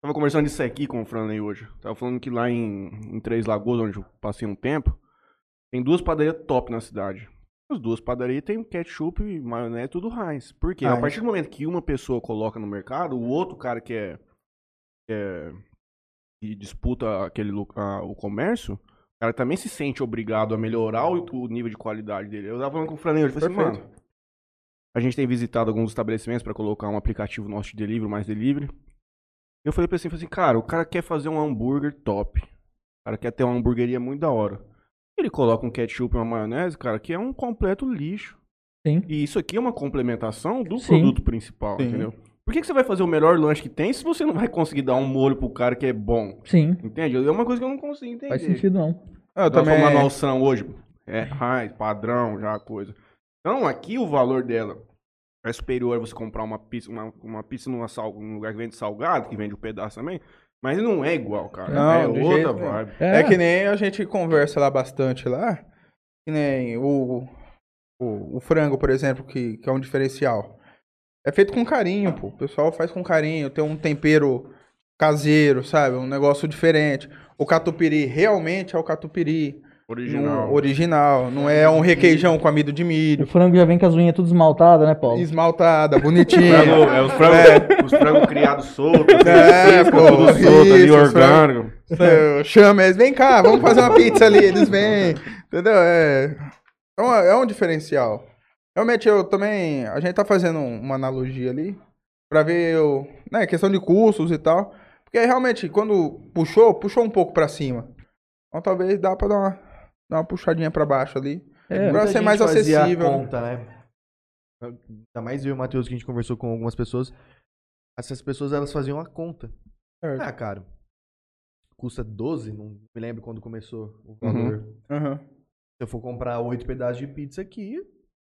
[0.03, 1.67] Tava conversando isso aqui com o Franley hoje.
[1.81, 4.95] Tava falando que lá em, em Três Lagoas, onde eu passei um tempo,
[5.73, 7.27] tem duas padarias top na cidade.
[7.71, 10.51] As duas padarias tem ketchup, maionese, tudo Heinz.
[10.51, 10.85] Por quê?
[10.85, 14.17] A partir do momento que uma pessoa coloca no mercado, o outro cara que é,
[15.09, 15.51] que, é-
[16.41, 21.25] que disputa aquele a- o comércio, o cara também se sente obrigado a melhorar o,
[21.33, 22.47] o nível de qualidade dele.
[22.47, 23.91] Eu tava falando com o Franley hoje, eu falei assim, mano,
[24.97, 28.67] a gente tem visitado alguns estabelecimentos para colocar um aplicativo nosso de delivery, mais delivery.
[29.63, 32.41] Eu falei pra ele falei assim, cara, o cara quer fazer um hambúrguer top.
[32.41, 32.45] O
[33.05, 34.59] cara quer ter uma hamburgueria muito da hora.
[35.15, 38.39] Ele coloca um ketchup e uma maionese, cara, que é um completo lixo.
[38.87, 39.03] Sim.
[39.07, 40.87] E isso aqui é uma complementação do Sim.
[40.87, 41.89] produto principal, Sim.
[41.89, 42.13] entendeu?
[42.43, 44.47] Por que, que você vai fazer o melhor lanche que tem se você não vai
[44.47, 46.41] conseguir dar um molho pro cara que é bom?
[46.43, 46.75] Sim.
[46.83, 47.17] Entende?
[47.17, 48.29] É uma coisa que eu não consigo entender.
[48.29, 48.99] Faz sentido não.
[49.35, 49.77] Eu Nós também.
[49.77, 50.65] fomos na noção hoje.
[51.05, 52.95] É high, padrão, já a coisa.
[53.41, 54.86] Então, aqui o valor dela
[55.47, 58.75] é superior você comprar uma pizza, uma, uma pizza numa sal, num lugar que vende
[58.75, 60.21] salgado, que vende um pedaço também.
[60.61, 61.73] Mas não é igual, cara.
[61.73, 62.91] Não, é outra jeito vibe.
[62.99, 65.55] É que nem a gente conversa lá bastante lá.
[66.25, 67.27] Que nem o,
[68.01, 70.59] o, o frango, por exemplo, que, que é um diferencial.
[71.25, 72.27] É feito com carinho, pô.
[72.27, 74.51] O pessoal faz com carinho, tem um tempero
[74.97, 75.95] caseiro, sabe?
[75.95, 77.09] Um negócio diferente.
[77.37, 80.47] O catupiry realmente é o catupiry Original.
[80.47, 81.31] no- original.
[81.31, 83.25] Não é um requeijão com amido de O milho.
[83.27, 85.19] frango já vem com as unhas tudo esmaltadas, né, Paulo?
[85.21, 86.55] Esmaltada, Frango- bonitinha.
[86.57, 90.93] é os frangos os frangos criados soltos, assim, É, cisca, pô, tudo solto ali, isso,
[90.93, 91.71] orgânico.
[91.89, 94.39] Eu chamo eles, vem cá, vamos fazer uma pizza ali.
[94.43, 95.15] Eles vêm,
[95.47, 95.73] entendeu?
[95.75, 96.35] É,
[96.99, 98.25] é, uma- é um diferencial.
[98.75, 99.87] Realmente, eu também.
[99.87, 101.77] A gente tá fazendo uma analogia ali
[102.29, 104.73] pra ver o, né, questão de custos e tal.
[105.05, 107.87] Porque realmente, quando puxou, puxou um pouco pra cima.
[108.49, 109.59] Então talvez dá pra dar uma,
[110.09, 111.43] dar uma puxadinha pra baixo ali.
[111.69, 113.09] É, Pra ser mais acessível.
[113.11, 113.17] né?
[113.17, 113.87] conta, né?
[114.61, 117.11] Ainda mais eu e o Matheus que a gente conversou com algumas pessoas.
[117.99, 119.51] Essas pessoas elas faziam a conta.
[120.03, 120.21] Certo.
[120.21, 120.65] Ah, cara.
[121.75, 124.33] Custa 12, não me lembro quando começou o Uhum.
[124.33, 124.73] valor.
[124.89, 125.17] Aham.
[125.17, 127.77] Se eu for comprar 8 pedaços de pizza aqui,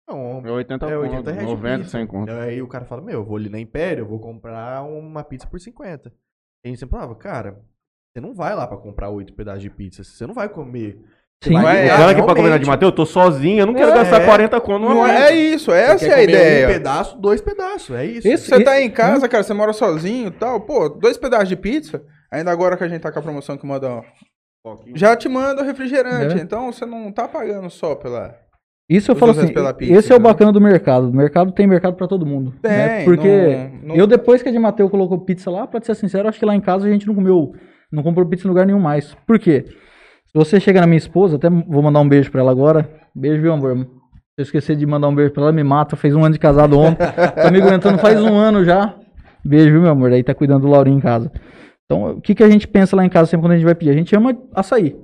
[0.10, 1.92] não, É 80 é 80 conto, reais de 90, pizza.
[1.98, 2.32] 100 conto.
[2.32, 5.48] Aí o cara fala, meu, eu vou ali na Império, eu vou comprar uma pizza
[5.48, 6.10] por 50.
[6.64, 7.64] E a gente sempre falava, cara,
[8.12, 11.04] você não vai lá pra comprar 8 pedaços de pizza, você não vai comer.
[11.46, 11.62] Sim.
[11.62, 13.74] vai É, lá Ela que pra comer na de Mateus, eu tô sozinho, eu não
[13.74, 14.26] quero É, gastar é.
[14.26, 16.68] 40 conto Não é isso, Você essa é quer a ideia.
[16.68, 18.28] Um pedaço, dois pedaços, é isso.
[18.28, 21.56] Esse- Você tá em casa, cara, você mora sozinho e tal, pô, dois pedaços de
[21.56, 24.02] pizza, ainda agora que a gente tá com a promoção que manda, ó,
[24.96, 26.42] já te manda o refrigerante, É.
[26.42, 28.36] então você não tá pagando só pela...
[28.88, 30.32] Isso eu falo assim, pela pizza, esse é o entendeu?
[30.32, 31.10] bacana do mercado.
[31.10, 32.54] O mercado tem mercado pra todo mundo.
[32.64, 32.98] né?
[32.98, 33.28] Tem, Porque
[33.82, 36.30] não- não- eu, depois que a de Mateu colocou pizza lá, pra te ser sincero,
[36.30, 37.54] acho que lá em casa a gente não comeu,
[37.92, 39.16] não comprou pizza em lugar nenhum mais.
[39.26, 39.66] Por quê?
[40.36, 42.90] Se você chega na minha esposa, até vou mandar um beijo pra ela agora.
[43.16, 43.78] Beijo, viu, amor?
[43.78, 43.88] Se
[44.40, 45.96] eu esquecer de mandar um beijo pra ela, me mata.
[45.96, 47.08] Fez um ano de casado ontem.
[47.08, 48.98] tá me aguentando faz um ano já.
[49.46, 50.12] Beijo, viu, meu amor?
[50.12, 51.32] Aí tá cuidando do Laurinho em casa.
[51.86, 53.76] Então, o que, que a gente pensa lá em casa sempre quando a gente vai
[53.76, 53.92] pedir?
[53.92, 54.98] A gente ama açaí.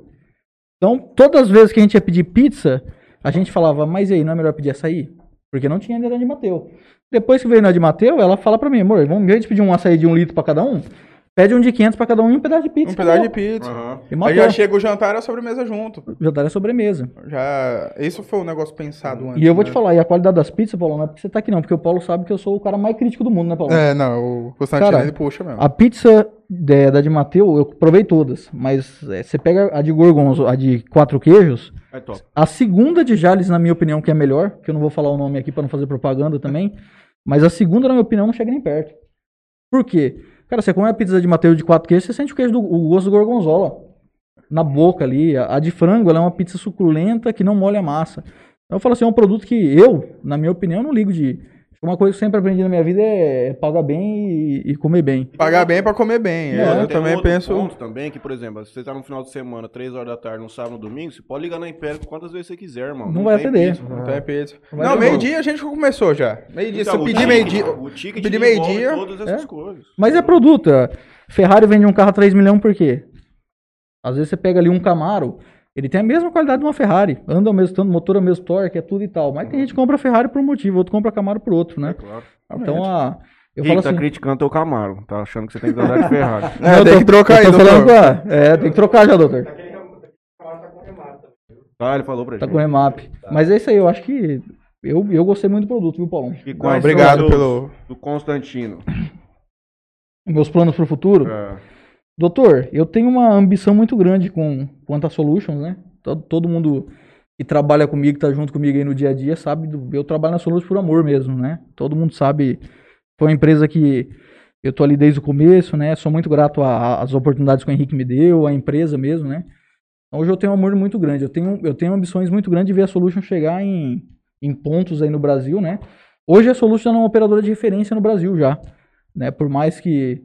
[0.75, 2.83] Então, todas as vezes que a gente ia pedir pizza,
[3.23, 5.11] a gente falava, mas e aí, não é melhor pedir açaí?
[5.49, 6.69] Porque não tinha ainda na de Mateu.
[7.09, 9.47] Depois que veio na de Mateu, ela fala pra mim, amor, vamos, em vez de
[9.47, 10.81] pedir um açaí de um litro pra cada um,
[11.35, 12.91] pede um de 500 pra cada um e um pedaço de pizza.
[12.91, 13.71] Um pedaço de pizza.
[14.11, 16.03] E Aí já chega o jantar e a sobremesa junto.
[16.19, 17.09] Já daria sobremesa.
[17.27, 17.93] Já...
[17.97, 19.73] Isso foi um negócio pensado antes, E eu vou te né?
[19.73, 21.73] falar, e a qualidade das pizzas, Paulo, não é porque você tá aqui não, porque
[21.73, 23.73] o Paulo sabe que eu sou o cara mais crítico do mundo, né, Paulo?
[23.73, 25.61] É, não, o Constantino Cara, ele puxa mesmo.
[25.61, 29.91] A pizza de- da de Mateu, eu provei todas, mas é, você pega a de
[29.91, 32.21] gorgonzo, a de quatro queijos, É top.
[32.35, 35.09] A segunda de Jales, na minha opinião, que é melhor, que eu não vou falar
[35.09, 36.75] o nome aqui pra não fazer propaganda também,
[37.25, 38.93] mas a segunda, na minha opinião, não chega nem perto.
[39.71, 40.17] Por quê?
[40.51, 42.59] Cara, você come a pizza de Mateus de quatro queijos, você sente o, queijo do,
[42.59, 43.85] o gosto do gorgonzola
[44.49, 45.37] na boca ali.
[45.37, 48.21] A, a de frango, é uma pizza suculenta que não molha a massa.
[48.65, 51.39] Então eu falo assim, é um produto que eu, na minha opinião, não ligo de
[51.83, 55.01] Uma coisa que eu sempre aprendi na minha vida é pagar bem e, e comer
[55.01, 55.25] bem.
[55.25, 56.51] Pagar bem pra comer bem.
[56.53, 57.51] E É, eu tem um também outro penso.
[57.51, 60.15] ponto também que, por exemplo, se você tá no final de semana, 3 horas da
[60.17, 63.11] tarde, no sábado, no domingo, você pode ligar na Império quantas vezes você quiser, irmão.
[63.11, 63.71] Não vai tem atender.
[63.77, 63.89] pizza.
[63.89, 64.55] Não tem pizza.
[64.71, 66.37] Vai Não, meio-dia a gente começou já.
[66.53, 66.83] Meio-dia.
[66.83, 67.65] Então, Se eu pedir meio-dia.
[67.65, 69.47] O ticket pedir meio-dia, todas essas é.
[69.47, 69.83] coisas.
[69.97, 70.69] Mas é produto.
[70.71, 70.87] é.
[71.29, 73.05] Ferrari vende um carro a 3 milhões por quê?
[74.05, 75.39] Às vezes você pega ali um Camaro,
[75.75, 77.19] ele tem a mesma qualidade de uma Ferrari.
[77.27, 79.33] Anda ao mesmo tanto, motor ao mesmo torque, é tudo e tal.
[79.33, 81.91] Mas tem gente que compra Ferrari por um motivo, outro compra Camaro por outro, né?
[81.91, 82.23] É claro.
[82.53, 83.17] Então, a,
[83.55, 83.97] eu Rick falo tá assim...
[83.97, 85.03] criticando teu Camaro.
[85.07, 86.45] Tá achando que você tem que andar de Ferrari.
[86.61, 88.21] É, eu tem tô- que trocar aí, eu tô falando doutor.
[88.23, 89.43] com a- É, tem que trocar já, doutor.
[89.45, 90.81] Cavalo tá com.
[91.77, 92.51] Tá, ele falou pra Tá gente.
[92.51, 92.99] com o remap.
[93.31, 94.41] Mas é isso aí, eu acho que...
[94.83, 96.35] Eu, eu gostei muito do produto, viu, Paulão?
[96.63, 97.69] Não, obrigado pelo.
[97.87, 98.79] Do Constantino.
[100.27, 101.29] Meus planos pro futuro.
[101.31, 101.57] É.
[102.17, 105.77] Doutor, eu tenho uma ambição muito grande com quanto a solutions, né?
[106.03, 106.87] Todo, todo mundo
[107.41, 110.03] que trabalha comigo, que tá junto comigo aí no dia a dia, sabe, do, eu
[110.03, 111.59] trabalho na Solutions por amor mesmo, né?
[111.75, 112.59] Todo mundo sabe,
[113.17, 114.09] foi uma empresa que
[114.61, 115.95] eu tô ali desde o começo, né?
[115.95, 119.43] Sou muito grato às oportunidades que o Henrique me deu, a empresa mesmo, né?
[120.07, 122.67] Então, hoje eu tenho um amor muito grande, eu tenho, eu tenho ambições muito grandes
[122.67, 124.03] de ver a Solutions chegar em,
[124.39, 125.79] em pontos aí no Brasil, né?
[126.27, 128.59] Hoje a Solutions é uma operadora de referência no Brasil já,
[129.15, 129.31] né?
[129.31, 130.21] Por mais que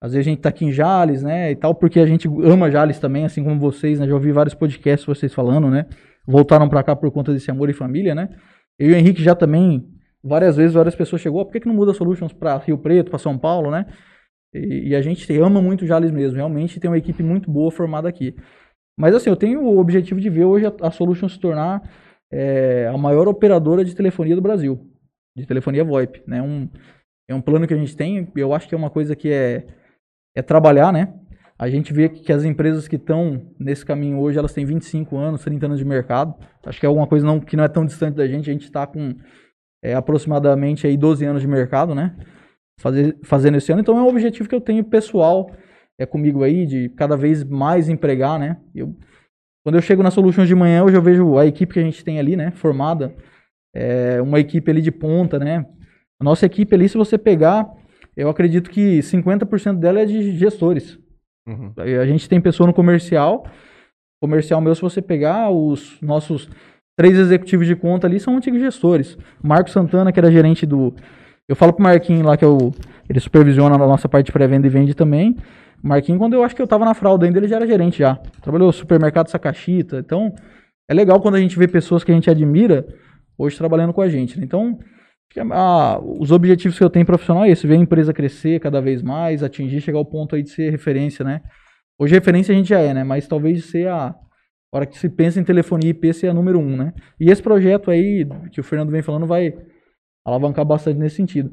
[0.00, 2.70] às vezes a gente tá aqui em Jales, né, e tal, porque a gente ama
[2.70, 5.86] Jales também, assim como vocês, né, já ouvi vários podcasts vocês falando, né,
[6.26, 8.30] voltaram pra cá por conta desse amor e família, né.
[8.78, 9.86] Eu e o Henrique já também,
[10.24, 13.10] várias vezes, várias pessoas chegou, "Ah, por que que não muda Solutions pra Rio Preto,
[13.10, 13.86] pra São Paulo, né,
[14.54, 18.08] e, e a gente ama muito Jales mesmo, realmente tem uma equipe muito boa formada
[18.08, 18.34] aqui.
[18.98, 21.82] Mas assim, eu tenho o objetivo de ver hoje a, a Solutions se tornar
[22.32, 24.80] é, a maior operadora de telefonia do Brasil,
[25.36, 26.68] de telefonia VoIP, né, um,
[27.28, 29.66] é um plano que a gente tem, eu acho que é uma coisa que é
[30.34, 31.14] é trabalhar, né?
[31.58, 35.44] A gente vê que as empresas que estão nesse caminho hoje, elas têm 25 anos,
[35.44, 36.34] 30 anos de mercado.
[36.64, 38.48] Acho que é alguma coisa não, que não é tão distante da gente.
[38.48, 39.14] A gente está com
[39.84, 42.16] é, aproximadamente aí 12 anos de mercado, né?
[42.80, 43.82] Fazer, fazendo esse ano.
[43.82, 45.50] Então é um objetivo que eu tenho pessoal
[45.98, 48.56] é comigo aí, de cada vez mais empregar, né?
[48.74, 48.96] Eu,
[49.62, 52.02] quando eu chego na Solutions de manhã, hoje eu vejo a equipe que a gente
[52.02, 52.52] tem ali, né?
[52.52, 53.14] Formada.
[53.74, 55.66] É uma equipe ali de ponta, né?
[56.18, 57.70] A nossa equipe ali, se você pegar
[58.20, 60.98] eu acredito que 50% dela é de gestores.
[61.48, 61.72] Uhum.
[61.76, 63.46] A gente tem pessoa no comercial.
[64.22, 66.48] Comercial meu, se você pegar os nossos
[66.98, 69.16] três executivos de conta ali, são antigos gestores.
[69.42, 70.94] Marco Santana, que era gerente do.
[71.48, 72.72] Eu falo pro Marquinhos lá que eu,
[73.08, 75.34] ele supervisiona a nossa parte de pré-venda e vende também.
[75.82, 78.16] Marquinhos, quando eu acho que eu tava na fralda ainda, ele já era gerente já.
[78.42, 79.98] Trabalhou no supermercado Sacachita.
[79.98, 80.34] Então,
[80.88, 82.86] é legal quando a gente vê pessoas que a gente admira
[83.38, 84.38] hoje trabalhando com a gente.
[84.38, 84.44] né?
[84.44, 84.78] Então,
[85.30, 88.60] acho que a- os objetivos que eu tenho profissional é esse, ver a empresa crescer
[88.60, 91.40] cada vez mais, atingir, chegar ao ponto aí de ser referência, né?
[91.98, 93.04] Hoje referência a gente já é, né?
[93.04, 94.14] Mas talvez ser a
[94.72, 96.92] a hora que se pensa em telefonia IP ser a número um, né?
[97.18, 99.52] E esse projeto aí, que o Fernando vem falando, vai
[100.24, 101.50] alavancar bastante nesse sentido.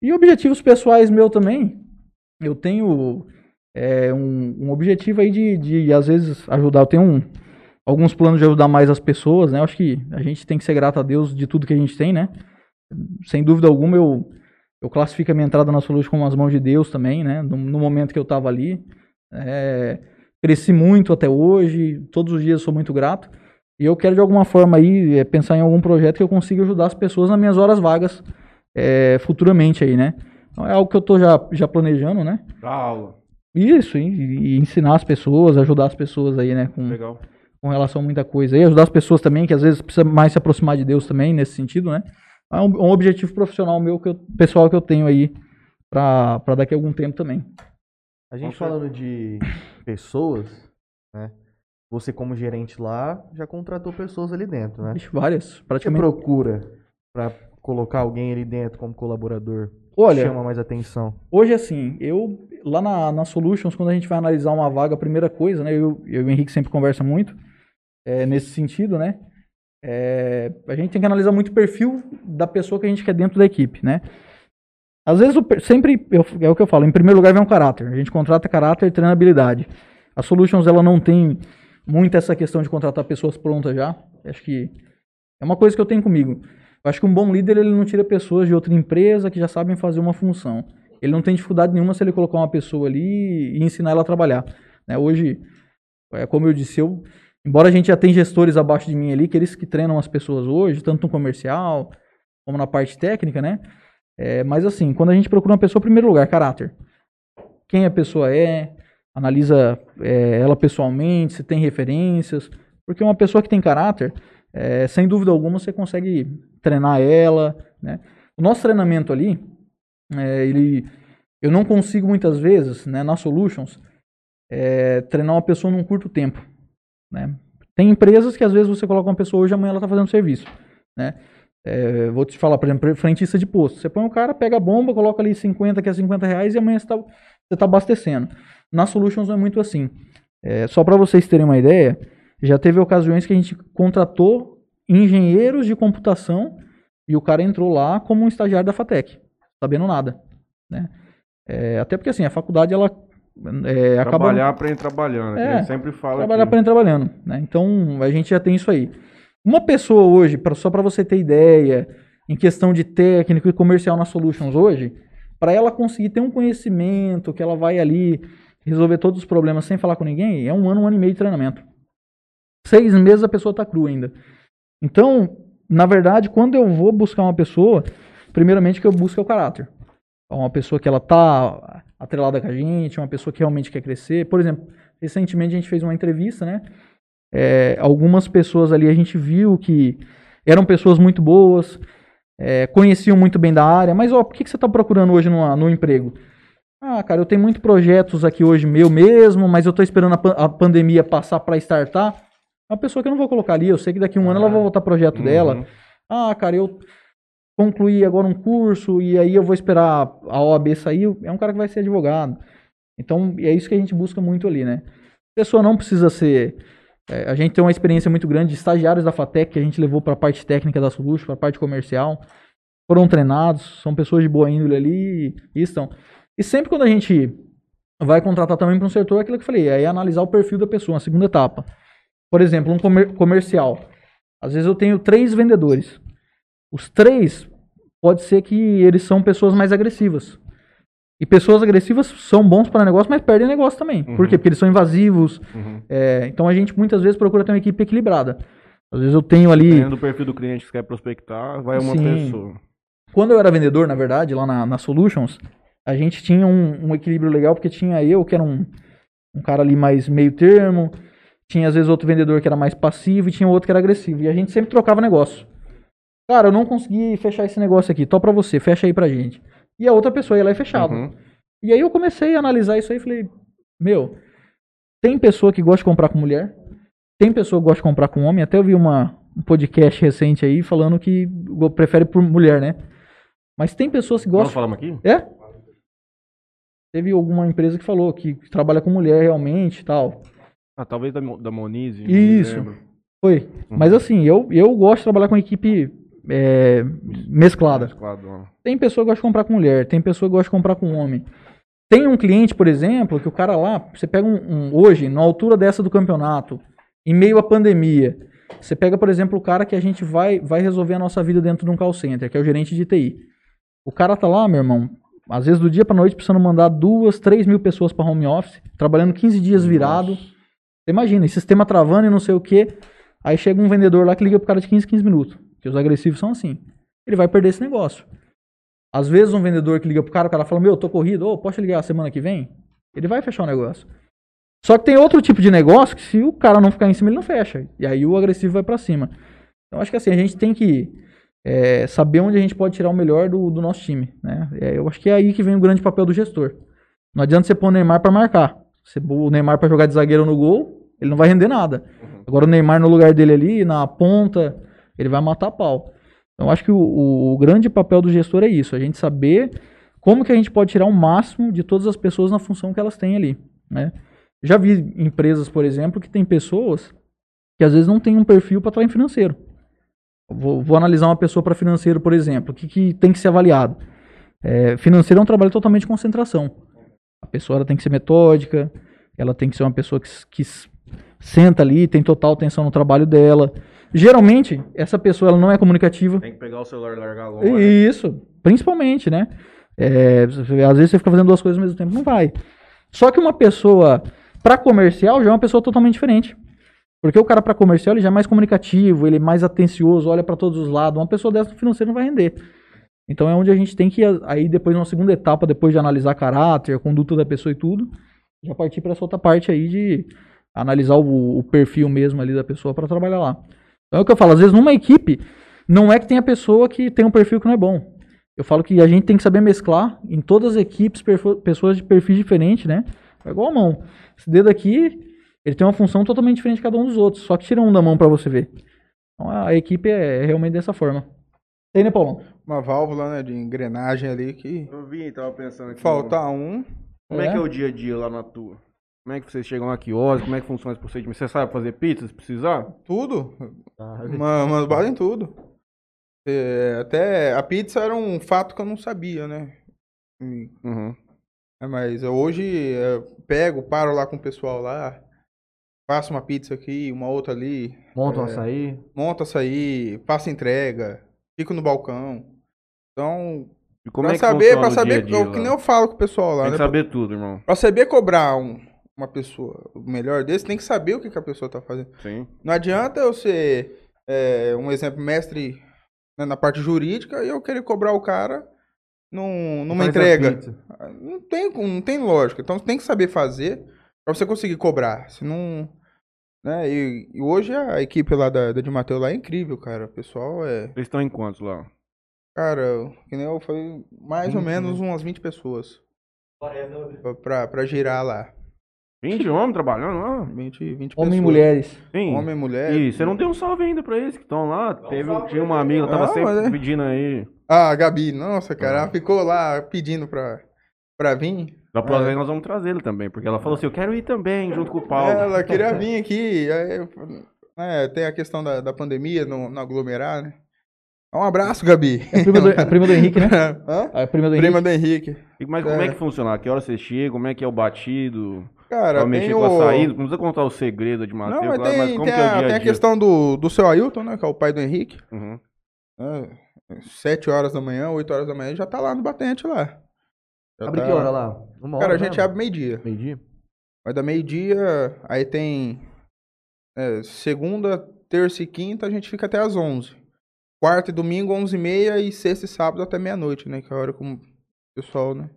[0.00, 1.80] E objetivos pessoais meu também,
[2.40, 3.26] eu tenho
[3.74, 6.80] é, um, um objetivo aí de, de, às vezes, ajudar.
[6.82, 7.22] Eu tenho um-
[7.84, 9.58] alguns planos de ajudar mais as pessoas, né?
[9.58, 11.76] Eu acho que a gente tem que ser grato a Deus de tudo que a
[11.76, 12.28] gente tem, né?
[13.26, 14.30] Sem dúvida alguma, eu,
[14.82, 17.42] eu classifico a minha entrada na Solution como as mãos de Deus também, né?
[17.42, 18.84] No, no momento que eu estava ali.
[19.32, 19.98] É,
[20.42, 23.30] cresci muito até hoje, todos os dias sou muito grato.
[23.78, 26.62] E eu quero, de alguma forma, aí, é, pensar em algum projeto que eu consiga
[26.62, 28.22] ajudar as pessoas nas minhas horas vagas
[28.74, 30.14] é, futuramente aí, né?
[30.52, 32.40] Então, é algo que eu tô já, já planejando, né?
[32.60, 33.14] Dá aula.
[33.54, 36.68] Isso, e, e ensinar as pessoas, ajudar as pessoas aí, né?
[36.74, 37.18] Com, Legal.
[37.60, 38.56] com relação a muita coisa.
[38.56, 41.32] E ajudar as pessoas também, que às vezes precisa mais se aproximar de Deus também,
[41.32, 42.02] nesse sentido, né?
[42.52, 45.32] É um, um objetivo profissional meu, que eu- pessoal que eu tenho aí
[45.88, 47.44] pra, pra daqui a algum tempo também.
[48.30, 49.38] A gente falando de
[49.84, 50.46] pessoas,
[51.14, 51.30] né?
[51.92, 54.92] Você como gerente lá já contratou pessoas ali dentro, né?
[54.92, 56.00] Vixe, várias, Você praticamente.
[56.00, 56.60] procura
[57.12, 59.70] pra colocar alguém ali dentro como colaborador?
[59.96, 61.14] Olha, chama mais atenção.
[61.30, 64.98] Hoje, assim, eu, lá na, na Solutions, quando a gente vai analisar uma vaga, a
[64.98, 67.36] primeira coisa, né, eu, eu e o Henrique sempre conversa muito,
[68.06, 69.18] é, nesse sentido, né,
[69.82, 73.14] é, a gente tem que analisar muito o perfil da pessoa que a gente quer
[73.14, 74.00] dentro da equipe, né.
[75.06, 77.46] Às vezes, o sempre, eu- é o que eu falo, em primeiro lugar vem um
[77.46, 79.66] caráter, a gente contrata caráter e treinabilidade.
[80.14, 81.38] A Solutions, ela não tem
[81.86, 84.70] muito essa questão de contratar pessoas prontas já, acho que
[85.40, 86.42] é uma coisa que eu tenho comigo.
[86.84, 89.48] Eu acho que um bom líder, ele não tira pessoas de outra empresa que já
[89.48, 90.64] sabem fazer uma função.
[91.02, 94.04] Ele não tem dificuldade nenhuma se ele colocar uma pessoa ali e ensinar ela a
[94.04, 94.44] trabalhar.
[94.86, 94.96] né?
[94.98, 95.40] Hoje,
[96.12, 97.02] é, como eu disse, eu,
[97.44, 100.08] embora a gente já tenha gestores abaixo de mim ali, que eles que treinam as
[100.08, 101.90] pessoas hoje, tanto no comercial
[102.44, 103.60] como na parte técnica, né?
[104.18, 106.74] É, mas assim, quando a gente procura uma pessoa, primeiro lugar, caráter.
[107.68, 108.74] Quem a pessoa é,
[109.14, 112.50] analisa é, ela pessoalmente, se tem referências.
[112.86, 114.12] Porque uma pessoa que tem caráter,
[114.52, 116.26] é, sem dúvida alguma, você consegue
[116.60, 118.00] treinar ela, né?
[118.36, 119.38] O nosso treinamento ali,
[120.16, 120.88] é, ele,
[121.40, 123.78] eu não consigo muitas vezes, né, na Solutions,
[124.50, 126.44] é, treinar uma pessoa num curto tempo,
[127.10, 127.34] né?
[127.74, 130.46] Tem empresas que às vezes você coloca uma pessoa hoje, amanhã ela está fazendo serviço,
[130.96, 131.14] né?
[131.64, 133.78] É, vou te falar, por exemplo, frentista de posto.
[133.78, 136.58] Você põe um cara, pega a bomba, coloca ali 50, que é 50 reais, e
[136.58, 138.28] amanhã você está tá abastecendo.
[138.72, 139.90] Na Solutions não é muito assim.
[140.42, 141.98] É, só para vocês terem uma ideia,
[142.42, 144.58] já teve ocasiões que a gente contratou
[144.88, 146.56] engenheiros de computação
[147.06, 149.18] e o cara entrou lá como um estagiário da FATEC,
[149.62, 150.18] sabendo nada.
[150.68, 150.88] Né?
[151.46, 152.90] É, até porque assim, a faculdade ela
[153.64, 154.04] é.
[154.04, 155.34] Trabalhar, aprende trabalhando.
[155.36, 156.48] que É, a gente sempre fala Trabalhar aqui.
[156.48, 157.10] aprende trabalhando.
[157.24, 157.40] Né?
[157.42, 158.90] Então a gente já tem isso aí.
[159.44, 161.88] Uma pessoa hoje, pra, só para você ter ideia,
[162.28, 164.92] em questão de técnico e comercial na Solutions hoje,
[165.38, 168.20] para ela conseguir ter um conhecimento, que ela vai ali
[168.64, 171.12] resolver todos os problemas sem falar com ninguém, é um ano, um ano e meio
[171.12, 171.62] de treinamento.
[172.66, 174.12] Seis meses a pessoa tá crua ainda.
[174.82, 175.36] Então,
[175.68, 177.82] na verdade, quando eu vou buscar uma pessoa,
[178.32, 179.66] primeiramente que eu busco é o caráter.
[180.30, 184.24] Uma pessoa que ela tá atrelada com a gente, uma pessoa que realmente quer crescer.
[184.26, 184.66] Por exemplo,
[185.00, 186.62] recentemente a gente fez uma entrevista, né?
[187.32, 189.98] É, algumas pessoas ali a gente viu que
[190.44, 191.78] eram pessoas muito boas,
[192.40, 195.28] é, conheciam muito bem da área, mas ó, por que, que você está procurando hoje
[195.28, 196.14] no, no emprego?
[196.82, 200.18] Ah, cara, eu tenho muitos projetos aqui hoje meu mesmo, mas eu estou esperando a,
[200.18, 202.14] pan- a pandemia passar para startar.
[202.70, 204.40] Uma pessoa que eu não vou colocar ali, eu sei que daqui a um ano
[204.40, 205.24] ela vai voltar projeto Uhum.
[205.24, 205.66] dela.
[206.08, 206.78] Ah, cara, eu
[207.60, 211.04] concluí agora um curso e aí eu vou esperar a OAB sair.
[211.22, 212.38] É um cara que vai ser advogado.
[212.98, 214.82] Então, é isso que a gente busca muito ali, né?
[214.86, 216.56] A pessoa não precisa ser.
[217.10, 219.80] é, a gente tem uma experiência muito grande de estagiários da FATEC que a gente
[219.80, 222.20] levou para a parte técnica da Solution, para a parte comercial.
[222.90, 225.90] Foram treinados, são pessoas de boa índole ali e estão.
[226.38, 227.30] E sempre quando a gente
[228.02, 230.58] vai contratar também para um setor, é aquilo que eu falei, é analisar o perfil
[230.58, 231.64] da pessoa, a segunda etapa.
[232.30, 233.78] Por exemplo, um comer- comercial.
[234.42, 236.00] Às vezes eu tenho três vendedores.
[236.72, 237.49] Os três,
[238.02, 240.38] pode ser que eles são pessoas mais agressivas.
[241.20, 244.04] E pessoas agressivas são bons para negócio, mas perdem negócio também.
[244.08, 244.16] Uhum.
[244.16, 244.38] Por quê?
[244.38, 245.38] Porque eles são invasivos.
[245.54, 245.82] Uhum.
[245.88, 248.38] é, então a gente muitas vezes procura ter uma equipe equilibrada.
[248.92, 249.64] Às vezes eu tenho ali.
[249.64, 252.04] Dependendo do perfil do cliente que quer prospectar, vai uma Sim.
[252.04, 252.54] pessoa.
[253.12, 255.38] Quando eu era vendedor, na verdade, lá na, na Solutions,
[255.86, 258.64] a gente tinha um, um equilíbrio legal, porque tinha eu, que era um,
[259.34, 260.90] um cara ali mais meio termo,
[261.48, 264.22] tinha às vezes outro vendedor que era mais passivo e tinha outro que era agressivo.
[264.22, 265.46] E a gente sempre trocava negócio.
[266.30, 269.42] Cara, eu não consegui fechar esse negócio aqui, tô pra você, fecha aí pra gente.
[269.76, 270.94] E a outra pessoa ia lá e fechava.
[270.94, 271.12] Uhum.
[271.60, 273.28] E aí eu comecei a analisar isso aí e falei,
[273.80, 274.16] meu,
[275.02, 276.56] tem pessoa que gosta de comprar com mulher,
[277.18, 280.46] tem pessoa que gosta de comprar com homem, até eu vi uma, um podcast recente
[280.46, 281.28] aí falando que
[281.74, 282.76] prefere por mulher, né?
[283.58, 284.54] Mas tem pessoas que Nós gostam.
[284.54, 284.96] falamos aqui?
[285.02, 285.26] É?
[286.94, 290.22] Teve alguma empresa que falou que trabalha com mulher realmente e tal.
[290.78, 292.04] Ah, talvez da, da Monize.
[292.04, 292.54] não Isso.
[293.20, 293.48] Foi.
[293.68, 293.76] Uhum.
[293.76, 295.98] Mas assim, eu, eu gosto de trabalhar com equipe
[296.30, 296.84] é,
[297.28, 297.86] mesclada.
[297.86, 298.46] Mesclado.
[298.62, 300.92] Tem pessoa que gosta de comprar com mulher, tem pessoa que gosta de comprar com
[300.94, 301.24] homem.
[301.90, 305.20] Tem um cliente, por exemplo, que o cara lá, você pega um, um- hoje, na
[305.20, 306.60] altura dessa do campeonato,
[307.04, 308.16] em meio à pandemia,
[308.60, 311.40] você pega, por exemplo, o cara que a gente vai, vai resolver a nossa vida
[311.40, 313.16] dentro de um call center, que é o gerente de TI.
[313.84, 314.88] O cara tá lá, meu irmão,
[315.28, 318.60] às vezes do dia pra noite precisando mandar duas, três mil pessoas para home office,
[318.76, 320.14] trabalhando 15 dias virado.
[320.14, 322.68] Você imagina, esse sistema travando e não sei o que.
[323.22, 325.38] Aí chega um vendedor lá que liga pro cara de 15, 15 minutos.
[325.60, 326.58] Que os agressivos são assim.
[327.06, 328.04] Ele vai perder esse negócio.
[328.92, 331.38] Às vezes um vendedor que liga pro cara, o cara fala, meu, tô corrido, ô,
[331.38, 332.50] posso te ligar semana que vem?
[332.94, 333.86] Ele vai fechar o negócio.
[334.64, 337.08] Só que tem outro tipo de negócio que se o cara não ficar em cima,
[337.08, 337.66] ele não fecha.
[337.78, 339.10] E aí o agressivo vai pra cima.
[339.68, 340.92] Então acho que assim, a gente tem que
[341.44, 344.12] é, saber onde a gente pode tirar o melhor do, do nosso time.
[344.22, 344.50] Né?
[344.60, 346.54] É, eu acho que é aí que vem o grande papel do gestor.
[347.14, 348.56] Não adianta você pôr o Neymar pra marcar.
[348.84, 351.84] Você pôr o Neymar pra jogar de zagueiro no gol, ele não vai render nada.
[352.26, 354.56] Agora o Neymar no lugar dele ali, na ponta,
[355.00, 355.92] ele vai matar pau.
[356.34, 359.50] Então acho que o, o- grande papel do gestor é isso, a gente saber
[360.00, 362.80] como que a gente pode tirar o máximo de todas as pessoas na função que
[362.80, 363.36] elas têm ali.
[363.70, 363.92] Né?
[364.42, 366.94] Já vi empresas, por exemplo, que tem pessoas
[367.58, 369.36] que às vezes não tem um perfil para estar em financeiro.
[370.30, 372.52] Vou, vou analisar uma pessoa para financeiro, por exemplo.
[372.52, 373.76] O que, que tem que ser avaliado?
[374.42, 376.50] É, financeiro é um trabalho totalmente de concentração.
[377.22, 378.72] A pessoa tem que ser metódica,
[379.18, 380.42] ela tem que ser uma pessoa que, que
[381.18, 383.52] senta ali, tem total atenção no trabalho dela.
[383.92, 386.20] Geralmente, essa pessoa ela não é comunicativa.
[386.20, 387.50] Tem que pegar o celular e largar longe.
[387.50, 387.60] né?
[387.60, 389.28] Isso, principalmente, né?
[389.76, 392.32] É, às vezes você fica fazendo duas coisas ao mesmo tempo, não vai.
[392.92, 394.02] Só que uma pessoa
[394.42, 396.36] para comercial já é uma pessoa totalmente diferente.
[397.02, 400.22] Porque o cara para comercial ele já é mais comunicativo, ele é mais atencioso, olha
[400.22, 401.00] para todos os lados.
[401.00, 402.34] Uma pessoa dessa no financeiro não vai render.
[403.08, 406.14] Então é onde a gente tem que aí depois numa segunda etapa, depois de analisar
[406.14, 407.88] caráter, conduta da pessoa e tudo,
[408.44, 410.06] já partir para essa outra parte aí de
[410.54, 413.36] analisar o, o perfil mesmo ali da pessoa para trabalhar lá.
[413.90, 415.20] Então é o que eu falo, às vezes numa equipe
[415.68, 417.98] não é que tem a pessoa que tem um perfil que não é bom.
[418.36, 421.02] Eu falo que a gente tem que saber mesclar em todas as equipes
[421.44, 422.84] pessoas de perfis diferentes, né?
[423.24, 423.82] É igual a mão.
[424.16, 424.98] Esse dedo aqui,
[425.44, 427.24] ele tem uma função totalmente diferente de cada um dos outros.
[427.24, 428.50] Só que tira um da mão pra você ver.
[429.14, 431.04] Então a equipe é realmente dessa forma.
[431.74, 432.22] Tem, né, Paulão?
[432.46, 435.80] Uma válvula, né, de engrenagem ali que Eu vi, tava pensando aqui.
[435.82, 436.64] falta um.
[437.08, 437.30] Como é É?
[437.32, 438.56] que é o dia a dia lá na tua?
[439.04, 440.22] Como é que vocês chegam aqui horas?
[440.22, 441.18] Como é que funciona esse procedimento?
[441.18, 442.64] Você sabe fazer pizza se precisar?
[442.84, 443.34] Tudo.
[443.76, 444.04] Tá?
[444.08, 445.34] Ma- Mano, bala em tudo.
[446.28, 449.56] É, até a pizza era um fato que eu não sabia, né?
[450.22, 450.94] Uhum.
[451.62, 455.02] é, mas eu hoje é, pego, paro lá com o pessoal lá,
[455.90, 458.24] faço uma pizza aqui, uma outra ali, Monta É.
[458.24, 458.78] açaí.
[458.94, 461.02] monto açaí, faço entrega,
[461.38, 462.26] fico no balcão.
[462.92, 463.48] Então,
[463.86, 465.42] E como pra é que saber, pra o saber, dia a dia o que lá?
[465.44, 466.58] nem eu falo com o pessoal lá, Tem né?
[466.58, 467.40] que saber tudo, irmão.
[467.46, 468.60] Pra saber cobrar um-
[469.00, 471.90] uma pessoa o melhor desse, tem que saber o que, que a pessoa tá fazendo.
[472.02, 472.26] Sim.
[472.44, 475.60] Não adianta eu ser, é, um exemplo, mestre
[476.18, 478.46] né, na parte jurídica e eu querer cobrar o cara
[479.10, 480.56] num, numa Faz entrega.
[481.00, 482.42] Não tem, não tem lógica.
[482.42, 483.64] Então você tem que saber fazer
[484.04, 485.08] pra você conseguir cobrar.
[485.10, 485.68] Se não.
[486.44, 486.68] Né?
[486.70, 489.86] E, e hoje a equipe lá da, da de Mateus lá é incrível, cara.
[489.86, 490.68] O pessoal é.
[490.68, 491.66] Vocês estão em quantos lá?
[492.36, 495.82] Cara, que nem eu falei, mais ou 20, menos umas 20 pessoas
[496.40, 497.14] né?
[497.22, 498.32] pra, pra girar lá.
[499.02, 500.22] 20 homens trabalhando lá?
[500.24, 501.20] 20, 20 Homem e pessoas.
[501.20, 501.82] mulheres.
[501.90, 502.14] Sim.
[502.14, 502.72] Homem e mulher.
[502.74, 504.74] E você não deu um salve ainda pra eles que estão lá.
[504.74, 505.64] Teve, salve tinha uma eles.
[505.64, 506.50] amiga, tava Ah, sempre é.
[506.50, 507.26] pedindo aí.
[507.48, 508.82] Ah, a Gabi, nossa, cara, Ah.
[508.82, 510.40] ela ficou lá pedindo pra,
[510.98, 511.58] pra vir.
[511.72, 512.06] Da próxima É.
[512.06, 514.70] vez nós vamos trazer ele também, porque ela falou assim: eu quero ir também, junto
[514.70, 515.10] com o Paulo.
[515.12, 516.48] Ela queria vir aqui.
[517.58, 520.34] é, tem a questão da, da pandemia no, no aglomerar, né?
[521.14, 522.02] Um abraço, Gabi.
[522.12, 523.26] É a prima do, a prima do Henrique, né?
[523.66, 523.90] Hã?
[523.94, 524.46] A prima do Henrique.
[524.52, 525.16] Prima do Henrique.
[525.40, 525.86] E- Mas como é.
[525.86, 525.88] É.
[525.88, 526.34] que funciona?
[526.34, 527.10] A que hora você chega?
[527.10, 528.48] Como é que é o batido?
[528.70, 529.44] Cara, tem o...
[529.44, 529.88] a saída?
[529.88, 532.20] Não precisa contar o segredo de Mateus, Não, mas claro, tem, mas como tem que
[532.20, 534.16] é o a, dia tem a questão do, do seu Ailton, né?
[534.16, 534.96] Que é o pai do Henrique.
[535.10, 535.40] Uhum.
[535.98, 536.38] né,
[537.02, 539.82] Sete horas da manhã, oito horas da manhã, já tá lá no batente lá.
[540.60, 541.42] Já Abre tá- que hora lá?
[541.60, 542.22] Uma hora Cara, a gente mesmo?
[542.22, 542.80] abre meio-dia.
[542.84, 543.20] Meio-dia?
[543.84, 545.80] Vai dar meio-dia, aí tem
[546.78, 547.76] é, segunda,
[548.08, 549.96] terça e quinta, a gente fica até às 11.
[550.62, 553.62] Quarta e domingo, 11 e meia, e sexta e sábado até meia-noite, né?
[553.62, 554.20] Que é a hora como o
[554.76, 555.28] pessoal, né?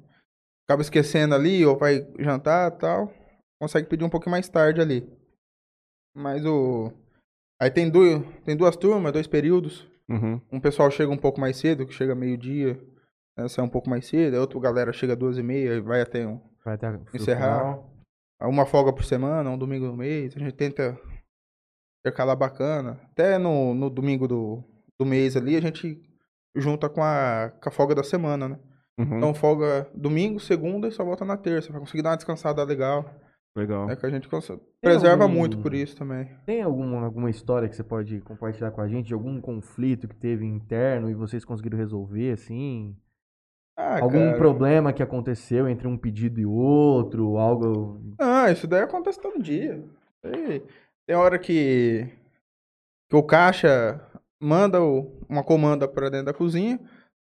[0.68, 3.12] Acaba esquecendo ali, ou vai jantar e tal.
[3.64, 5.10] Consegue pedir um pouquinho mais tarde ali.
[6.14, 6.92] Mas o...
[7.62, 8.22] Aí tem, du...
[8.44, 9.88] tem duas turmas, dois períodos.
[10.10, 10.42] Uhum.
[10.52, 12.78] Um pessoal chega um pouco mais cedo, que chega meio-dia,
[13.38, 13.48] né?
[13.48, 14.34] Sai um pouco mais cedo.
[14.34, 17.80] Aí outra galera chega duas e meia e vai até um, Vai até Encerrar.
[18.42, 20.36] uma folga por semana, um domingo no mês.
[20.36, 21.00] A gente tenta
[22.02, 23.00] intercalar bacana.
[23.12, 24.62] Até no, no domingo do,
[25.00, 26.04] do mês ali, a gente
[26.54, 28.60] junta com a, com a folga da semana, né?
[29.00, 29.18] Uhum.
[29.18, 33.10] Então folga domingo, segunda e só volta na terça, pra conseguir dar uma descansada legal.
[33.56, 33.90] Legal.
[33.90, 34.52] É que a gente cons-
[34.82, 36.28] preserva algum- muito por isso também.
[36.46, 39.08] Tem alguma, alguma história que você pode compartilhar com a gente?
[39.08, 42.96] De algum conflito que teve interno e vocês conseguiram resolver, assim?
[43.78, 44.38] Ah, algum cara.
[44.38, 47.38] problema que aconteceu entre um pedido e outro?
[47.38, 48.02] Algo.
[48.20, 49.84] Ah, isso daí acontece todo dia.
[51.08, 52.08] Tem hora que,
[53.10, 54.00] que o caixa
[54.42, 56.80] manda o- uma comanda pra dentro da cozinha,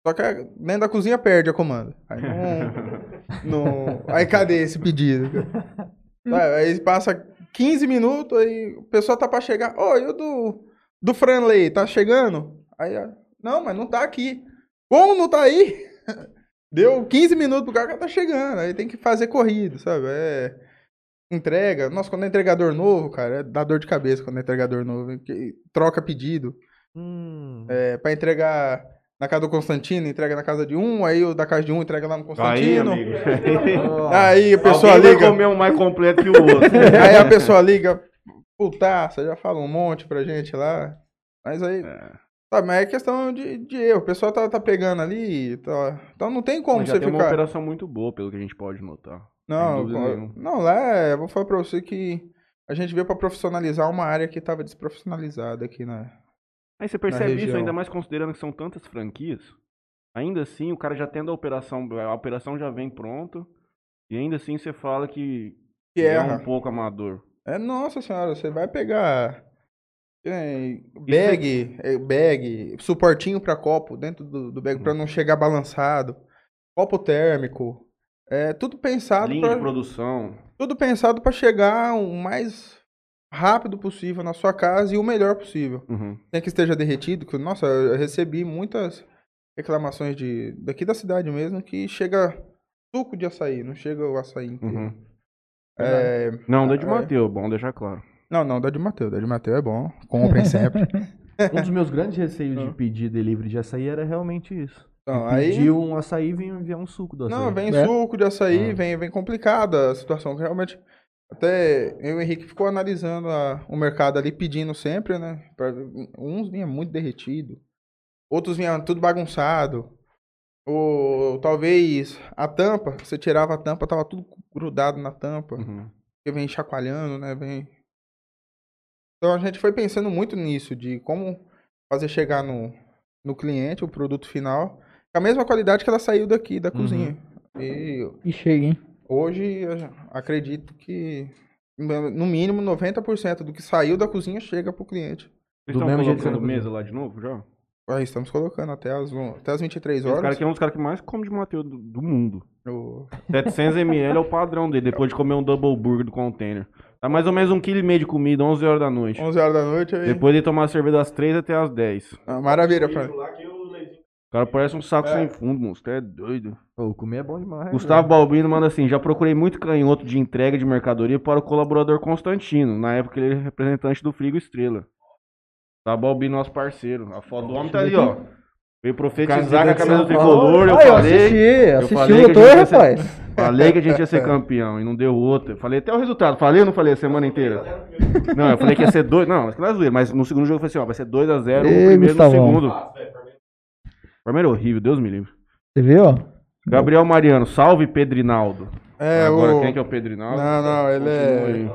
[0.06, 0.22] só que
[0.58, 1.96] dentro da cozinha perde a comanda.
[2.08, 5.30] Aí não, não- aí cadê esse pedido?
[6.26, 7.16] Vai, Aí passa
[7.54, 9.78] 15 minutos, aí o pessoal tá pra chegar.
[9.78, 10.66] Ô, e o do,
[11.02, 12.64] do Franley, tá chegando?
[12.78, 13.10] Aí, ó,
[13.42, 14.44] não, mas não tá aqui.
[14.90, 15.88] Como não tá aí?
[16.72, 18.60] Deu 15 minutos pro cara que tá chegando.
[18.60, 20.06] Aí tem que fazer corrido, sabe?
[20.08, 20.56] É.
[21.32, 21.90] Entrega.
[21.90, 25.12] Nossa, quando é entregador novo, cara, é dá dor de cabeça quando é entregador novo.
[25.72, 26.56] Troca pedido.
[26.96, 28.84] Hum, É, pra entregar
[29.20, 31.82] na casa do Constantino, entrega na casa de um, aí o da casa de um
[31.82, 32.92] entrega lá no Aí, Constantino.
[32.94, 33.12] amigo.
[34.14, 35.28] Aí a pessoa Alguém vai liga.
[35.30, 36.70] comer um mais completo que o outro.
[37.04, 38.02] Aí a pessoa liga,
[38.58, 40.96] putaça, já fala um monte pra gente lá.
[41.46, 41.82] Mas aí.
[41.82, 42.12] É.
[42.52, 44.00] Tá, mas é questão de, de erro.
[44.00, 45.56] O pessoal tá, tá pegando ali.
[45.58, 47.28] Tá, então não tem como Mas já você tem uma ficar.
[47.28, 49.22] operação muito boa, pelo que a gente pode notar.
[49.48, 50.34] Não, nenhuma.
[50.36, 52.22] não, lá é, eu vou falar pra você que
[52.68, 56.12] a gente veio pra profissionalizar uma área que tava desprofissionalizada aqui na.
[56.80, 59.42] Aí você percebe isso, ainda mais considerando que são tantas franquias.
[60.16, 63.46] Ainda assim, o cara já tendo a operação, a operação já vem pronta.
[64.10, 65.56] E ainda assim você fala que,
[65.94, 67.24] Que é um pouco amador.
[67.46, 69.44] É, nossa senhora, você vai pegar
[70.26, 76.16] é, bag, é, bag, suportinho pra copo dentro do, do bag pra não chegar balançado,
[76.76, 77.88] copo térmico,
[78.30, 80.38] é tudo pensado Linha pra, de produção.
[80.58, 82.79] tudo pensado para chegar o mais
[83.32, 85.84] rápido possível na sua casa e o melhor possível.
[85.88, 86.18] Uhum.
[86.34, 89.06] Sem que esteja derretido, que nossa, eu recebi muitas
[89.58, 92.36] reclamações de daqui da cidade mesmo que chega
[92.96, 94.76] suco de açaí, não chega o açaí inteiro.
[94.78, 94.94] Uhum.
[95.78, 96.90] É, Não, da de é.
[96.90, 98.02] Mateus, bom deixar claro.
[98.30, 99.12] Não, não, da de Mateus.
[99.12, 99.90] Da de Mateus é bom.
[100.08, 100.82] Comprem sempre.
[101.54, 102.74] um dos meus grandes receios de Ah.
[102.74, 104.88] pedir delivery de açaí era realmente isso.
[105.04, 105.52] Então, aí.
[105.52, 107.40] Pediu um açaí, vem enviar um suco do açaí.
[107.40, 107.86] Não, vem É.
[107.86, 108.74] suco de açaí, Ah.
[108.74, 110.36] vem, vem complicada a situação.
[110.36, 110.78] que Realmente,
[111.32, 115.50] até eu e o Henrique ficou analisando a- o mercado ali, pedindo sempre, né?
[115.56, 115.74] pra-
[116.18, 117.60] uns vinha muito derretido,
[118.30, 119.98] outros vinham tudo bagunçado.
[120.68, 125.56] Ou talvez a tampa, você tirava a tampa, tava tudo grudado na tampa.
[125.56, 125.90] Uhum.
[126.18, 127.34] Porque vem chacoalhando, né?
[127.34, 127.68] Vem.
[129.18, 131.44] Então a gente foi pensando muito nisso, de como
[131.92, 132.72] fazer chegar no,
[133.26, 134.80] no cliente o produto final
[135.12, 137.18] com a mesma qualidade que ela saiu daqui, da cozinha.
[137.60, 138.80] E E chega, hein?
[139.10, 139.72] Hoje eu
[140.12, 141.28] acredito que
[141.78, 145.26] no mínimo 90% do que saiu da cozinha chega pro cliente.
[145.66, 147.42] Vocês Do estão mesmo colocando mesa lá de novo já?
[147.90, 150.36] Aí estamos colocando até as, até as 23 Esse cara horas.
[150.36, 152.44] aqui é um dos caras que mais come de Mateus do, do mundo.
[152.68, 156.68] O- 700ml é o padrão dele, depois de comer um double burger do container.
[157.02, 159.20] Tá mais ou menos um quilo e meio de comida, 11 horas da noite.
[159.20, 160.06] 11 horas da noite aí.
[160.06, 162.16] Depois de tomar cerveja das 3 até as 10.
[162.28, 163.10] Ah, maravilha, Fran.
[164.32, 165.14] O O cara parece um saco É.
[165.14, 165.82] sem fundo, moço.
[165.84, 166.56] Tu é doido.
[166.76, 167.72] Pô, comer é bom demais.
[167.72, 172.00] Gustavo Balbino manda assim: já procurei muito canhoto de entrega de mercadoria para o colaborador
[172.00, 172.78] Constantino.
[172.78, 174.86] Na época ele era representante do Frigo Estrela.
[175.84, 177.12] Tá Balbino, nosso parceiro.
[177.16, 178.18] A foto do homem tá ali, ó.
[178.84, 180.70] Veio profetizar com a camisa tricolor.
[180.70, 181.16] Eu Ah, eu falei.
[181.16, 183.22] assisti, assisti falei o gente ia ser- rapaz.
[183.36, 185.56] Falei que a gente ia ser campeão e não deu outra.
[185.58, 186.38] Falei até o resultado.
[186.38, 187.88] Falei ou não falei a semana inteira?
[188.38, 189.28] Não, eu falei que ia ser dois.
[189.28, 190.94] Não, acho que não é zoeira, mas no segundo jogo eu falei assim: ó, vai
[190.96, 192.74] ser 2x0 o Ei, primeiro no segundo.
[194.22, 195.32] O primeiro é horrível, Deus me livre.
[195.76, 196.16] Você viu, ó?
[196.68, 198.70] Gabriel Mariano, salve Pedrinaldo.
[199.00, 199.62] É, Agora, o...
[199.62, 200.38] quem que é o Pedrinaldo?
[200.38, 201.72] Não, não, ele é- aí.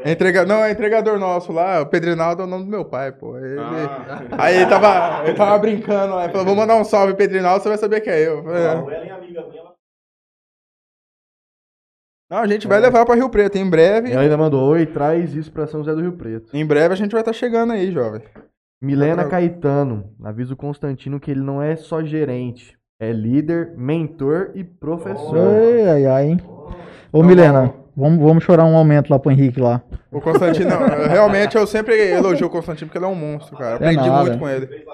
[0.00, 0.44] É entrega...
[0.44, 3.36] Não, é entregador nosso lá, o Pedrinaldo é o nome do meu pai, pô.
[3.38, 3.58] Ele...
[3.58, 4.20] Ah.
[4.38, 7.70] Aí ele tava, ele tava brincando lá, ele falou, vou mandar um salve, Pedrinaldo, você
[7.70, 8.46] vai saber que é eu.
[8.48, 9.74] A "É." Ellen é amiga minha, ela
[12.30, 14.12] Não, a gente vai levar pra Rio Preto, em breve.
[14.12, 16.54] Ela ainda mandou, oi, traz isso pra São José do Rio Preto.
[16.54, 18.20] Em breve a gente vai estar chegando aí, jovem.
[18.82, 24.50] Milena Outra- Caetano, avisa o Constantino que ele não é só gerente, é líder, mentor
[24.54, 25.36] e professor.
[25.38, 26.40] Ai, ai, ai, hein?
[26.46, 29.82] Ô, Então, Milena, vamos, vamos chorar um aumento lá pro Henrique lá.
[30.12, 33.56] O Constantino, não, eu- realmente eu sempre elogio o Constantino porque ele é um monstro,
[33.56, 33.76] cara.
[33.76, 34.22] Aprendi É nada.
[34.24, 34.84] muito com ele.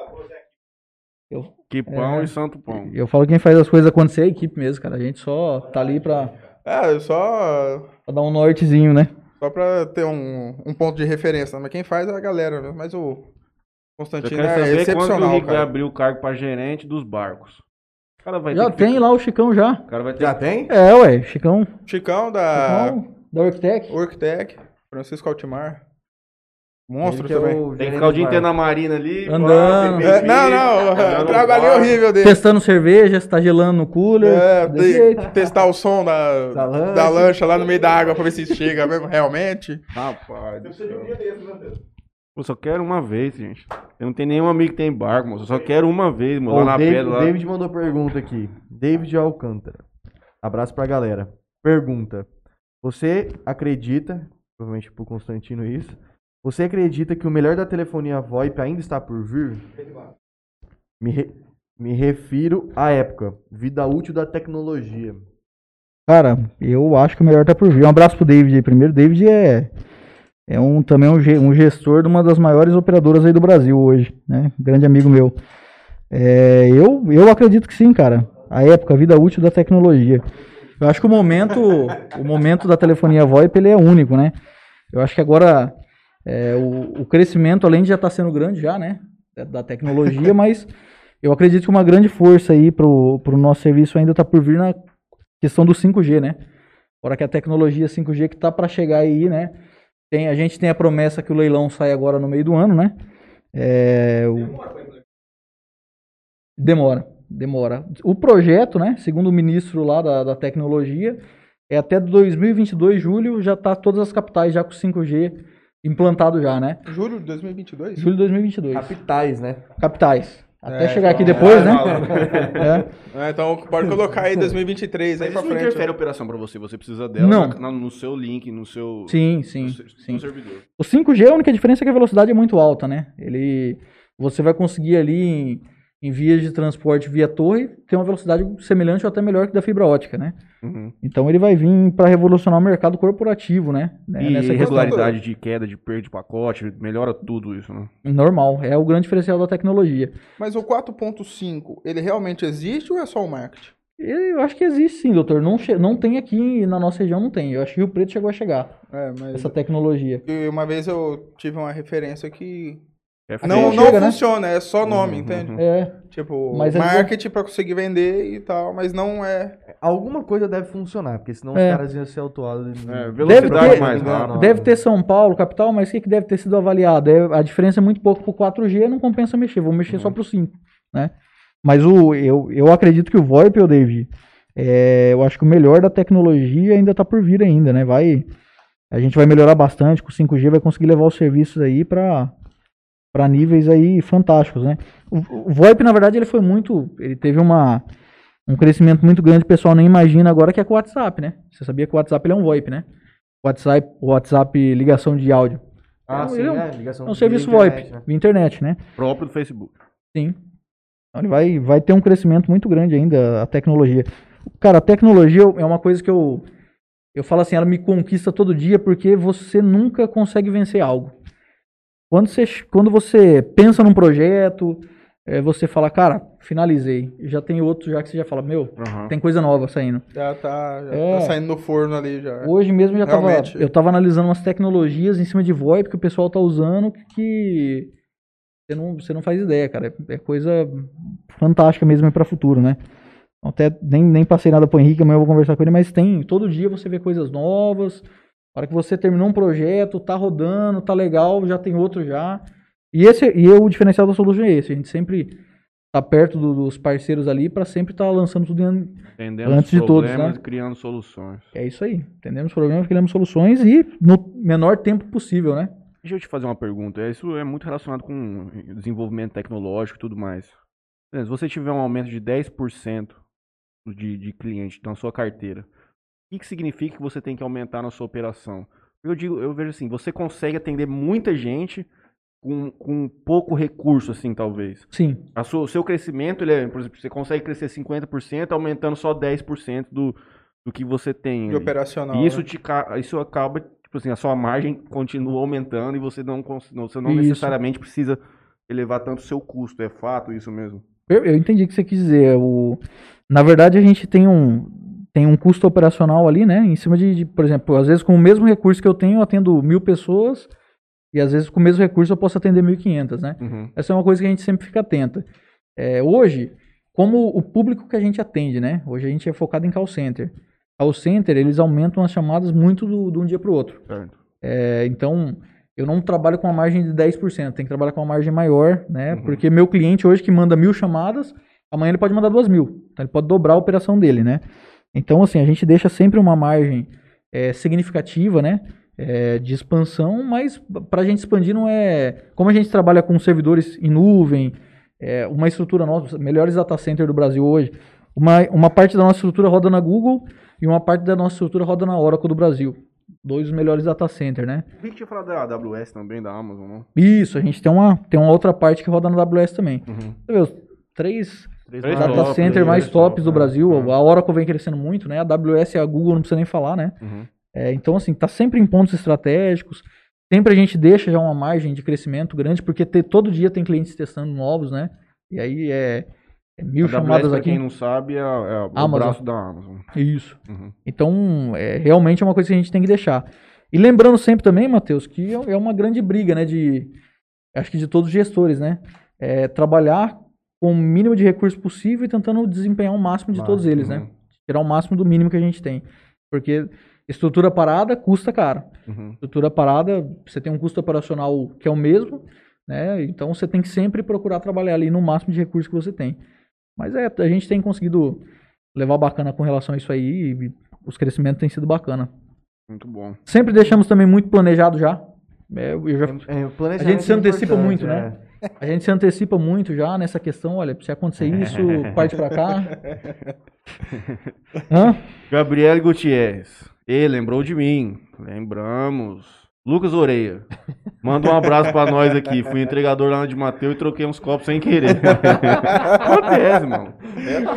[1.71, 2.25] Que pão É.
[2.25, 2.91] e santo pão.
[2.93, 4.97] Eu falo que quem faz as coisas acontecer é a equipe mesmo, cara.
[4.97, 6.31] A gente só tá ali pra,
[6.67, 9.09] É, só, pra dar um nortezinho, né?
[9.39, 11.59] só pra ter um, um ponto de referência.
[11.59, 12.73] Mas quem faz é a galera, né?
[12.77, 13.25] Mas o
[13.99, 17.03] Constantino é saber quando que o excepcional, Rico vai abrir o cargo pra gerente dos
[17.05, 17.59] barcos?
[18.21, 19.73] O cara vai Já tem ficar- lá o Chicão já.
[19.73, 20.67] O cara vai ter Já tem?
[20.71, 21.67] É, ué, Chicão.
[21.87, 23.93] Chicão da Chicão da Orctec.
[23.93, 24.57] Worktech,
[24.91, 25.83] Francisco Altimar.
[26.91, 27.59] Monstro que é também.
[27.59, 29.27] o Tem que ficar o dia inteiro na marina ali.
[29.27, 29.99] Andando.
[29.99, 31.79] beber É, não, não, trabalho barco.
[31.79, 32.29] horrível dele.
[32.29, 34.35] Testando cerveja, se tá gelando no cooler.
[34.39, 35.31] É, jeito.
[35.31, 36.93] testar o som da, Da lancha.
[36.93, 39.81] da lancha lá no meio da água pra ver se chega mesmo, realmente.
[39.89, 40.57] Rapaz.
[40.63, 41.92] do precisa de um dia desse, né, Deus?
[42.37, 43.67] Eu só quero uma vez, gente.
[43.99, 45.43] Eu não tenho nenhum amigo que tem barco, moço.
[45.43, 46.57] Eu só quero uma vez, moço.
[46.57, 47.11] Lá na David, pedra.
[47.11, 47.25] o Lá.
[47.25, 48.49] David mandou pergunta aqui.
[48.71, 49.85] David Alcântara.
[50.43, 51.33] Abraço pra galera.
[51.63, 52.27] Pergunta.
[52.83, 54.27] Você acredita,
[54.59, 55.97] provavelmente pro Constantino isso,
[56.45, 59.57] você acredita que o melhor da telefonia VoIP ainda está por vir?
[61.01, 61.31] Me, re-
[61.79, 65.15] me refiro à época, vida útil da tecnologia.
[66.09, 67.85] Cara, eu acho que o melhor tá por vir.
[67.85, 68.93] Um abraço pro David aí primeiro.
[68.93, 69.71] David é,
[70.53, 73.79] é um, também um, ge- um gestor de uma das maiores operadoras aí do Brasil
[73.79, 74.53] hoje, né?
[74.61, 75.35] Grande amigo meu.
[76.11, 78.29] É, eu, eu acredito que sim, cara.
[78.51, 80.21] A época, a vida útil da tecnologia.
[80.79, 81.59] Eu acho que o momento,
[82.21, 84.33] o momento da telefonia VoIP ele é único, né?
[84.93, 85.73] Eu acho que agora
[86.27, 88.99] é, o, o crescimento, além de já estar sendo grande já, né?
[89.51, 90.67] Da, tecnologia, mas
[91.23, 94.59] eu acredito que uma grande força aí pro, pro nosso serviço ainda tá por vir
[94.59, 94.75] na
[95.41, 96.35] questão do 5G, né?
[97.01, 99.51] Fora que a tecnologia 5G que tá para chegar aí, né?
[100.13, 102.75] Tem, a gente tem a promessa que o leilão sai agora no meio do ano,
[102.75, 102.95] né?
[103.51, 104.61] É, o-
[106.59, 107.83] Demora, demora.
[108.05, 108.95] O projeto, né?
[108.99, 111.19] Segundo o ministro lá da, da tecnologia,
[111.71, 115.33] é até 2022, julho, já tá todas as capitais já com 5G
[115.83, 116.79] implantado já, né?
[116.89, 117.99] Julho de 2022?
[117.99, 118.75] Julho de 2022.
[118.75, 119.57] Capitais, né?
[119.81, 120.45] Capitais.
[120.63, 121.75] Até É, chegar aqui então, depois, é, né?
[123.17, 123.27] É.
[123.27, 125.67] É, então pode colocar aí 2023 aí Mas pra isso não frente.
[125.71, 126.57] interfere a operação pra você.
[126.59, 127.49] Você precisa dela Não.
[127.49, 130.13] na- na- no seu link, no seu, Sim, sim, no seu- sim.
[130.13, 130.53] no servidor.
[130.79, 133.09] O 5G, a única diferença é que a velocidade é muito alta, né?
[133.19, 133.77] Ele,
[134.17, 135.61] você vai conseguir ali
[136.03, 139.63] em, vias de transporte via torre ter uma velocidade semelhante ou até melhor que da
[139.63, 140.35] fibra ótica, né?
[140.63, 140.93] Uhum.
[141.03, 143.93] Então ele vai vir para revolucionar o mercado corporativo, né?
[144.07, 144.23] né?
[144.23, 144.55] E Nessa questão.
[144.55, 147.89] irregularidade de queda, de perda de pacote, melhora tudo isso, né?
[148.05, 150.13] Normal, é o grande diferencial da tecnologia.
[150.39, 153.71] Mas o 4.5, ele realmente existe ou é só o marketing?
[153.99, 155.41] Eu acho que existe sim, doutor.
[155.41, 157.53] Não, não tem aqui na nossa região, não tem.
[157.53, 160.21] Eu acho que Rio Preto chegou a chegar, É, mas essa tecnologia.
[160.27, 162.81] e uma vez eu tive uma referência que
[163.43, 163.73] Não, feio.
[163.75, 164.07] não chega, né?
[164.07, 165.53] funciona, é só nome, Uhum, entende?
[165.53, 165.61] uhum.
[165.61, 169.57] É, Tipo, Mas é marketing pra conseguir vender e tal, mas não é.
[169.81, 171.71] Alguma coisa deve funcionar, porque senão É.
[171.71, 172.87] os caras iam ser autuados.
[172.87, 174.39] É, Deve velocidade ter- mais Não, não.
[174.39, 177.09] Deve ter São Paulo, capital, mas o que, que deve ter sido avaliado?
[177.11, 180.23] É, a diferença é muito pouco pro 4G, não compensa mexer, vou mexer só pro
[180.23, 180.53] 5,
[180.93, 181.11] né?
[181.65, 184.07] Mas o, eu, eu acredito que o VoIP, ô David,
[184.55, 187.87] é, eu acho que o melhor da tecnologia ainda tá por vir ainda, né?
[187.87, 188.23] Vai,
[188.91, 192.31] a gente vai melhorar bastante com o 5G, vai conseguir levar os serviços aí para
[193.13, 194.79] para níveis aí fantásticos, né?
[195.11, 197.83] O, o VoIP, na verdade, ele foi muito, ele teve uma
[198.49, 201.35] um crescimento muito grande, o pessoal nem imagina agora que é com o WhatsApp, né?
[201.51, 202.85] Você sabia que o WhatsApp ele é um VoIP, né?
[203.45, 205.61] WhatsApp, WhatsApp ligação de áudio.
[206.09, 208.03] Ah, É, sim, é um- é, ligação É um via serviço internet, VoIP, né?
[208.07, 208.77] via internet, né?
[208.97, 209.73] Próprio do Facebook.
[210.17, 210.35] Sim.
[211.11, 214.03] Então ele vai, vai ter um crescimento muito grande ainda, a tecnologia.
[214.59, 216.43] Cara, a tecnologia é uma coisa que eu,
[217.15, 221.13] eu falo assim, ela me conquista todo dia porque você nunca consegue vencer algo.
[222.13, 224.79] Quando você, quando você pensa num projeto,
[225.27, 227.11] é, você fala, cara, finalizei.
[227.21, 229.09] Já tem outro já que você já fala, meu, Aham.
[229.09, 230.03] tem coisa nova saindo.
[230.13, 231.15] Já tá, já É.
[231.15, 232.45] tá saindo no forno ali já.
[232.47, 235.99] Hoje mesmo já tava, eu tava analisando umas tecnologias em cima de VoIP que o
[235.99, 237.89] pessoal tá usando que
[238.69, 239.87] você não, você não faz ideia, cara.
[239.87, 240.69] É, é coisa
[241.39, 242.77] fantástica mesmo para futuro, né?
[243.43, 246.23] Até nem, nem passei nada pro Henrique, amanhã eu vou conversar com ele, mas tem,
[246.23, 248.03] todo dia você vê coisas novas.
[248.55, 252.41] Na hora que você terminou um projeto, tá rodando, tá legal, já tem outro já.
[252.93, 255.39] E esse e o diferencial da Solution é esse, a gente sempre
[255.95, 258.95] tá perto do- dos parceiros ali para sempre estar lançando tudo em,
[259.59, 260.33] Antes de todos, né?
[260.43, 261.41] criando soluções.
[261.55, 261.95] é isso aí.
[262.17, 265.69] Entendemos problemas, criamos soluções e no menor tempo possível, né?
[266.03, 267.09] Deixa eu te fazer uma pergunta.
[267.09, 270.47] Isso é muito relacionado com desenvolvimento tecnológico e tudo mais.
[271.15, 273.11] Se você tiver um aumento de 10%
[273.95, 275.65] de, de cliente na sua carteira,
[276.33, 278.67] que, que significa que você tem que aumentar na sua operação?
[279.05, 281.87] Eu digo, eu vejo assim, você consegue atender muita gente
[282.41, 284.87] com, com pouco recurso, assim, talvez.
[284.91, 285.17] Sim.
[285.35, 289.13] A sua- o seu crescimento, ele é, por exemplo, você consegue crescer 50% aumentando só
[289.15, 290.15] 10% do,
[290.65, 291.49] do que você tem.
[291.49, 291.63] De ali.
[291.63, 292.17] operacional.
[292.17, 292.45] E isso, né?
[292.45, 292.61] te,
[292.99, 297.23] isso acaba, tipo assim, a sua margem continua aumentando e você não, você não Isso.
[297.23, 298.19] necessariamente precisa
[298.69, 299.83] elevar tanto o seu custo.
[299.83, 300.83] É fato isso mesmo?
[301.09, 302.37] Eu, eu entendi o que você quis dizer.
[302.39, 302.79] O,
[303.29, 304.67] na verdade, a gente tem um,
[305.15, 306.59] tem um custo operacional ali, né?
[306.65, 309.19] Em cima de, de, por exemplo, às vezes com o mesmo recurso que eu tenho,
[309.19, 310.49] eu atendo mil pessoas.
[311.15, 313.37] E às vezes com o mesmo recurso eu posso atender 1.500, né?
[313.41, 313.69] Uhum.
[313.77, 315.23] Essa é uma coisa que a gente sempre fica atenta.
[315.77, 316.51] É, hoje,
[316.95, 318.83] como o público que a gente atende, né?
[318.87, 320.33] Hoje a gente é focado em call center.
[320.79, 323.83] Call center, eles aumentam as chamadas muito do- de um dia para o outro.
[324.43, 325.37] É, então,
[325.77, 328.85] eu não trabalho com uma margem de 10%, tem que trabalhar com uma margem maior,
[328.89, 329.15] né?
[329.15, 329.23] Uhum.
[329.23, 331.35] Porque meu cliente hoje que manda mil chamadas,
[331.71, 332.87] amanhã ele pode mandar duas mil.
[332.93, 334.41] Então, ele pode dobrar a operação dele, né?
[334.95, 336.89] Então, assim, a gente deixa sempre uma margem
[337.33, 338.61] é, significativa, né?
[338.97, 340.61] é, de expansão, mas
[340.91, 342.27] para a gente expandir não é.
[342.35, 344.53] Como a gente trabalha com servidores em nuvem,
[345.01, 347.73] é, uma estrutura nossa, melhores data center do Brasil hoje,
[348.15, 350.25] uma, uma parte da nossa estrutura roda na Google
[350.61, 352.77] e uma parte da nossa estrutura roda na Oracle do Brasil.
[353.25, 354.65] Dois dos melhores data center, né?
[354.81, 356.87] Vi que tinha falado da AWS também, da Amazon, não?
[356.97, 359.83] Isso, a gente tem uma, tem uma outra parte que roda na AWS também.
[359.87, 360.15] Uhum.
[360.27, 360.63] Você vê,
[360.95, 361.49] três
[361.81, 363.35] Três data top, center mais top, tops do né?
[363.35, 363.71] Brasil.
[363.71, 363.91] Uhum.
[363.91, 365.19] A Oracle vem crescendo muito, né?
[365.19, 366.93] A AWS e a Google não precisa nem falar, né?
[367.01, 367.27] Uhum.
[367.55, 369.83] É, então, assim, tá sempre em pontos estratégicos.
[370.33, 373.65] Sempre a gente deixa já uma margem de crescimento grande, porque ter, todo dia tem
[373.65, 374.91] clientes testando novos, né?
[375.31, 376.07] E aí é,
[376.59, 377.51] é mil AWS, chamadas pra aqui.
[377.51, 379.77] quem não sabe, é, é o braço da Amazon.
[379.97, 380.39] Isso.
[380.49, 380.73] Uhum.
[380.87, 383.25] Então, é, realmente é uma coisa que a gente tem que deixar.
[383.73, 386.45] E lembrando sempre também, Matheus, que é é uma grande briga, né?
[386.45, 386.87] De,
[387.57, 388.79] acho que de todos os gestores, né?
[389.19, 390.22] É, trabalhar
[390.63, 393.99] com o mínimo de recurso possível e tentando desempenhar o máximo de todos eles, né?
[393.99, 394.09] uhum.
[394.47, 395.83] Tirar o máximo do mínimo que a gente tem.
[396.31, 396.69] Porque
[397.09, 398.63] estrutura parada custa caro.
[398.87, 399.11] Uhum.
[399.11, 402.25] Estrutura parada, você tem um custo operacional que é o mesmo,
[402.69, 403.03] né?
[403.03, 406.17] Então você tem que sempre procurar trabalhar ali no máximo de recursos que você tem.
[406.79, 408.21] Mas é, a gente tem conseguido
[408.73, 410.53] levar bacana com relação a isso aí e
[410.87, 412.09] os crescimentos têm sido bacana.
[412.71, 413.17] Muito bom.
[413.25, 415.05] Sempre deixamos também muito planejado já.
[415.57, 418.17] É, já É, o a gente se é antecipa importante, muito, né?
[418.61, 421.59] A gente se antecipa muito já nessa questão, olha, se acontecer isso,
[421.95, 422.65] parte pra cá.
[424.71, 424.97] Hã?
[425.31, 426.69] Gabriel Gutierrez.
[426.87, 427.99] E lembrou de mim.
[428.19, 429.42] Lembramos.
[429.65, 430.45] Lucas Oreia.
[431.05, 432.43] Manda um abraço pra nós aqui.
[432.43, 435.01] Fui entregador lá de Mateus e troquei uns copos sem querer.
[436.01, 436.95] Acontece, mano.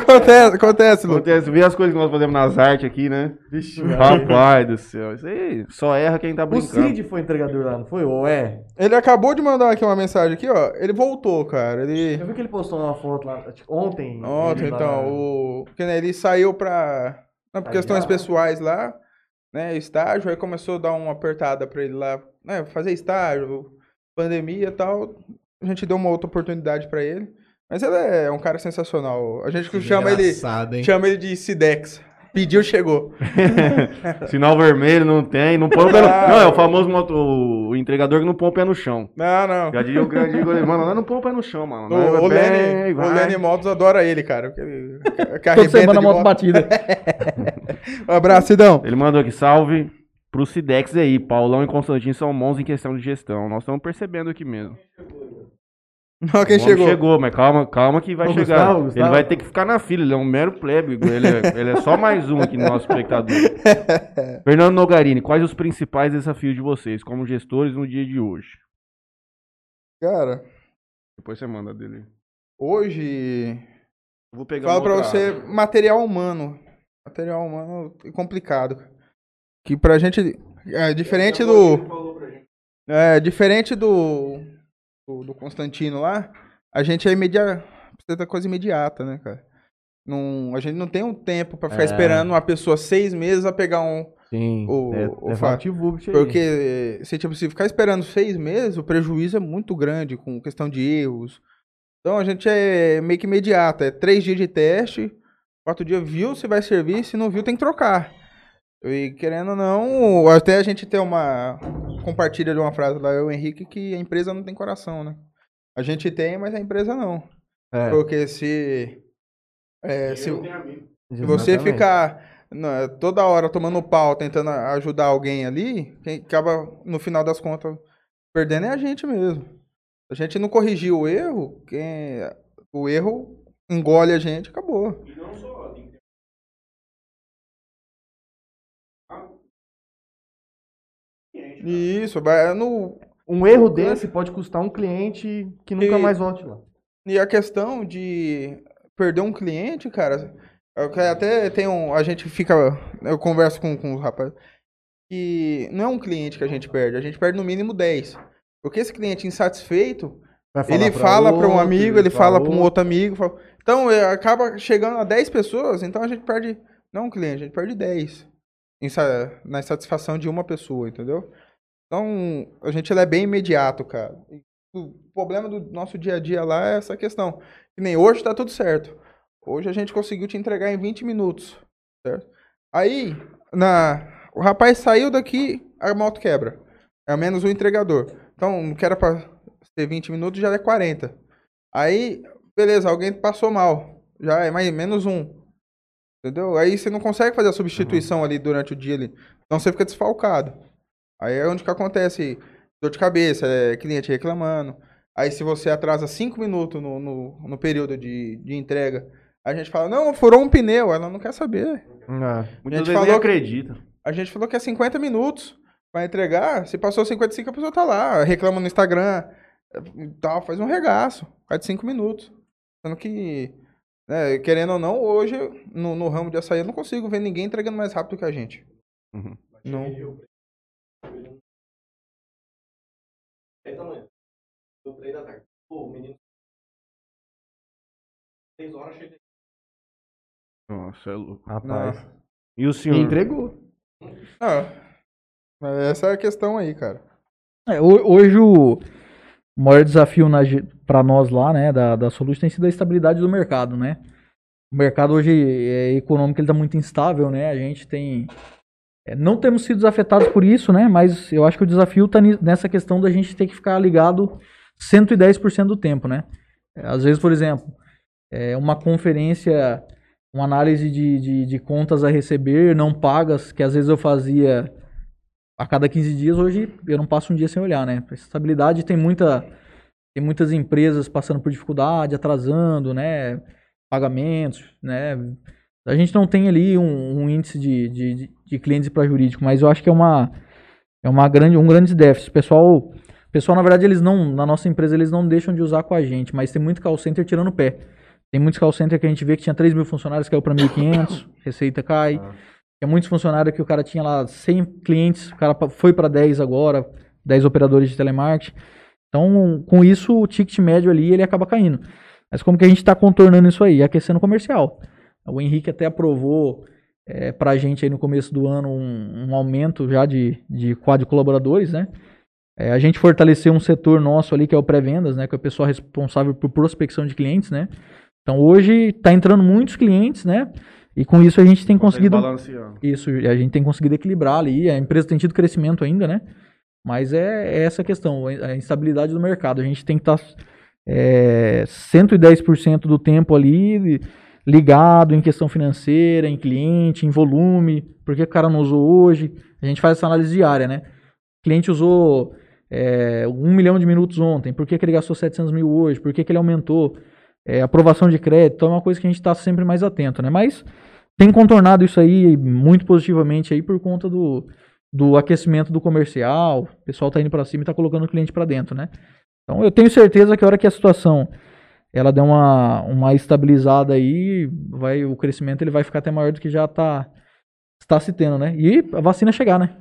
[0.00, 1.22] Acontece, acontece, Lucas.
[1.22, 1.50] Acontece.
[1.50, 3.32] Vê as coisas que nós fazemos nas artes aqui, né?
[3.50, 5.14] Vixe, Rapaz do céu.
[5.14, 6.88] Isso aí só erra quem tá O brincando.
[6.88, 8.04] Cid foi entregador lá, não foi?
[8.04, 8.60] Ou é?
[8.78, 10.72] Ele acabou de mandar aqui uma mensagem aqui, ó.
[10.76, 11.82] Ele voltou, cara.
[11.82, 12.20] Ele.
[12.20, 14.24] Eu vi que ele postou uma foto lá tipo, ontem.
[14.24, 15.64] Ontem, lá então, na- o.
[15.66, 17.20] Porque né, ele saiu pra.
[17.52, 18.06] Não, por questões lá?
[18.08, 18.92] pessoais lá,
[19.52, 19.76] né?
[19.76, 22.64] Estágio, aí começou a dar uma apertada pra ele lá, né?
[22.66, 23.72] Fazer estágio,
[24.14, 25.16] pandemia e tal.
[25.62, 27.32] a gente deu uma outra oportunidade pra ele.
[27.68, 29.44] Mas ele é um cara sensacional.
[29.44, 30.32] A gente chama ele,
[30.76, 30.84] hein?
[30.84, 32.00] chama ele de Sidex.
[32.36, 33.14] Pediu, chegou.
[34.28, 36.06] Sinal vermelho não tem, não põe o pé no...
[36.06, 39.08] Não, é o famoso moto, o entregador que não põe o pé no chão.
[39.16, 39.72] Não, não.
[39.72, 41.88] Já diria o grande mano, nós não põe o pé no chão, mano.
[41.94, 43.14] O, o, bem, o.
[43.14, 44.50] Lenny Motos adora ele, cara.
[44.50, 46.24] que Toda semana moto moto.
[46.24, 46.68] batida.
[48.06, 48.82] Um abraço, Sidão.
[48.84, 49.90] Ele mandou aqui, salve
[50.30, 51.18] pro Cidex aí.
[51.18, 53.48] Paulão e Constantino são mãos em questão de gestão.
[53.48, 54.76] Nós estamos percebendo aqui mesmo.
[56.34, 56.86] Ó, quem chegou?
[56.86, 58.44] Chegou, mas calma, calma que vai Ô, chegar.
[58.56, 59.10] Gustavo, Ele Gustavo.
[59.10, 60.94] vai ter que ficar na fila, ele é um mero plebe.
[60.94, 63.34] Ele é, ele é só mais um aqui no nosso espectador.
[64.44, 68.48] Fernando Nogarini, quais os principais desafios de vocês como gestores no dia de hoje?
[70.00, 70.42] Cara,
[71.18, 72.04] Depois você manda dele.
[72.58, 73.58] hoje.
[74.32, 76.58] Eu vou pegar Falo pra outra você, material humano.
[77.06, 78.82] Material humano é complicado.
[79.66, 80.38] Que pra gente.
[80.66, 82.26] É diferente do.
[82.88, 84.40] É, diferente do,
[85.06, 85.24] do.
[85.24, 86.30] do Constantino lá,
[86.74, 87.62] a gente é imediato.
[87.96, 89.44] Precisa da coisa imediata, né, cara?
[90.06, 91.86] Não, a gente não tem um tempo pra ficar É.
[91.86, 94.06] esperando uma pessoa seis meses a pegar um.
[94.30, 94.66] Sim.
[94.68, 96.16] O- é, o é fa- VaptVupt aí.
[96.16, 100.68] Porque se, tipo, se ficar esperando seis meses, o prejuízo é muito grande com questão
[100.68, 101.40] de erros.
[102.00, 103.82] Então a gente é meio que imediato.
[103.84, 105.12] É três dias de teste,
[105.64, 108.12] quatro dias viu se vai servir, se não viu tem que trocar.
[108.84, 111.58] E querendo ou não, até a gente ter uma.
[112.06, 115.16] Compartilha de uma frase lá, eu o Henrique, que a empresa não tem coração, né?
[115.76, 117.20] A gente tem, mas a empresa não.
[117.72, 119.02] É, Porque se.
[119.82, 120.30] é, se,
[121.10, 127.24] você ficar né, toda hora tomando pau, tentando ajudar alguém ali, quem acaba, no final
[127.24, 127.76] das contas,
[128.32, 129.44] perdendo é a gente mesmo.
[129.44, 132.20] Se a gente não corrigir o erro, quem,
[132.72, 135.02] o erro engole a gente, acabou.
[135.04, 135.65] E não só,
[141.70, 142.98] Isso, vai no,
[143.28, 146.58] Um erro desse pode custar um cliente que nunca E- mais volte lá.
[147.06, 148.62] E a questão de
[148.96, 150.34] perder um cliente, cara,
[151.10, 151.94] até tem um.
[151.94, 152.54] A gente fica.
[153.02, 154.34] Eu converso com, com os rapazes.
[155.08, 158.18] Que não é um cliente que a gente perde, a gente perde no mínimo 10.
[158.62, 160.20] Porque esse cliente insatisfeito,
[160.68, 163.14] ele fala para um amigo, ele fala para um outro amigo.
[163.14, 166.58] fala- Então é, acaba chegando a 10 pessoas, então a gente perde.
[166.92, 168.26] Não um cliente, a gente perde 10.
[168.82, 171.30] em sa- Na insatisfação de uma pessoa, entendeu?
[171.86, 174.18] Então a gente é bem imediato, cara.
[174.30, 174.42] E
[174.74, 177.40] O problema do nosso dia a dia lá é essa questão.
[177.74, 178.96] Que nem hoje tá tudo certo.
[179.46, 181.58] Hoje a gente conseguiu te entregar em 20 minutos.
[182.06, 182.26] Certo?
[182.72, 183.16] Aí,
[183.52, 184.28] na...
[184.34, 186.60] o rapaz saiu daqui, a moto quebra.
[187.08, 188.12] É menos o entregador.
[188.34, 189.30] Então, que era pra
[189.74, 191.16] ter 20 minutos, já é 40.
[191.72, 192.22] Aí,
[192.56, 194.02] beleza, alguém passou mal.
[194.20, 195.32] Já é mais menos um.
[196.24, 196.56] Entendeu?
[196.56, 199.14] Aí você não consegue fazer a substituição ali durante o dia ali.
[199.44, 200.52] Então você fica desfalcado.
[201.20, 202.38] Aí é onde que acontece
[202.80, 204.76] dor de cabeça, é cliente reclamando.
[205.16, 209.10] Aí se você atrasa 5 minutos no, no, no período de, de entrega,
[209.44, 211.84] a gente fala, não, furou um pneu, ela não quer saber.
[212.08, 213.76] Ah, Muitas vezes falou nem acredita.
[214.04, 215.58] A gente falou que é 50 minutos
[215.90, 216.66] pra entregar.
[216.66, 219.24] Se passou 55, a pessoa tá lá, reclama no Instagram
[219.96, 221.26] e tal, faz um regaço.
[221.48, 222.30] Faz de 5 minutos.
[222.84, 223.54] Sendo que,
[224.06, 225.34] né, querendo ou não, hoje,
[225.72, 228.30] no, no ramo de açaí, eu não consigo ver ninguém entregando mais rápido que a
[228.30, 228.66] gente.
[229.14, 229.36] Uhum.
[229.64, 230.18] Não.
[233.64, 234.06] Três da manhã.
[234.84, 235.44] Deu três da tarde.
[235.68, 236.14] Pô, o menino.
[238.58, 239.16] Três horas chega.
[240.68, 241.48] Nossa, é louco.
[241.48, 242.06] rapaz.
[242.58, 242.96] E o senhor?
[242.96, 243.54] Entregou.
[244.40, 244.62] Ah,
[245.60, 247.00] mas essa é a questão aí, cara.
[247.68, 248.78] É, ho- hoje o
[249.56, 250.26] maior desafio
[250.86, 254.02] para nós lá, né, da, da Solus tem sido a estabilidade do mercado, né?
[254.72, 257.48] O mercado hoje é, econômico ele tá muito instável, né?
[257.50, 258.26] A gente tem é,
[259.14, 260.88] não temos sido afetados por isso, né?
[260.88, 263.78] Mas eu acho que o desafio tá ni- nessa questão da gente ter que ficar
[263.78, 264.38] ligado
[264.78, 266.24] 110% do tempo, né?
[266.76, 267.66] É, Às vezes, por exemplo,
[268.32, 269.82] é, uma conferência,
[270.34, 274.72] uma análise de, de, de contas a receber não pagas, que às vezes eu fazia
[275.58, 278.02] a cada 15 dias, hoje eu não passo um dia sem olhar, né?
[278.12, 279.44] Estabilidade tem muita
[280.14, 283.40] tem muitas empresas passando por dificuldade, atrasando, né?
[283.90, 285.14] Pagamentos, né?
[285.86, 289.62] A gente não tem ali um, um índice de, de, de- clientes para jurídico, mas
[289.62, 290.30] eu acho que é uma
[291.02, 292.30] é uma grande um grande déficit.
[292.30, 292.92] O pessoal, o
[293.30, 296.02] pessoal na verdade eles não na nossa empresa eles não deixam de usar com a
[296.02, 297.78] gente, mas tem muito call center tirando o pé.
[298.32, 300.54] Tem muitos call center que a gente vê que tinha 3 mil funcionários, caiu para
[300.54, 302.20] 1.500, receita cai.
[302.80, 306.40] Tem muitos funcionários que o cara tinha lá 100 clientes, o cara foi para 10
[306.40, 306.84] agora,
[307.24, 308.54] 10 operadores de telemarketing.
[309.08, 311.80] Então, com isso, o ticket médio ali ele acaba caindo.
[312.30, 313.82] Mas como que a gente está contornando isso aí?
[313.82, 314.80] Aquecendo o comercial.
[315.26, 316.64] O Henrique até aprovou
[317.06, 320.74] é, para a gente aí no começo do ano um, um aumento já de, de
[320.74, 321.88] quadro colaboradores, né?
[322.58, 325.26] É, a gente fortaleceu um setor nosso ali que é o pré-vendas, né?
[325.26, 327.68] Que é o pessoal responsável por prospecção de clientes, né?
[328.22, 330.50] Então hoje está entrando muitos clientes, né?
[330.96, 332.16] E com isso a gente tem Consegue conseguido
[332.82, 334.70] isso, a gente tem conseguido equilibrar ali.
[334.70, 336.22] A empresa tem tido crescimento ainda, né?
[336.84, 339.60] Mas é, é essa a questão, a instabilidade do mercado.
[339.60, 340.18] A gente tem que estar
[340.88, 344.00] é, 110% do tempo ali
[344.46, 349.32] ligado em questão financeira, em cliente, em volume, por que o cara não usou hoje.
[349.60, 350.82] A gente faz essa análise diária, né?
[351.40, 352.34] O cliente usou
[352.70, 356.12] é, um milhão de minutos ontem, por que, que ele gastou 700 mil hoje, por
[356.12, 356.96] que, que ele aumentou.
[357.48, 360.20] É, aprovação de crédito, então é uma coisa que a gente está sempre mais atento,
[360.20, 360.28] né?
[360.28, 360.64] Mas
[361.16, 364.48] tem contornado isso aí muito positivamente aí por conta do,
[364.92, 368.32] do aquecimento do comercial, o pessoal tá indo para cima e tá colocando o cliente
[368.32, 368.88] para dentro, né?
[369.44, 371.28] Então eu tenho certeza que a hora que a situação
[371.98, 376.40] ela der uma, uma estabilizada aí, vai o crescimento ele vai ficar até maior do
[376.40, 377.08] que já tá
[377.80, 378.54] está se tendo, né?
[378.56, 379.76] E a vacina chegar, né?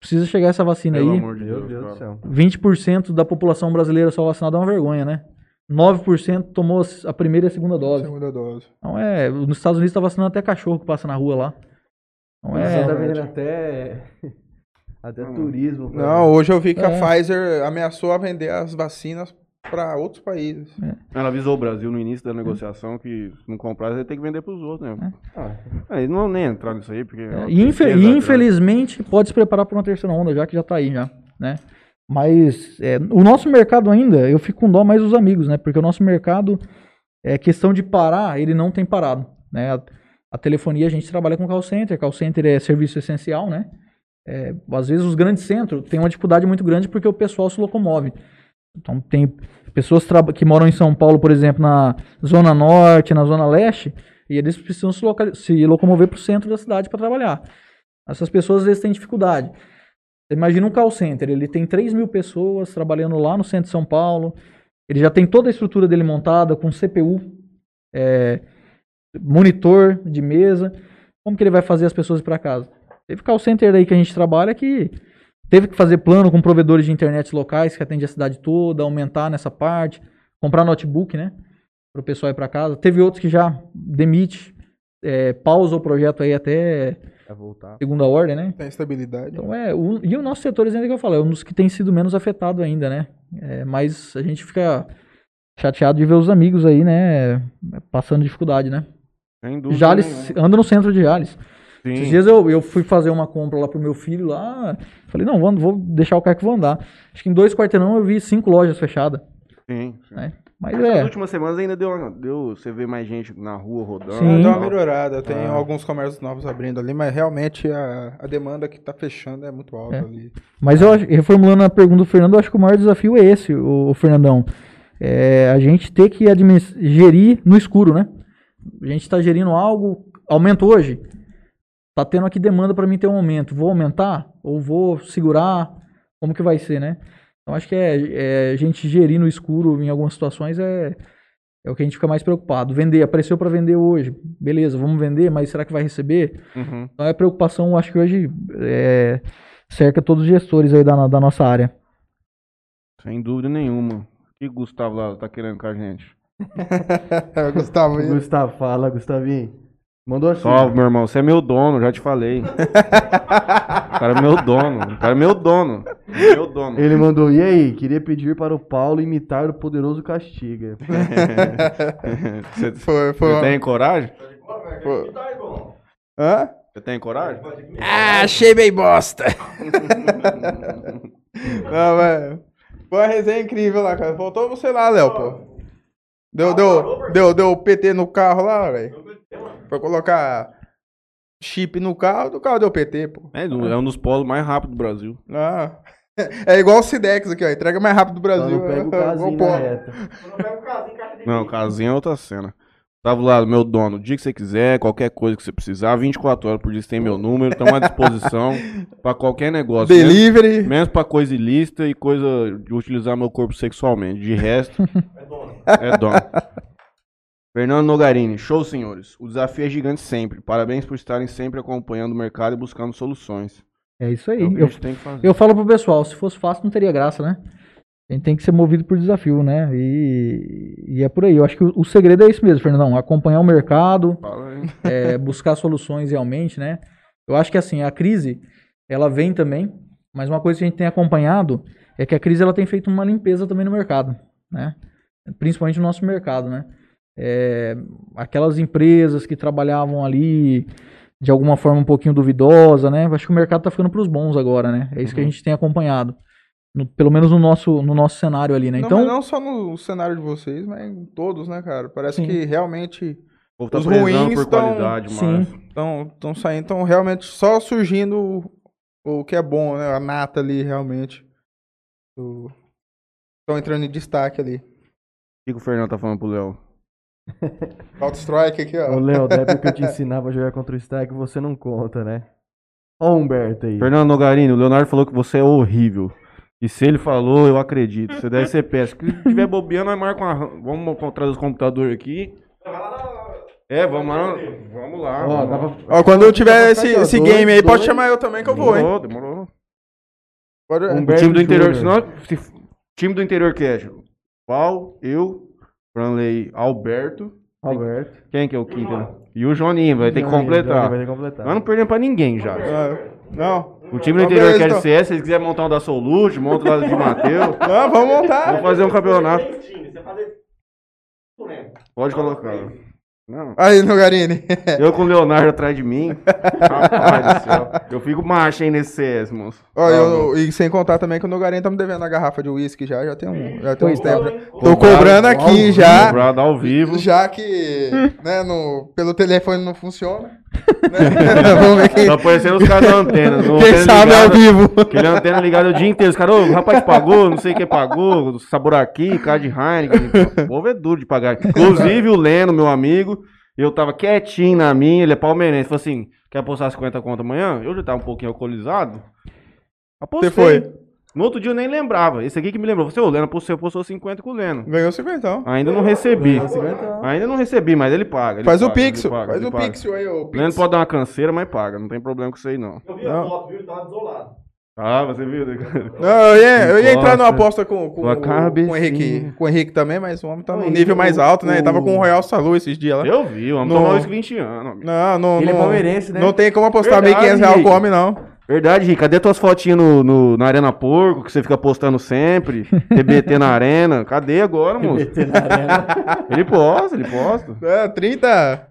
[0.00, 1.18] Precisa chegar essa vacina Pelo aí.
[1.18, 2.18] amor de Meu Deus, Deus do céu.
[2.26, 5.24] 20% da população brasileira só vacinada é uma vergonha, né?
[5.70, 8.04] 9% tomou a primeira e a segunda dose.
[8.04, 8.66] Segunda dose.
[8.78, 11.54] Então é, nos Estados Unidos tá vacinando até cachorro que passa na rua lá.
[12.44, 14.02] Então Você tá é, vendendo até,
[15.02, 15.90] até turismo.
[15.90, 17.00] pra- Não, hoje eu vi que a É.
[17.00, 19.32] Pfizer ameaçou a vender as vacinas
[19.68, 20.68] para outros países.
[21.14, 24.22] Ela avisou o Brasil no início da negociação que se não comprar, você tem que
[24.22, 25.12] vender pros outros, né?
[25.36, 25.56] Ah,
[25.88, 27.22] Aí não nem entrar nisso aí, porque.
[27.22, 28.06] é e grande.
[28.08, 31.56] infelizmente pode se preparar para uma terceira onda já que já tá aí já, né?
[32.08, 35.56] Mas é, o nosso mercado ainda, eu fico com dó mais dos amigos, né?
[35.56, 36.58] Porque o nosso mercado
[37.24, 39.74] é questão de parar, ele não tem parado, né?
[39.74, 39.82] A,
[40.32, 43.70] a telefonia a gente trabalha com call center, call center é serviço essencial, né?
[44.26, 47.60] É, às vezes os grandes centros têm uma dificuldade muito grande porque o pessoal se
[47.60, 48.12] locomove.
[48.76, 49.26] Então tem
[49.74, 53.92] pessoas que moram em São Paulo, por exemplo, na zona norte, na zona leste,
[54.28, 57.42] e eles precisam se, se locomover para o centro da cidade para trabalhar.
[58.08, 59.50] Essas pessoas às vezes têm dificuldade.
[60.30, 63.84] Imagina um call center, ele tem 3 mil pessoas trabalhando lá no centro de São
[63.84, 64.34] Paulo,
[64.88, 67.20] ele já tem toda a estrutura dele montada com CPU,
[67.94, 68.40] é,
[69.20, 70.72] monitor de mesa.
[71.24, 72.68] Como que ele vai fazer as pessoas ir para casa?
[73.06, 74.90] Teve call center aí que a gente trabalha que
[75.50, 79.28] teve que fazer plano com provedores de internet locais que atende a cidade toda, aumentar
[79.28, 80.00] nessa parte,
[80.40, 81.32] comprar notebook, né?
[81.92, 82.76] Para o pessoal ir para casa.
[82.76, 84.54] Teve outros que já demite,
[85.04, 86.96] é, pausa o projeto aí até
[87.36, 87.76] voltar.
[87.78, 88.54] segunda ordem, né?
[88.56, 89.32] Tem estabilidade.
[89.36, 91.52] Então é, o- e o nosso setor, ainda que eu falo, é um dos que
[91.54, 93.08] tem sido menos afetado ainda, né?
[93.40, 94.86] É, mas a gente fica
[95.58, 97.42] chateado de ver os amigos aí, né?
[97.90, 98.86] Passando dificuldade, né?
[99.44, 99.78] Sem dúvida.
[99.78, 100.46] Jales, nenhuma.
[100.46, 101.36] anda no centro de Jales.
[101.82, 101.92] Sim.
[101.94, 104.76] Esses dias eu, eu fui fazer uma compra lá pro meu filho lá.
[105.08, 106.78] Falei, não, vou, vou deixar o carro que vou andar.
[107.14, 109.20] Acho que em dois quarteirão eu vi cinco lojas fechadas.
[109.68, 110.14] Sim, sim.
[110.14, 110.32] né?
[110.62, 111.02] Mas Nas é.
[111.04, 112.54] últimas semanas ainda deu, deu.
[112.54, 114.12] Você vê mais gente na rua rodando.
[114.12, 114.40] Sim.
[114.40, 115.52] Ah, deu uma melhorada, tem Ah.
[115.52, 119.74] alguns comércios novos abrindo ali, mas realmente a, a demanda que tá fechando é muito
[119.74, 120.00] alta É.
[120.00, 120.30] ali.
[120.60, 123.24] Mas eu acho, reformulando a pergunta do Fernando, eu acho que o maior desafio é
[123.24, 124.44] esse, o, o Fernandão.
[125.00, 126.26] É a gente ter que
[126.78, 128.06] gerir no escuro, né?
[128.82, 131.00] A gente está gerindo algo, aumento hoje.
[131.94, 133.54] Tá tendo aqui demanda para mim ter um aumento.
[133.54, 135.74] Vou aumentar ou vou segurar?
[136.20, 136.98] Como que vai ser, né?
[137.42, 140.96] Então acho que é, é a gente gerir no escuro em algumas situações é,
[141.64, 142.72] é o que a gente fica mais preocupado.
[142.72, 144.14] Vender, apareceu para vender hoje.
[144.40, 146.40] Beleza, vamos vender, mas será que vai receber?
[146.54, 146.88] Uhum.
[146.92, 148.30] Então é preocupação, acho que hoje
[148.60, 149.20] é,
[149.68, 151.74] cerca todos os gestores aí da, da nossa área.
[153.02, 154.00] Sem dúvida nenhuma.
[154.00, 154.06] O
[154.38, 156.16] que o Gustavo lá tá querendo com a gente?
[157.54, 159.59] Gustavo, Gustavo, fala, Gustavinho.
[160.06, 160.42] Mandou assim.
[160.42, 161.06] Salve, meu irmão.
[161.06, 162.42] Você é meu dono, já te falei.
[162.42, 164.94] o cara é meu dono.
[164.94, 165.84] O cara é meu dono.
[166.08, 166.80] Meu dono.
[166.80, 170.76] Ele mandou, e aí, queria pedir para o Paulo imitar o poderoso Castiga.
[172.54, 174.10] Você, foi, foi você tem coragem?
[174.84, 175.74] Irmão.
[176.18, 176.50] Hã?
[176.72, 177.42] Você tem coragem?
[177.80, 179.24] Ah, achei bem bosta.
[181.64, 182.42] Não, velho.
[182.88, 184.16] Foi uma resenha incrível lá, cara.
[184.16, 185.50] Faltou você lá, Léo, pô.
[186.32, 189.09] Deu, deu, deu, deu PT no carro lá, velho.
[189.70, 190.50] Foi colocar
[191.42, 193.30] chip no carro, do carro deu PT, pô.
[193.32, 195.18] É, é um dos polos mais rápidos do Brasil.
[195.32, 195.70] Ah.
[196.46, 197.48] É igual o Cidex aqui, ó.
[197.48, 198.58] Entrega mais rápido do Brasil.
[198.58, 199.92] não pega o casinho na reta.
[200.36, 201.50] Casinho, Não, vídeo.
[201.50, 202.54] casinha é outra cena.
[203.02, 206.46] Tava lá, meu dono, o dia que você quiser, qualquer coisa que você precisar, 24
[206.50, 208.52] horas por dia você tem meu número, estamos à disposição
[209.00, 209.86] pra qualquer negócio.
[209.96, 210.62] Delivery.
[210.64, 212.26] menos pra coisa ilícita e coisa
[212.66, 214.20] de utilizar meu corpo sexualmente.
[214.20, 214.82] De resto,
[215.16, 215.54] É dono.
[215.66, 216.16] é dono.
[217.52, 219.16] Fernando Nogarini, show senhores.
[219.18, 220.40] O desafio é gigante sempre.
[220.40, 223.64] Parabéns por estarem sempre acompanhando o mercado e buscando soluções.
[224.00, 224.42] É isso aí.
[224.42, 225.26] É Eu, gente tem que fazer.
[225.26, 227.36] eu falo pro pessoal, se fosse fácil não teria graça, né?
[228.08, 229.70] A gente tem que ser movido por desafio, né?
[229.72, 231.36] E, e é por aí.
[231.36, 232.96] Eu acho que o, o segredo é isso mesmo, Fernandão.
[232.96, 234.18] Acompanhar o mercado,
[234.82, 236.78] é, buscar soluções realmente, né?
[237.28, 238.40] Eu acho que assim, a crise,
[238.88, 239.72] ela vem também
[240.12, 241.64] Mas uma coisa que a gente tem acompanhado
[241.96, 244.16] é que a crise ela tem feito uma limpeza também no mercado,
[244.50, 244.74] né?
[245.38, 246.64] Principalmente no nosso mercado, né?
[247.16, 247.76] É,
[248.16, 250.66] aquelas empresas que trabalhavam ali
[251.20, 253.06] de alguma forma um pouquinho duvidosa, né?
[253.06, 254.90] Acho que o mercado tá ficando para os bons agora, né?
[254.96, 256.16] É isso que a gente tem acompanhado.
[256.74, 258.78] No- pelo menos no nosso, no nosso cenário ali, né?
[258.80, 261.88] Não, Então, não só no cenário de vocês, mas em todos, né, cara?
[261.88, 262.26] Parece Sim.
[262.26, 263.18] que realmente
[263.70, 268.50] tá Os ruins estão saindo, estão realmente só surgindo
[269.04, 269.94] o, o que é bom, né?
[269.94, 271.26] A nata ali, realmente.
[272.16, 274.56] Estão entrando em destaque ali.
[274.56, 274.60] O
[275.46, 276.56] que, que o Fernando tá falando pro Léo?
[277.98, 278.98] Counter Strike aqui, Ô, ó.
[278.98, 282.04] Léo, da época que eu te ensinava a jogar contra o Strike, você não conta,
[282.04, 282.24] né?
[283.00, 283.78] Ó Humberto aí.
[283.78, 286.12] Fernando Nogarini, o Leonardo falou que você é horrível.
[286.60, 288.14] E se ele falou, eu acredito.
[288.14, 289.00] Você deve ser péssimo.
[289.10, 290.94] Se tiver bobeando, nós marcamos uma...
[290.94, 292.34] Vamos trazer os computadores aqui.
[293.68, 294.34] É, vamos lá.
[294.72, 295.24] Vamos lá.
[295.24, 295.44] Ó, vamos lá.
[295.46, 298.54] dava- Ó, quando eu tiver esse, esse game aí, pode chamar eu também que eu
[298.56, 298.82] vou, hein?
[298.82, 299.48] Demorou, demorou.
[300.68, 300.84] Pode...
[300.84, 302.38] O time do interior, senão, se,
[302.98, 303.90] time do interior que é?
[304.46, 305.49] Paulo, eu,
[305.92, 307.32] Franley, Alberto.
[307.62, 308.12] Alberto.
[308.30, 308.96] Quem que é o quinto?
[308.96, 309.08] né?
[309.34, 310.88] E o Joninho, vai ter que Johnny, completar.
[310.88, 311.46] Vai ter que completar.
[311.46, 312.54] Nós não perdemos pra ninguém já.
[312.54, 312.98] Ah,
[313.30, 313.78] Não.
[313.92, 314.80] O time do interior quer então.
[314.80, 317.56] CS, se eles quiserem montar um da Solute, monta lá de Mateus.
[317.58, 318.46] Não, vamos montar.
[318.46, 319.44] Vamos fazer um campeonato.
[321.94, 322.54] Pode colocar.
[323.30, 323.54] Não.
[323.56, 324.42] Aí, Nogarini.
[324.78, 326.16] Eu com o Leonardo atrás de mim.
[326.60, 327.70] Rapaz do céu.
[327.90, 329.58] Eu fico macho aí nesse CS, moço.
[329.76, 332.48] Ó, eu- e sem contar também que o Nogarini tá me devendo a garrafa de
[332.48, 334.32] uísque já, já tem um, já tem uns Pois tempos.
[334.32, 334.40] hein?
[334.60, 336.06] Tô cobrando aqui já.
[336.08, 336.98] Cobrado ao vivo.
[336.98, 337.90] Já que,
[338.24, 340.39] né, no, pelo telefone não funciona.
[341.60, 343.42] Vamos ver quem, Tá aparecendo os caras da antena.
[343.42, 344.38] quem antena sabe ao ligada.
[344.38, 344.72] vivo.
[344.80, 346.10] Aquele antena ligado o dia inteiro.
[346.10, 350.10] Os caras, ô, o rapaz pagou, não sei quem pagou, sabor aqui, cara de Heineken.
[350.44, 351.38] O povo é duro de pagar.
[351.44, 353.22] Inclusive o Leno, meu amigo,
[353.56, 355.68] eu tava quietinho na minha, ele é palmeirense.
[355.68, 357.60] Falou assim: quer apostar 50 conto amanhã?
[357.62, 359.00] Eu já tava um pouquinho alcoolizado.
[360.00, 360.30] Apostei.
[360.30, 360.72] Você foi?
[361.14, 362.24] No outro dia eu nem lembrava.
[362.24, 362.88] Esse aqui que me lembrou.
[362.88, 364.62] Você, ô, Leno, você apostou 50 com o Leno.
[364.64, 365.42] Ganhou 50 então.
[365.44, 366.34] Ainda não recebi.
[366.34, 367.00] Ganhou 50.
[367.02, 368.38] Ainda não recebi, mas ele paga.
[368.40, 369.10] ele Faz o paga, ele pixel.
[369.10, 369.64] paga, Faz ele o paga.
[369.64, 371.78] pixel aí, ô Leno pode dar uma canseira, mas paga.
[371.78, 372.80] Não tem problema com isso aí, não.
[372.86, 373.28] Eu vi a Não.
[373.28, 373.58] foto, viu?
[373.58, 374.30] Ele tava desolado.
[374.82, 375.44] Ah, você viu?
[376.00, 378.72] Não, eu ia, eu ia entrar numa aposta com, com, com cabecinha.
[378.72, 379.32] o Henrique.
[379.36, 381.54] Com o Henrique também, mas o homem tá ele- nível mais alto, né?
[381.54, 383.06] Ele tava com o Royal Salu esses dias lá.
[383.06, 384.72] Eu vi, o homem No- tomou isso 20 anos.
[384.72, 384.86] amigo.
[384.86, 385.60] Não, não, Ele é não.
[385.60, 386.20] palmeirense, né?
[386.20, 388.16] Não tem como apostar Verdade, 1.500 reais com o homem, não.
[388.48, 388.98] Verdade, Rick.
[389.00, 392.64] Cadê tuas fotinhas no, no- na Arena Porco, que você fica postando sempre?
[392.88, 394.04] TBT na Arena.
[394.04, 395.06] Cadê agora, moço?
[395.06, 395.86] TBT na arena.
[396.30, 397.56] Ele posta, ele posta.
[397.62, 398.66] É, 30.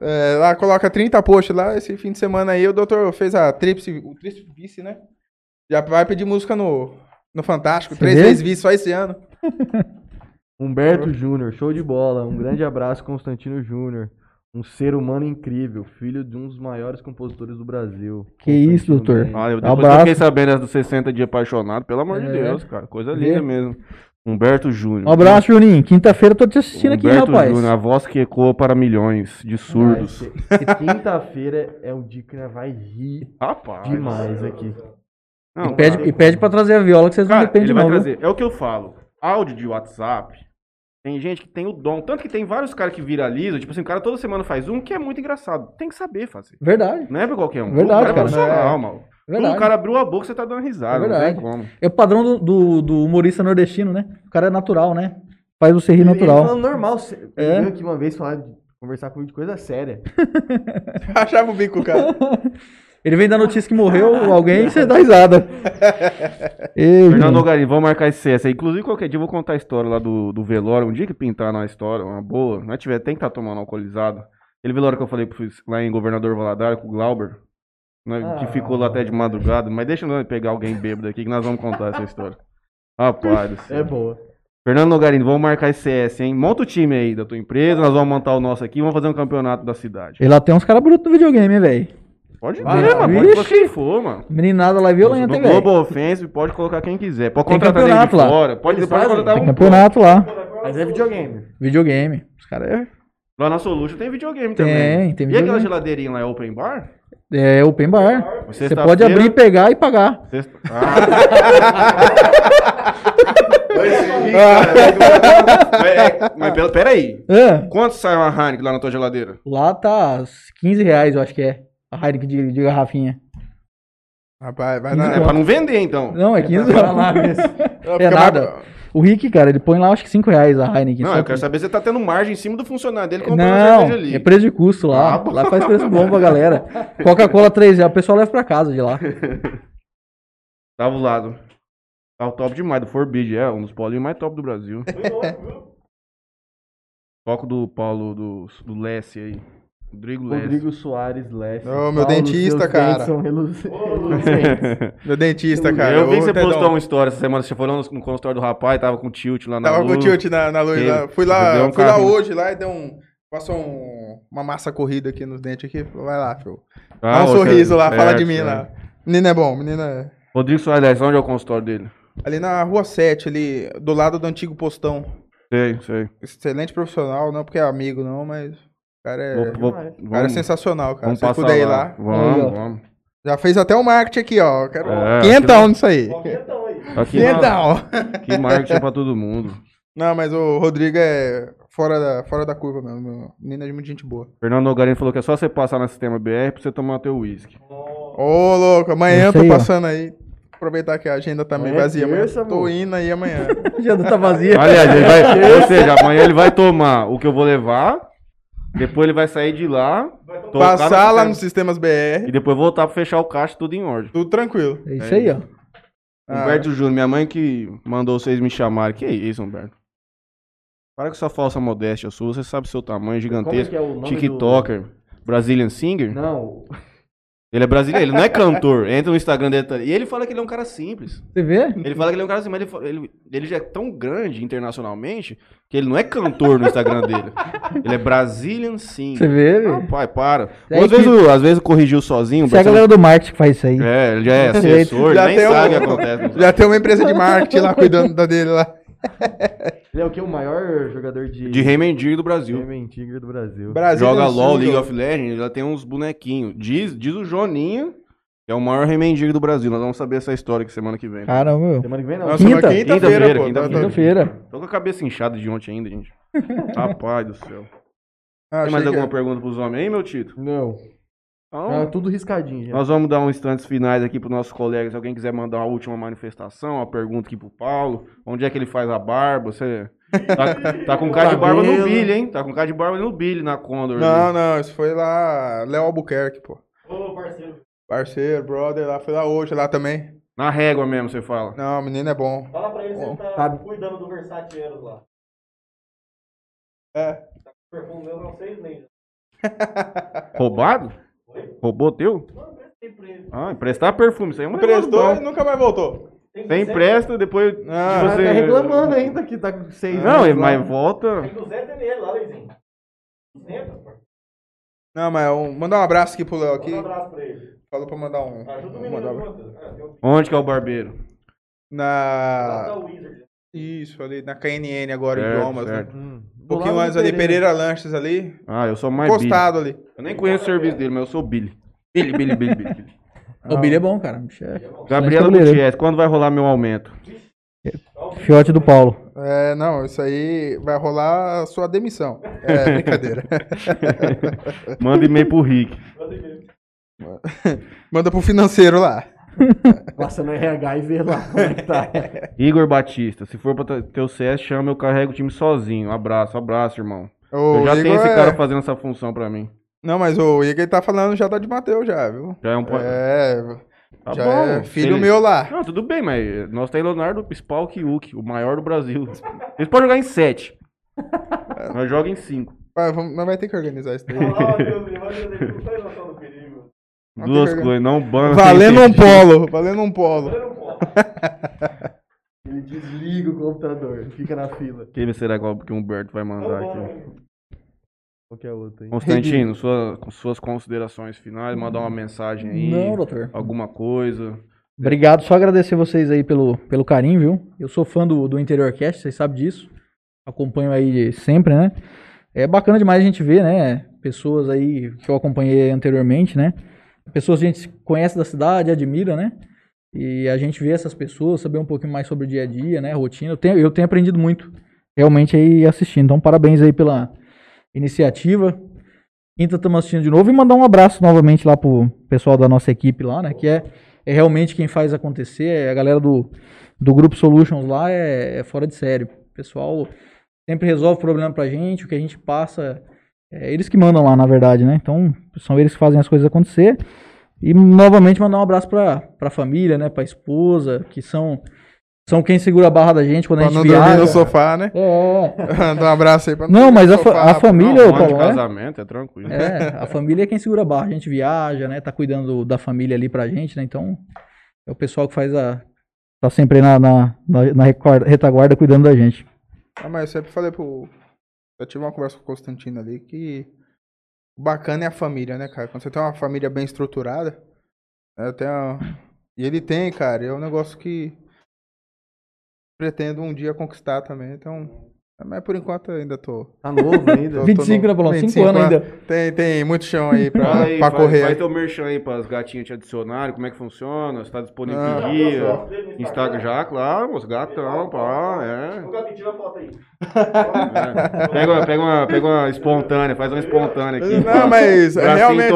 [0.00, 1.76] é, lá coloca 30 posts lá.
[1.76, 4.96] Esse fim de semana aí o doutor fez a tríplice, o tríplice vice, né?
[5.70, 6.94] Já vai pedir música no,
[7.34, 7.94] no Fantástico.
[7.94, 8.22] Você três vê?
[8.24, 9.14] vezes vice só esse ano.
[10.60, 12.26] Humberto Júnior, show de bola.
[12.26, 14.10] Um grande abraço, Constantino Júnior.
[14.52, 18.26] Um ser humano incrível, filho de um dos maiores compositores do Brasil.
[18.40, 19.18] Que isso, doutor.
[19.20, 19.34] Mendes.
[19.36, 19.98] Ah, eu, depois que eu Abraço.
[20.00, 22.32] fiquei sabendo dos 60 dias apaixonado, pelo amor de É.
[22.32, 22.86] Deus, cara.
[22.88, 23.76] Coisa linda mesmo.
[24.26, 25.08] Humberto Júnior.
[25.08, 25.82] Um abraço, Juninho.
[25.84, 27.54] Quinta-feira eu tô te assistindo aqui, Humberto rapaz.
[27.54, 30.28] Júnior, a voz que ecoa para milhões de surdos.
[30.78, 33.88] Quinta-feira é um dia que vai rir Rapaz.
[33.88, 34.74] demais aqui.
[35.56, 36.08] Não, E pede, cara.
[36.08, 37.82] e pede pra trazer a viola que vocês não Cara, dependem ele não.
[37.82, 38.02] vai viu?
[38.02, 38.18] trazer.
[38.24, 38.94] É o que eu falo.
[39.20, 40.34] Áudio de WhatsApp.
[41.02, 42.00] Tem gente que tem o dom.
[42.02, 43.58] Tanto que tem vários caras que viralizam.
[43.58, 45.72] Tipo assim, o cara toda semana faz um que é muito engraçado.
[45.78, 46.56] Tem que saber fazer.
[46.60, 47.06] Verdade.
[47.10, 47.72] Não é pra qualquer um.
[47.72, 48.14] Verdade, o cara.
[48.14, 48.20] cara.
[48.20, 49.00] É profissional, mano.
[49.26, 49.56] Verdade.
[49.56, 50.96] O cara abriu a boca, você tá dando risada.
[50.96, 51.34] É não verdade.
[51.34, 51.64] tem como.
[51.80, 54.04] É o padrão do, do, do humorista nordestino, né?
[54.26, 55.16] O cara é natural, né?
[55.58, 56.44] Faz você rir Ele natural.
[56.46, 56.96] falando normal.
[57.12, 57.56] Ele É.
[57.60, 58.44] veio aqui uma vez falar de
[58.80, 60.02] conversar comigo de coisa séria.
[61.14, 62.14] Achava o bico, cara.
[63.04, 65.46] Ele vem dar notícia que morreu alguém e você dá risada.
[66.76, 67.32] Ei, Fernando.
[67.34, 68.46] Nogarinho, vamos marcar esse CS.
[68.46, 68.52] aí.
[68.52, 70.86] Inclusive, qualquer dia eu vou contar a história lá do, do velório.
[70.88, 72.62] Um dia que pintar na história, uma boa.
[72.64, 74.22] Não tiver, tem que estar tomando alcoolizado.
[74.62, 77.36] Aquele velório que eu falei que lá em Governador Valadares com o Glauber.
[78.06, 78.48] né, que Ah.
[78.48, 79.70] ficou lá até de madrugada.
[79.70, 82.36] Mas deixa eu pegar alguém bêbado aqui que nós vamos contar essa história.
[82.98, 83.78] Rapaz do céu.
[83.78, 84.18] É boa.
[84.66, 86.34] Fernando Nogarino, vamos marcar esse CS, hein?
[86.34, 88.94] Monta o time aí da tua empresa, nós vamos montar o nosso aqui e vamos
[88.94, 90.18] fazer um campeonato da cidade.
[90.22, 91.88] E lá tem uns caras brutos no videogame, hein, velho.
[92.40, 93.34] Pode Vai, ver, mano.
[93.34, 94.24] Pode quem for, mano.
[94.30, 95.42] Meninada lá é violenta, velho.
[95.60, 97.30] Global Offensive pode colocar quem quiser.
[97.30, 98.28] Pode Tem contratar ele lá.
[98.28, 98.56] fora.
[98.56, 99.46] Pode, pode contratar Tem um.
[99.46, 100.24] campeonato lá.
[100.62, 101.42] Mas é videogame.
[101.60, 102.24] Videogame.
[102.38, 102.86] Os caras é,
[103.38, 105.14] Lá na Solution tem videogame Tem, também.
[105.14, 105.60] tem E aquela videogame.
[105.62, 106.90] geladeirinha lá é open bar?
[107.32, 108.44] é open bar.
[108.48, 110.22] Você Sexta-feira- pode abrir, pegar e pagar.
[110.30, 110.50] Sexta...
[114.32, 114.62] Ah.
[115.86, 117.24] É, mas pera- peraí.
[117.28, 117.58] É.
[117.68, 119.38] Quanto sai uma Heineken lá na tua geladeira?
[119.46, 120.22] Lá tá
[120.60, 121.60] 15 reais, eu acho que é.
[121.92, 123.20] A Heineken de, de garrafinha.
[124.42, 125.12] Rapaz, vai na.
[125.14, 126.12] É pra não vender, então.
[126.12, 127.36] Não, é 15 Vai lá reais.
[127.38, 127.54] mesmo.
[128.00, 128.62] É mais- nada.
[128.92, 131.04] O Rick, cara, ele põe lá acho que 5 reais a Heineken.
[131.04, 133.22] Não, eu quero que- saber se você tá tendo margem em cima do funcionário dele
[133.24, 134.14] comprando Não, cerveja ali.
[134.14, 135.14] é preço de custo lá.
[135.14, 136.60] Ah, lá faz preço bom pra galera.
[137.02, 138.98] Coca-Cola 3 reais, o pessoal leva pra casa de lá.
[140.78, 141.38] Tava o lado.
[142.18, 144.82] Tava top demais, do Forbid, é, um dos polinhos mais top do Brasil.
[144.84, 145.70] Foi louco, viu?
[147.26, 149.42] Foco do Paulo, do, do Lessie aí.
[149.92, 150.28] Rodrigo.
[150.28, 151.68] Rodrigo Soares Leste.
[151.68, 153.04] Ô, meu dentista, cara.
[153.04, 154.92] São relu- Ô, reluzentes.
[155.04, 155.96] Meu dentista, cara.
[155.96, 156.48] eu vi que você Tedão.
[156.50, 159.10] postou uma história essa semana, você foi lá no, no consultório do rapaz, tava com
[159.10, 160.04] tilt lá na Tava com luz.
[160.04, 161.08] tilt na, na luz Ele- lá.
[161.08, 162.98] Fui lá, um fui lá hoje lá e deu um.
[163.30, 165.84] Passou um- uma massa corrida aqui nos dentes aqui.
[165.84, 166.58] Falou, Vai lá, filho.
[167.02, 168.68] Ah, Dá um sorriso lá, fala de mim lá.
[169.04, 170.10] Menino é bom, menino é.
[170.34, 171.90] Rodrigo Soares Lessie, onde é o consultório dele?
[172.24, 175.04] Ali na rua 7, ali, do lado do antigo postão.
[175.52, 176.08] Sei, sei.
[176.22, 178.54] Excelente profissional, não porque é amigo, não, mas.
[179.00, 179.34] O cara é.
[179.34, 181.06] Vou- vou- cara é vamos, sensacional, cara.
[181.14, 181.94] vamos Se puder ir lá.
[181.98, 182.50] Vamos, ó.
[182.50, 182.80] vamos.
[183.24, 184.68] Já fez até o marketing aqui, ó.
[184.68, 186.08] Quero É, quinhentão nisso aí.
[186.08, 186.76] Qualquer então aí.
[186.96, 187.82] Aqui, Quinhentão.
[188.22, 189.52] Que marketing pra todo mundo.
[189.96, 193.00] Não, mas o Rodrigo é fora da, fora da curva mesmo.
[193.00, 193.30] meu.
[193.40, 194.26] Menino é de muita gente boa.
[194.40, 197.16] Fernando Nogarino falou que é só você passar no sistema BR pra você tomar teu
[197.18, 197.56] uísque.
[198.16, 199.54] Ô, louco, amanhã eu tô aí, ó.
[199.56, 200.12] passando aí.
[200.54, 202.20] Aproveitar que a agenda tá meio é vazia, amanhã.
[202.20, 203.46] terça, Tô indo aí amanhã.
[203.74, 204.60] A agenda tá vazia.
[204.60, 205.22] Aliás, ele vai,
[205.60, 207.98] ou seja, amanhã ele vai tomar o que eu vou levar,
[208.74, 210.04] depois ele vai sair de lá,
[210.52, 212.32] tocar Passar lá no nos sistema- sistemas e BR.
[212.32, 214.10] depois voltar pra fechar o caixa tudo em ordem.
[214.12, 214.80] Tudo tranquilo.
[214.86, 215.36] É isso aí, ó.
[216.28, 216.42] Ah.
[216.44, 218.94] Humberto Júnior, minha mãe que mandou vocês me chamarem.
[218.96, 219.76] Que isso, Humberto?
[220.96, 223.70] Para com essa falsa modéstia sua, você sabe seu tamanho Como é gigantesco.
[223.70, 224.84] que é o nome TikToker,
[225.24, 226.12] Brazilian Singer.
[226.12, 226.20] do...
[226.20, 226.64] Não,
[227.52, 228.86] Ele é brasileiro, ele não é cantor.
[228.88, 231.20] Entra no Instagram dele tá- e ele fala que ele é um cara simples.
[231.34, 231.74] Você vê?
[231.84, 233.90] Ele fala que ele é um cara simples, mas ele, ele, ele já é tão
[233.90, 235.36] grande internacionalmente
[235.68, 237.32] que ele não é cantor no Instagram dele.
[237.84, 239.28] Ele é Brazilian Você Singer.
[239.28, 239.86] vê, Ah, velho.
[239.88, 240.48] pai, para.
[240.70, 242.46] É às, que- vezes, o- às vezes corrigiu sozinho.
[242.46, 243.78] Isso é a galera do marketing que faz isso aí.
[243.82, 246.38] É, ele já é assessor, Já ele nem um- sabe o que acontece.
[246.40, 248.74] Já tem uma empresa de marketing lá cuidando da dele lá.
[249.92, 250.20] Ele é o que?
[250.20, 251.50] O maior jogador de...
[251.50, 252.58] De Mendigo do Brasil.
[252.58, 253.72] Rayman Tigre do Brasil.
[253.72, 256.54] Brasil Joga LOL, League of Legends, já tem uns bonequinhos.
[256.56, 257.92] Diz, diz o Joninho,
[258.46, 259.70] que é o maior Rei Mendigo do Brasil.
[259.70, 261.24] Nós vamos saber essa história aqui semana que vem.
[261.24, 261.80] Caramba, meu.
[261.82, 262.28] Semana que vem não.
[262.36, 262.44] Quinta.
[262.68, 263.44] quinta-feira, Quinta-feira, pô.
[263.46, 263.80] quinta-feira.
[263.80, 264.26] Quinta-feira.
[264.50, 266.12] Tô com a cabeça inchada de ontem ainda, gente.
[266.76, 267.64] Rapaz do céu.
[268.52, 270.34] Ah, Tem mais achei que- alguma pergunta pros homens aí, meu Tito?
[270.40, 270.76] Não.
[271.52, 272.72] Então, Tá tudo riscadinho já.
[272.72, 274.92] nós vamos dar uns instantes finais aqui pros nossos colegas.
[274.92, 278.06] Se alguém quiser mandar uma última manifestação, uma pergunta aqui pro Paulo.
[278.24, 279.50] Onde é que ele faz a barba?
[279.50, 279.90] Você
[280.36, 281.84] tá, tá com cara de barba no.
[281.84, 282.28] Billy, hein?
[282.30, 283.98] Tá com cara de barba no Billy na Condor.
[283.98, 284.34] Não, ali.
[284.34, 286.56] não, isso foi lá, Léo Albuquerque, pô.
[286.88, 287.60] Ô, parceiro.
[287.88, 290.20] Parceiro, brother, lá, foi lá hoje, lá também.
[290.36, 291.52] Na régua mesmo, você fala.
[291.56, 292.46] Não, o menino é bom.
[292.52, 293.50] Fala pra ele se ele tá Tá.
[293.58, 295.02] cuidando do Versace Eros lá.
[296.96, 297.24] É.
[297.46, 298.84] O perfume meu é uns seis meses.
[300.36, 300.92] Roubado?
[301.34, 301.58] Oi?
[301.62, 302.26] Roubou teu?
[302.34, 303.28] Não, ele.
[303.32, 304.32] Ah, emprestar perfume.
[304.32, 306.08] Isso aí é uma Emprestou e nunca mais voltou.
[306.32, 307.54] Tem Você 200 empresta, depois.
[307.68, 310.40] Ah, Tá você- reclamando ainda que tá com seis Não, meses lá.
[310.40, 311.22] mas volta.
[311.22, 312.48] Tem 200 nele lá, Leizinho.
[313.34, 313.90] 200, pô.
[314.94, 316.70] Não, mas um, mandar um abraço aqui pro Léo aqui.
[316.70, 317.60] Manda um abraço pra ele.
[317.70, 318.50] Falou pra mandar um.
[318.50, 319.56] Ajuda o menino um-.
[319.60, 320.92] Ah, um- Onde que é o barbeiro?
[320.92, 321.04] Tá
[321.70, 322.76] Na.
[322.84, 323.24] Wizard.
[323.52, 325.74] Isso, ali na KNN agora, Certo, idiomas, né?
[325.74, 325.96] certo.
[325.96, 326.22] Hum.
[326.50, 328.34] Um pouquinho antes ali, Pereira Lanches ali.
[328.44, 329.26] Ah, eu sou mais Billy.
[329.26, 329.76] Encostado ali.
[329.96, 331.56] Eu nem conheço o serviço dele, mas eu sou Billy.
[331.94, 332.74] Billy, Billy, Billy, Billy.
[332.74, 333.00] Billy.
[333.48, 334.22] O Billy é bom, cara.
[334.42, 335.46] É Gabriela cabeleireiro.
[335.46, 336.92] Gutierrez, quando vai rolar meu aumento?
[338.18, 339.10] Fiote do Paulo.
[339.16, 342.20] É, não, isso aí vai rolar a sua demissão.
[342.42, 343.24] É, brincadeira.
[344.78, 345.74] Manda e-mail pro Rick.
[347.90, 349.04] Manda pro financeiro lá.
[349.96, 351.88] Passa no RH e vê lá como é que tá.
[352.38, 355.90] Igor Batista, se for pra ter- o CS, chama, eu carrego o time sozinho.
[355.90, 357.08] Abraço, abraço, irmão.
[357.32, 359.48] O eu já tenho esse é- cara fazendo essa função pra mim.
[359.82, 362.36] Não, mas o Igor tá falando já tá de Mateus já, viu?
[362.42, 362.66] Já é um...
[362.80, 363.42] É,
[364.04, 365.48] Tá já bom, é filho ele- meu lá.
[365.50, 369.02] Não, tudo bem, mas nós tem Leonardo Spalk Uki, o maior do Brasil.
[369.58, 370.58] Eles podem jogar em 7.
[371.74, 372.54] nós jogamos em 5.
[372.74, 374.18] Vai, vamos, nós vai ter que organizar isso daí.
[374.18, 376.70] Dizer que não faz noção do perigo.
[377.09, 378.34] Não Duas que- coisas, não bana.
[378.34, 380.30] Valendo um polo, valendo um polo.
[382.48, 384.86] Ele desliga o computador, fica na fila.
[384.92, 387.20] Quem será qual que o Humberto vai mandar aqui?
[388.28, 388.90] Qualquer outro aí.
[388.90, 392.70] Constantino, sua, suas considerações finais, mandar uma mensagem aí.
[392.70, 393.28] Não, doutor.
[393.32, 394.38] Alguma coisa.
[394.78, 397.52] Obrigado, só agradecer vocês aí pelo, pelo carinho, viu?
[397.58, 399.68] Eu sou fã do, do Interior Cast, vocês sabem disso.
[400.26, 401.72] Acompanho aí sempre, né?
[402.32, 403.84] É bacana demais a gente ver, né?
[404.00, 406.54] Pessoas aí que eu acompanhei anteriormente, né?
[407.12, 409.32] Pessoas que a gente conhece da cidade, admira, né?
[409.92, 412.80] E a gente vê essas pessoas, saber um pouquinho mais sobre o dia a dia,
[412.80, 412.92] né?
[412.92, 413.32] Rotina.
[413.32, 414.52] Eu tenho, eu tenho aprendido muito
[414.96, 416.04] realmente aí assistindo.
[416.04, 417.12] Então, parabéns aí pela
[417.74, 418.60] iniciativa.
[419.36, 422.70] Quinta estamos assistindo de novo e mandar um abraço novamente lá pro pessoal da nossa
[422.70, 423.34] equipe lá, né?
[423.34, 423.64] Que é
[424.04, 425.44] é realmente quem faz acontecer.
[425.44, 426.30] é A galera do,
[426.80, 429.06] do Grupo Solutions lá é, é fora de sério.
[429.06, 429.88] O pessoal
[430.48, 432.82] sempre resolve problema pra gente, o que a gente passa.
[433.32, 434.74] É eles que mandam lá, na verdade, né?
[434.74, 436.76] Então, são eles que fazem as coisas acontecer.
[437.42, 439.88] E novamente mandar um abraço pra, pra família, né?
[439.88, 441.40] Pra esposa, que são,
[442.08, 444.00] são quem segura a barra da gente quando a Pra gente não dormir viaja.
[444.02, 444.70] no sofá, né?
[444.74, 447.98] É, Manda um abraço aí pra Não, dormir mas a, sofá, a família, Não, de
[447.98, 449.32] Paulo, é, casamento, é tranquilo.
[449.32, 450.86] é, a família é quem segura a barra.
[450.86, 451.80] A gente viaja, né?
[451.80, 453.62] Tá cuidando da família ali pra gente, né?
[453.62, 453.96] Então,
[454.66, 455.62] é o pessoal que faz a.
[456.20, 457.64] Tá sempre aí na, na, na, na
[458.06, 459.24] retaguarda cuidando da gente.
[459.82, 460.86] Ah, mas eu sempre falei pro.
[461.60, 463.46] Eu tive uma conversa com o Constantino ali que
[464.34, 465.68] o bacana é a família, né, cara?
[465.68, 467.32] Quando você tem uma família bem estruturada,
[468.16, 468.78] né, eu tenho.
[469.36, 471.12] E ele tem, cara, é um negócio que
[472.78, 474.89] pretendo um dia conquistar também, então.
[475.24, 476.46] Mas por enquanto ainda tô.
[476.62, 477.30] Tá novo ainda.
[477.30, 478.12] tô- tô 25, no- né, Paulão?
[478.14, 478.80] 5 25 anos ainda.
[479.06, 481.22] Tem, tem muito chão aí pra, aí, pra faz, correr.
[481.22, 484.80] faz teu merchan aí pras gatinhas te adicionarem, como é que funciona, se tá disponível
[484.80, 485.08] Ah.
[485.08, 485.60] em dia,
[485.98, 488.80] Instagram já, claro, os gatão, pá, é.
[488.80, 489.70] O tira a foto aí.
[490.00, 491.28] É.
[491.28, 494.24] Pega, uma, pega, uma, pega uma espontânea, faz uma espontânea aqui.
[494.24, 495.48] Não, mas Bracinho realmente.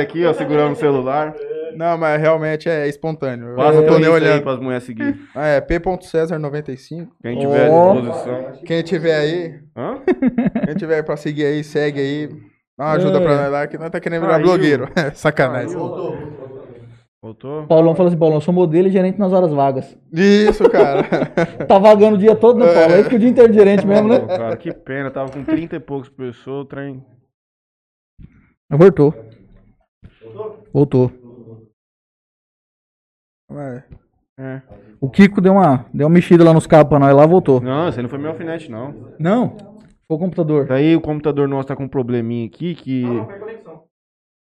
[0.00, 1.34] aqui, ó, segurando o celular.
[1.76, 3.48] Não, mas realmente é espontâneo.
[3.48, 4.42] Eu Passa não tô nem olhando.
[4.42, 5.18] pras mulheres seguir.
[5.34, 7.08] Ah, é p.cesar95.
[7.22, 7.90] Quem tiver Ó.
[7.92, 8.52] à disposição.
[8.64, 9.98] Quem tiver aí, Hã?
[10.66, 12.28] quem tiver aí pra seguir aí, segue aí.
[12.78, 13.20] Dá uma ajuda É.
[13.22, 14.44] pra nós lá, que nós tá querendo virar Caiu.
[14.46, 14.88] blogueiro.
[15.14, 15.76] Sacanagem.
[15.76, 17.66] Voltou?
[17.68, 19.96] Paulão fala assim, Paulão, eu sou modelo e gerente nas horas vagas.
[20.12, 21.02] Isso, cara.
[21.68, 22.94] Tá vagando o dia todo, né, Paulo?
[22.94, 24.18] Aí fica o dia inteiro de gerente mesmo, né?
[24.26, 27.00] cara, que pena, tava com 30 e poucas pessoas, o trem.
[28.68, 29.14] Voltou.
[30.72, 31.04] Voltou.
[31.06, 31.21] Ué,
[33.58, 34.62] É.
[35.00, 37.60] O Kiko deu uma, deu uma mexida lá nos cabos pra nós lá, voltou.
[37.60, 38.94] Não, esse aí não foi meu alfinete, não.
[39.18, 39.56] Não,
[40.08, 40.66] foi o computador.
[40.66, 43.02] Daí o computador nosso tá com um probleminha aqui que.
[43.02, 43.82] Foi conexão.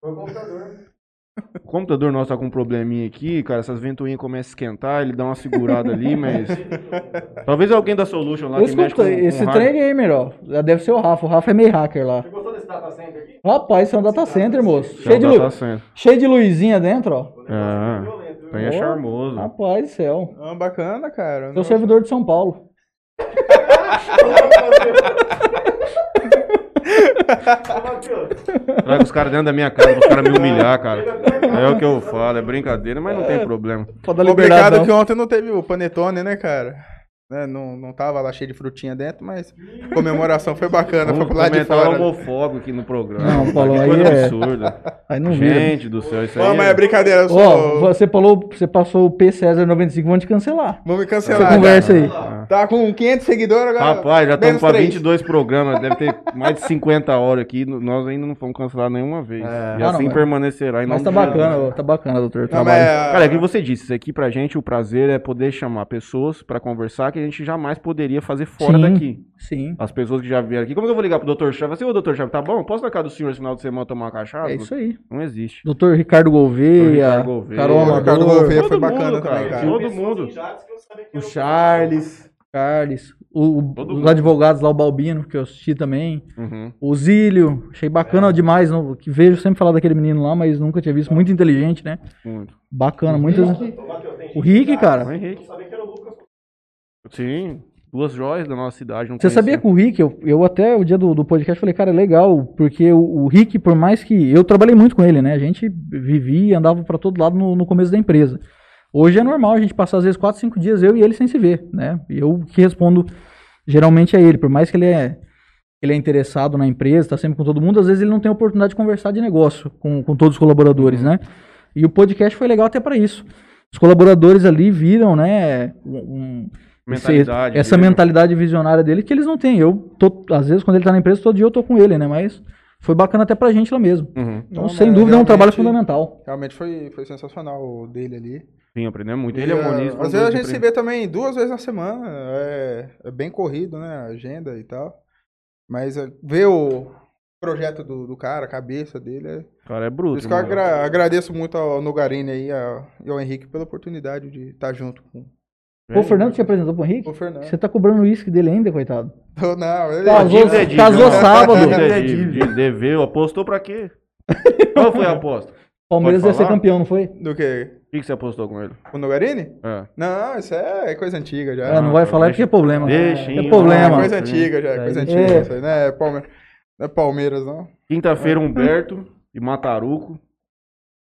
[0.02, 0.92] Foi o computador.
[1.56, 3.62] O computador nosso tá com um probleminha aqui, cara.
[3.62, 6.48] Essas ventoinhas começam a esquentar, ele dá uma segurada ali, mas.
[7.46, 10.32] Talvez alguém da Solution lá Esse, que mexe com, com esse trem é gamer, ó.
[10.44, 11.26] Já deve ser o Rafa.
[11.26, 12.22] O Rafa é meio hacker lá.
[12.22, 13.40] Você gostou desse data center aqui?
[13.46, 14.94] Rapaz, isso é um data center, moço.
[15.00, 15.52] é Cheio o de, data lu...
[15.52, 15.82] center.
[15.96, 17.34] Cheio de luzinha dentro, ó.
[17.48, 18.21] É,
[18.52, 19.36] Trem é charmoso.
[19.38, 20.36] Rapaz do céu.
[20.42, 21.54] ah, bacana, cara.
[21.54, 22.70] Sou servidor de São Paulo.
[28.84, 31.02] Traga os caras dentro da minha casa, os caras me humilhar, cara.
[31.02, 33.86] É o que eu falo, é brincadeira, mas não tem problema.
[33.86, 34.86] Liberdade, Complicado não.
[34.86, 36.76] que ontem não teve o panetone, né, cara?
[37.32, 39.56] Né, não, não tava lá cheio de frutinha dentro, mas
[39.90, 41.90] a comemoração foi bacana, foi lado de fora.
[41.92, 43.24] homofóbico aqui no programa.
[43.26, 44.76] Não, Paulo, que aí coisa é- absurda.
[45.08, 45.54] Aí não vira.
[45.56, 46.46] Gente do céu, isso aí.
[46.46, 47.40] Ó, mas é brincadeira, eu sou...
[47.40, 50.82] Ó, você falou, você passou o P César 95, vão te cancelar.
[50.86, 51.54] Vamos me cancelar.
[51.56, 52.10] conversa aí.
[52.50, 53.94] Tá com 500 seguidores agora.
[53.94, 54.86] Rapaz, já estamos três.
[54.88, 57.66] 22 programas, deve ter mais de 50 horas aqui.
[57.66, 59.42] Nós ainda não fomos cancelar nenhuma vez.
[59.44, 59.48] É.
[59.48, 60.84] E Ah, não, assim mas- permanecerá.
[60.84, 62.50] em Mas tá bacana, ó, tá bacana, doutor.
[62.52, 65.18] Não, mas, Cara, é o que você disse, isso aqui pra gente, o prazer é
[65.18, 68.82] poder chamar pessoas pra conversar que a gente jamais poderia fazer fora Sim.
[68.82, 69.26] daqui.
[69.38, 70.76] Sim, As pessoas que já vieram aqui.
[70.76, 71.52] Como que eu vou ligar pro Dr.
[71.52, 71.74] Chave?
[71.74, 72.14] Assim, ô Dr.
[72.14, 72.64] Chave, tá bom?
[72.64, 74.52] Posso na casa do senhor esse final de semana tomar uma cachaça?
[74.52, 74.98] é isso aí.
[75.10, 75.64] Não existe.
[75.66, 77.62] Doutor Ricardo Gouveia, Ricardo Gouveia.
[77.62, 78.62] Carol Ricardo Gouveia.
[78.62, 79.66] foi Todo bacana mundo, também, cara.
[79.68, 80.28] Todo mundo.
[81.14, 82.30] O Charles.
[82.54, 84.10] Carles, o- os mundo.
[84.10, 86.74] advogados lá, o Balbino, que eu assisti também, Uhum.
[86.82, 90.82] o Zílio, achei bacana demais, não- que vejo sempre falar daquele menino lá, mas nunca
[90.82, 91.98] tinha visto, muito inteligente, né?
[92.26, 92.54] Muito.
[92.70, 93.58] Bacana, muitas...
[94.36, 95.06] O Rick, cara.
[95.06, 95.40] O Jales
[97.12, 97.62] Sim.
[97.94, 99.10] Duas joias da nossa cidade.
[99.10, 101.90] Você sabia que o Rick, eu, eu até o dia do, do podcast falei, cara,
[101.90, 104.32] é legal, porque o, o Rick, por mais que.
[104.32, 105.34] Eu trabalhei muito com ele, né?
[105.34, 108.40] A gente vivia, andava pra todo lado no, no começo da empresa.
[108.94, 111.28] Hoje é normal a gente passar às vezes 4, 5 dias eu e ele sem
[111.28, 112.00] se ver, né?
[112.10, 113.06] E eu que respondo
[113.68, 115.18] geralmente a ele, por mais que ele é,
[115.82, 118.32] ele é interessado na empresa, tá sempre com todo mundo, às vezes ele não tem
[118.32, 121.20] oportunidade de conversar de negócio com, com todos os colaboradores, né?
[121.76, 123.26] E o podcast foi legal até pra isso.
[123.72, 126.50] Os colaboradores ali viram, né, um,
[126.92, 127.58] Mentalidade.
[127.58, 127.88] essa dele.
[127.90, 129.60] mentalidade visionária dele que eles não têm.
[129.60, 131.98] Eu tô, às vezes, quando ele tá na empresa, todo dia eu tô com ele,
[131.98, 132.08] né?
[132.08, 132.42] Mas
[132.80, 134.08] foi bacana até pra gente lá mesmo.
[134.18, 134.44] Uhum.
[134.50, 136.22] Então, Não, sem dúvida, é um trabalho fundamental.
[136.26, 138.42] Realmente foi, foi sensacional o dele ali.
[138.76, 139.40] Sim, aprendemos muito.
[139.40, 140.02] E, Ele é moníssimo.
[140.02, 142.08] Às vezes a gente se vê também duas vezes na semana.
[142.10, 143.88] É, é bem corrido, né?
[143.98, 144.98] A agenda e tal.
[145.70, 146.90] Mas é, ver o
[147.42, 149.28] projeto do, do cara, a cabeça dele.
[149.28, 149.38] É...
[149.40, 150.20] O cara é Por bruto.
[150.20, 154.30] isso que eu agra- agradeço muito ao Nogarini aí a- e ao Henrique pela oportunidade
[154.30, 155.26] de estar junto com
[155.94, 157.10] Pô, o Fernando te apresentou pro Henrique?
[157.10, 157.44] o Fernando.
[157.44, 159.12] Você tá cobrando o uísque dele ainda, coitado?
[159.58, 161.22] Não, ele Casou- Dívida é dívida, casou né?
[161.22, 161.60] sábado.
[161.60, 162.32] Dívida é Dívida é dívida.
[162.32, 162.54] dívida.
[162.54, 163.90] Deveu, apostou pra quê?
[164.74, 165.52] Qual foi a aposta?
[165.90, 167.08] Palmeiras ia ser campeão, não foi?
[167.08, 167.70] Do que?
[167.88, 168.72] O que, que você apostou com ele?
[168.94, 169.52] O Nogarini?
[169.62, 169.84] É.
[169.98, 171.66] Não, isso é coisa antiga já.
[171.66, 172.88] É, não vai falar porque é problema.
[172.88, 173.98] Deixa, é hein, É problema.
[173.98, 175.04] coisa antiga já, é coisa É.
[175.04, 175.40] antiga.
[175.42, 176.24] Isso aí, não, é Palme-
[176.80, 177.68] não é Palmeiras, não.
[177.90, 179.06] Quinta-feira, Humberto
[179.36, 180.18] e Mataruco.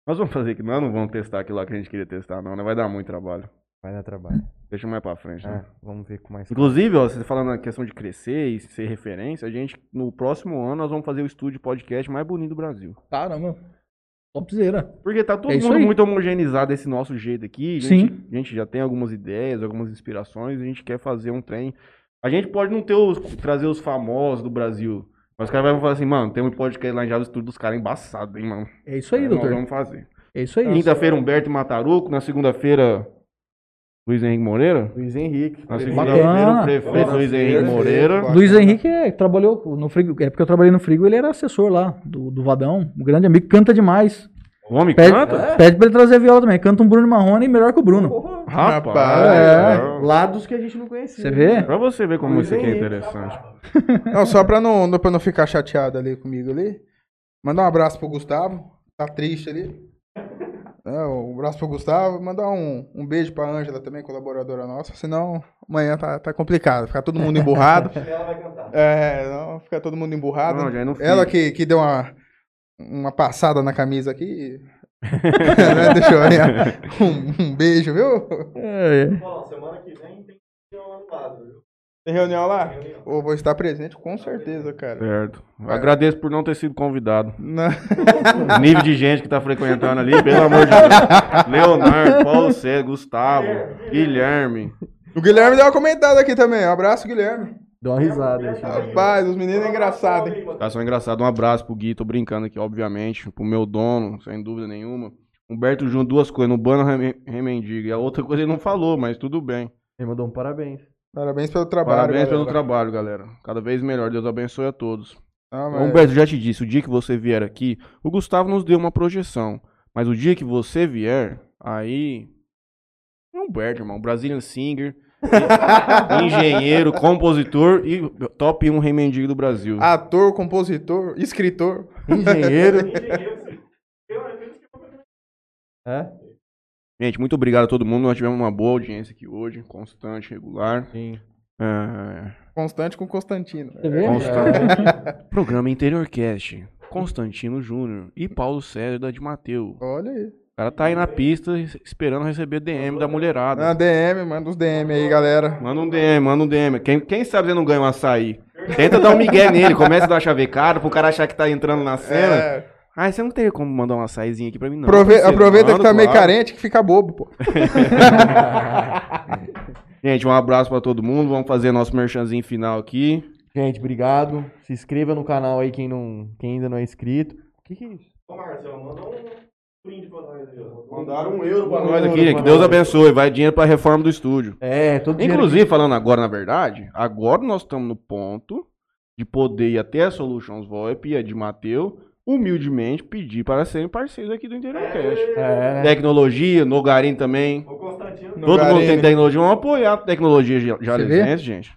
[0.07, 0.62] Nós vamos fazer aqui.
[0.62, 2.55] Nós não vamos testar aquilo lá que a gente queria testar, não.
[2.55, 2.62] né?
[2.62, 3.48] Vai dar muito trabalho.
[3.82, 4.43] Vai dar trabalho.
[4.71, 5.47] Deixa mais pra frente.
[5.47, 5.65] né?
[5.65, 6.51] É, vamos ver com mais.
[6.51, 10.61] Inclusive, ó, você falando na questão de crescer e ser referência, a gente, no próximo
[10.65, 12.95] ano, nós vamos fazer o estúdio podcast mais bonito do Brasil.
[13.11, 13.57] Caramba.
[14.35, 14.83] Topzera.
[15.03, 15.85] Porque tá todo É mundo aí.
[15.85, 17.79] muito homogeneizado desse nosso jeito aqui.
[17.79, 17.99] A Sim.
[18.01, 21.73] gente, a gente já tem algumas ideias, algumas inspirações, a gente quer fazer um trem.
[22.23, 25.09] A gente pode não ter os, trazer os famosos do Brasil.
[25.39, 27.57] Mas os caras vão falar assim, mano, tem um podcast lá em Java Studio dos
[27.59, 28.67] caras embaçados, hein, mano.
[28.85, 29.51] É isso aí, Nós doutor.
[29.55, 30.09] vamos fazer.
[30.35, 30.71] É isso aí.
[30.73, 32.11] Quinta-feira, Humberto e Mataruco.
[32.11, 33.07] Na segunda-feira,
[34.07, 34.93] Luiz Henrique Moreira.
[34.97, 35.61] Luiz Henrique.
[35.62, 35.91] Na prefeito.
[35.95, 36.61] segunda-feira, Bacana.
[36.61, 37.73] o prefeito Luiz Henrique perfeito.
[37.77, 38.20] Moreira.
[38.33, 40.15] Luiz Henrique é, trabalhou no Frigo.
[40.23, 42.93] É porque eu trabalhei no Frigo, ele era assessor lá, do, do Vadão.
[42.97, 44.31] Um grande amigo, canta demais.
[44.70, 45.55] O homem Pede, canta?
[45.57, 46.59] pede pra ele trazer viola também.
[46.59, 48.45] Canta um Bruno Marrone melhor que o Bruno.
[48.49, 48.97] Rapaz.
[49.28, 49.74] É.
[49.74, 50.05] é.
[50.05, 51.23] Lados que a gente não conhecia.
[51.23, 51.62] Você vê?
[51.62, 53.39] Pra você ver como Luiz isso aqui é interessante.
[54.12, 56.81] Não, só pra não, não- pra não ficar chateado ali comigo ali.
[57.45, 58.65] Mandar um abraço pro Gustavo.
[58.97, 59.73] Tá triste ali.
[60.87, 62.23] É, um abraço pro Gustavo.
[62.23, 64.95] Mandar um, um beijo pra Ângela também, colaboradora nossa.
[64.95, 66.87] Senão amanhã tá, tá complicado.
[66.87, 67.91] Ficar todo mundo emburrado.
[67.99, 68.71] Ela vai cantar.
[68.73, 70.63] É, não, fica todo mundo emburrado.
[70.63, 72.15] Não, já é no Ela que, que deu uma,
[72.79, 74.61] uma passada na camisa aqui.
[75.03, 75.93] né?
[75.93, 76.81] Deixa eu olhar.
[77.01, 78.29] Um, um beijo, viu?
[78.55, 79.25] É, é.
[79.25, 80.37] Ó, semana que vem tem
[80.71, 81.66] que lá no lado, viu?
[82.07, 82.66] Tem reunião lá?
[82.69, 83.03] Tem reunião.
[83.05, 85.01] Eu vou estar presente, com certeza, cara.
[85.01, 85.43] Certo.
[85.66, 87.35] Agradeço por não ter sido convidado.
[87.37, 87.66] Não.
[87.66, 91.47] O nível de gente que tá frequentando ali, pelo amor de Deus.
[91.51, 93.49] Leonardo, Paulo César, Gustavo,
[93.91, 94.73] Guilherme.
[95.16, 96.65] O Guilherme deu uma comentada aqui também.
[96.65, 97.57] Um abraço, Guilherme.
[97.83, 98.53] Dá uma risada.
[98.62, 100.47] Rapaz, os meninos é engraçado, hein?
[100.61, 101.23] Tá só engraçado.
[101.24, 103.28] Um abraço pro Gui, tô brincando aqui, obviamente.
[103.33, 105.11] Pro meu dono, sem dúvida nenhuma.
[105.51, 107.89] Humberto Júnior, duas coisas, no Bano Rem- Remendiga.
[107.89, 109.69] E a outra coisa ele não falou, mas tudo bem.
[109.99, 110.81] Ele mandou um parabéns.
[111.17, 112.01] Parabéns pelo trabalho.
[112.03, 112.53] Parabéns pelo galera.
[112.53, 113.27] trabalho, galera.
[113.43, 114.11] Cada vez melhor.
[114.11, 115.17] Deus abençoe a todos.
[115.51, 118.63] Ah, mas- Humberto, já te disse, o dia que você vier aqui, o Gustavo nos
[118.65, 119.59] deu uma projeção.
[119.95, 122.29] Mas o dia que você vier, aí.
[123.35, 123.99] É Humberto, irmão.
[123.99, 124.95] Brazilian Singer,
[126.23, 128.07] engenheiro, compositor e
[128.37, 129.79] top 1 rei mendigo do Brasil.
[129.81, 131.89] Ator, compositor, escritor.
[132.07, 132.87] Engenheiro.
[132.89, 133.63] Engenheiro,
[135.87, 136.26] é?
[137.01, 138.05] Gente, muito obrigado a todo mundo.
[138.05, 140.86] Nós tivemos uma boa audiência aqui hoje, constante, regular.
[140.93, 141.18] Sim.
[141.60, 143.73] É, Constante com Constantino.
[143.82, 144.06] Vê?
[144.06, 145.28] Constante.
[145.28, 146.66] Programa Interiorcast.
[146.89, 149.77] Constantino Júnior e Paulo César da de Mateu.
[149.81, 150.24] Olha aí.
[150.27, 151.52] O cara tá aí na pista
[151.85, 153.60] esperando receber DM da mulherada.
[153.62, 155.59] Na DM, manda os DM aí, galera.
[155.60, 156.81] Manda um DM, manda um DM.
[156.81, 158.40] Quem, quem sabe você não ganha um açaí?
[158.74, 161.85] Tenta dar um migué nele, começa a dar chavecada pro cara achar que tá entrando
[161.85, 162.35] na cena.
[162.36, 162.66] É,
[162.97, 164.89] Ah, você não tem como mandar um açaizinho aqui pra mim, não.
[164.89, 165.28] parceiro.
[165.28, 166.20] aproveita que tá meio claro.
[166.27, 167.28] carente que fica bobo, pô.
[170.02, 171.28] Gente, um abraço pra todo mundo.
[171.28, 173.23] Vamos fazer nosso merchanzinho final aqui.
[173.55, 174.44] Gente, obrigado.
[174.62, 177.35] Se inscreva no canal aí quem, não, quem ainda não é inscrito.
[177.35, 178.09] O que, que é isso?
[178.28, 179.14] Ô, Marcelo, manda um
[179.85, 180.97] brinde pra nós aí, ó.
[180.97, 182.66] Mandaram um euro pra Um nós aqui, que Deus nós.
[182.66, 183.12] abençoe.
[183.12, 184.56] Vai dinheiro pra reforma do estúdio.
[184.60, 188.66] É, todo Inclusive, falando agora na verdade, agora nós estamos no ponto
[189.18, 193.89] de poder ir até a Solutions VoIP e a de Mateu, humildemente pedir para serem
[193.89, 194.93] parceiros aqui do Interior Cash.
[195.19, 195.82] que- É, né?
[195.82, 197.61] Tecnologia, Nogarim também.
[197.69, 198.32] O Constantino.
[198.32, 198.86] Todo mundo Nogarim.
[198.86, 201.73] tem tecnologia, vamos apoiar a tecnologia ja- jalesense, gente.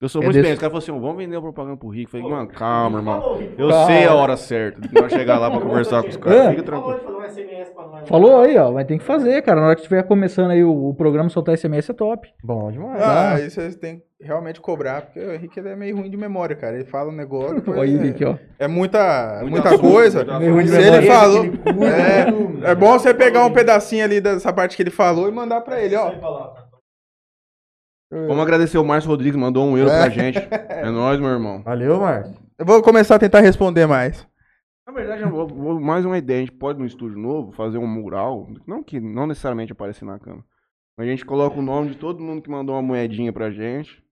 [0.00, 0.52] Eu sou É muito desse- bem.
[0.54, 2.16] Os caras falaram assim, vamos vender a propaganda pro Rico.
[2.16, 3.20] Eu falei, mano, calma, irmão.
[3.20, 3.40] Falou.
[3.56, 3.86] Eu Calma.
[3.86, 6.38] sei a hora certa de nós chegar lá pra conversar com os caras.
[6.40, 6.50] É.
[6.56, 7.11] Fica Falou tranquilo.
[7.34, 8.08] De fazer SMS pra nós.
[8.08, 8.72] Falou aí, ó.
[8.72, 9.60] Vai ter que fazer, cara.
[9.60, 12.28] Na hora que estiver começando aí o, o programa, soltar SMS é top.
[12.42, 13.02] Bom demais.
[13.02, 16.54] Ah, aí vocês têm que realmente cobrar, porque o Henrique é meio ruim de memória,
[16.54, 16.76] cara.
[16.76, 17.54] Ele fala um negócio.
[17.60, 18.36] depois Olha é, aqui, ó.
[18.58, 20.18] é muita, Muito muita assunto, coisa.
[20.24, 21.12] muito Meio ruim de Se ele memória.
[21.12, 21.44] falou.
[21.86, 22.66] É, tudo.
[22.66, 25.80] é bom você pegar um pedacinho ali dessa parte que ele falou e mandar pra
[25.80, 26.10] ele, ó.
[26.10, 26.62] Sem palavras.
[28.10, 30.38] Vamos agradecer o Márcio Rodrigues, mandou um euro pra gente.
[30.68, 31.62] É nóis, meu irmão.
[31.62, 32.34] Valeu, Márcio.
[32.58, 34.26] Eu vou começar a tentar responder mais.
[34.86, 36.38] Na verdade, eu vou, vou- mais uma ideia.
[36.42, 38.48] A gente pode, no estúdio novo, fazer um mural.
[38.66, 40.18] Não que não necessariamente aparecer na.
[40.96, 44.02] Mas a gente coloca o nome de todo mundo que mandou uma moedinha pra gente.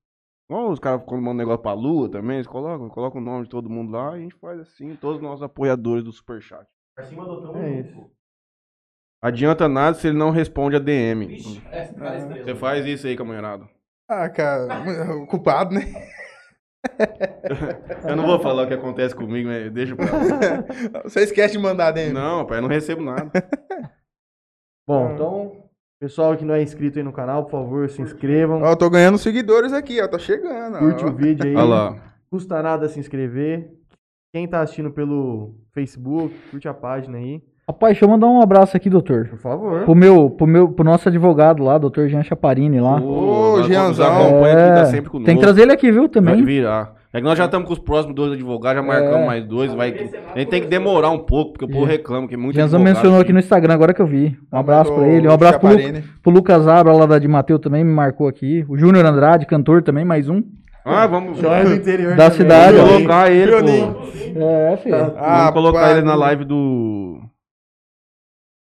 [0.48, 3.50] Igual os caras quando mandam negócio pra lua também, eles colocam, colocam o nome de
[3.50, 6.66] todo mundo lá e a gente faz assim, todos os nossos apoiadores do Superchat.
[6.96, 8.10] Acima do tamo É isso.
[9.22, 11.26] Adianta nada se ele não responde a DM.
[11.26, 12.42] Vixe, é estrela.
[12.42, 13.68] Você faz isso aí, camarada.
[14.08, 14.66] Ah, cara,
[15.22, 15.82] o culpado, né?
[18.08, 21.02] Eu não vou falar o que acontece comigo, mas deixa pra lá.
[21.04, 22.14] Você esquece de mandar dentro.
[22.14, 23.30] Não, pai, eu não recebo nada.
[24.86, 25.70] Bom, então,
[26.00, 28.62] pessoal que não é inscrito aí no canal, por favor, se inscrevam.
[28.62, 30.08] Ó, eu tô ganhando seguidores aqui, ó.
[30.08, 30.76] Tá chegando.
[30.76, 30.78] ó.
[30.78, 31.54] Curte o vídeo aí.
[31.54, 32.14] Olha lá.
[32.30, 33.72] Custa nada se inscrever.
[34.32, 37.42] Quem tá assistindo pelo Facebook, curte a página aí.
[37.70, 39.28] Rapaz, deixa eu mandar um abraço aqui, doutor.
[39.28, 39.84] Por favor.
[39.84, 42.96] Pro meu, pro meu, pro nosso advogado lá, doutor Jean Chaparini lá.
[43.00, 44.06] Ô, nós Jeanzão.
[44.26, 45.26] acompanha aqui, tá É, sempre conosco.
[45.26, 46.44] tem que trazer ele aqui, viu, Vai também.
[46.44, 46.94] virar.
[47.12, 49.26] É que nós já estamos com os próximos dois advogados, já marcamos É.
[49.26, 49.72] mais dois.
[49.74, 49.90] Vai...
[50.34, 53.20] A gente tem que demorar um pouco, porque o povo reclama que é muito mencionou
[53.20, 54.36] aqui no Instagram, agora que eu vi.
[54.52, 55.28] Um abraço pra Aumentou ele.
[55.28, 58.64] Um abraço pro, Lu- pro Lucas Abra lá da de Mateu também, me marcou aqui.
[58.68, 60.40] O Júnior Andrade, cantor também, mais um.
[60.84, 62.38] Ah, vamos, Joia do interior Da também.
[62.38, 64.40] cidade, vamos colocar ele, pô.
[64.40, 64.94] É, filho.
[65.18, 67.18] Ah, vamos colocar pá, ele na live do...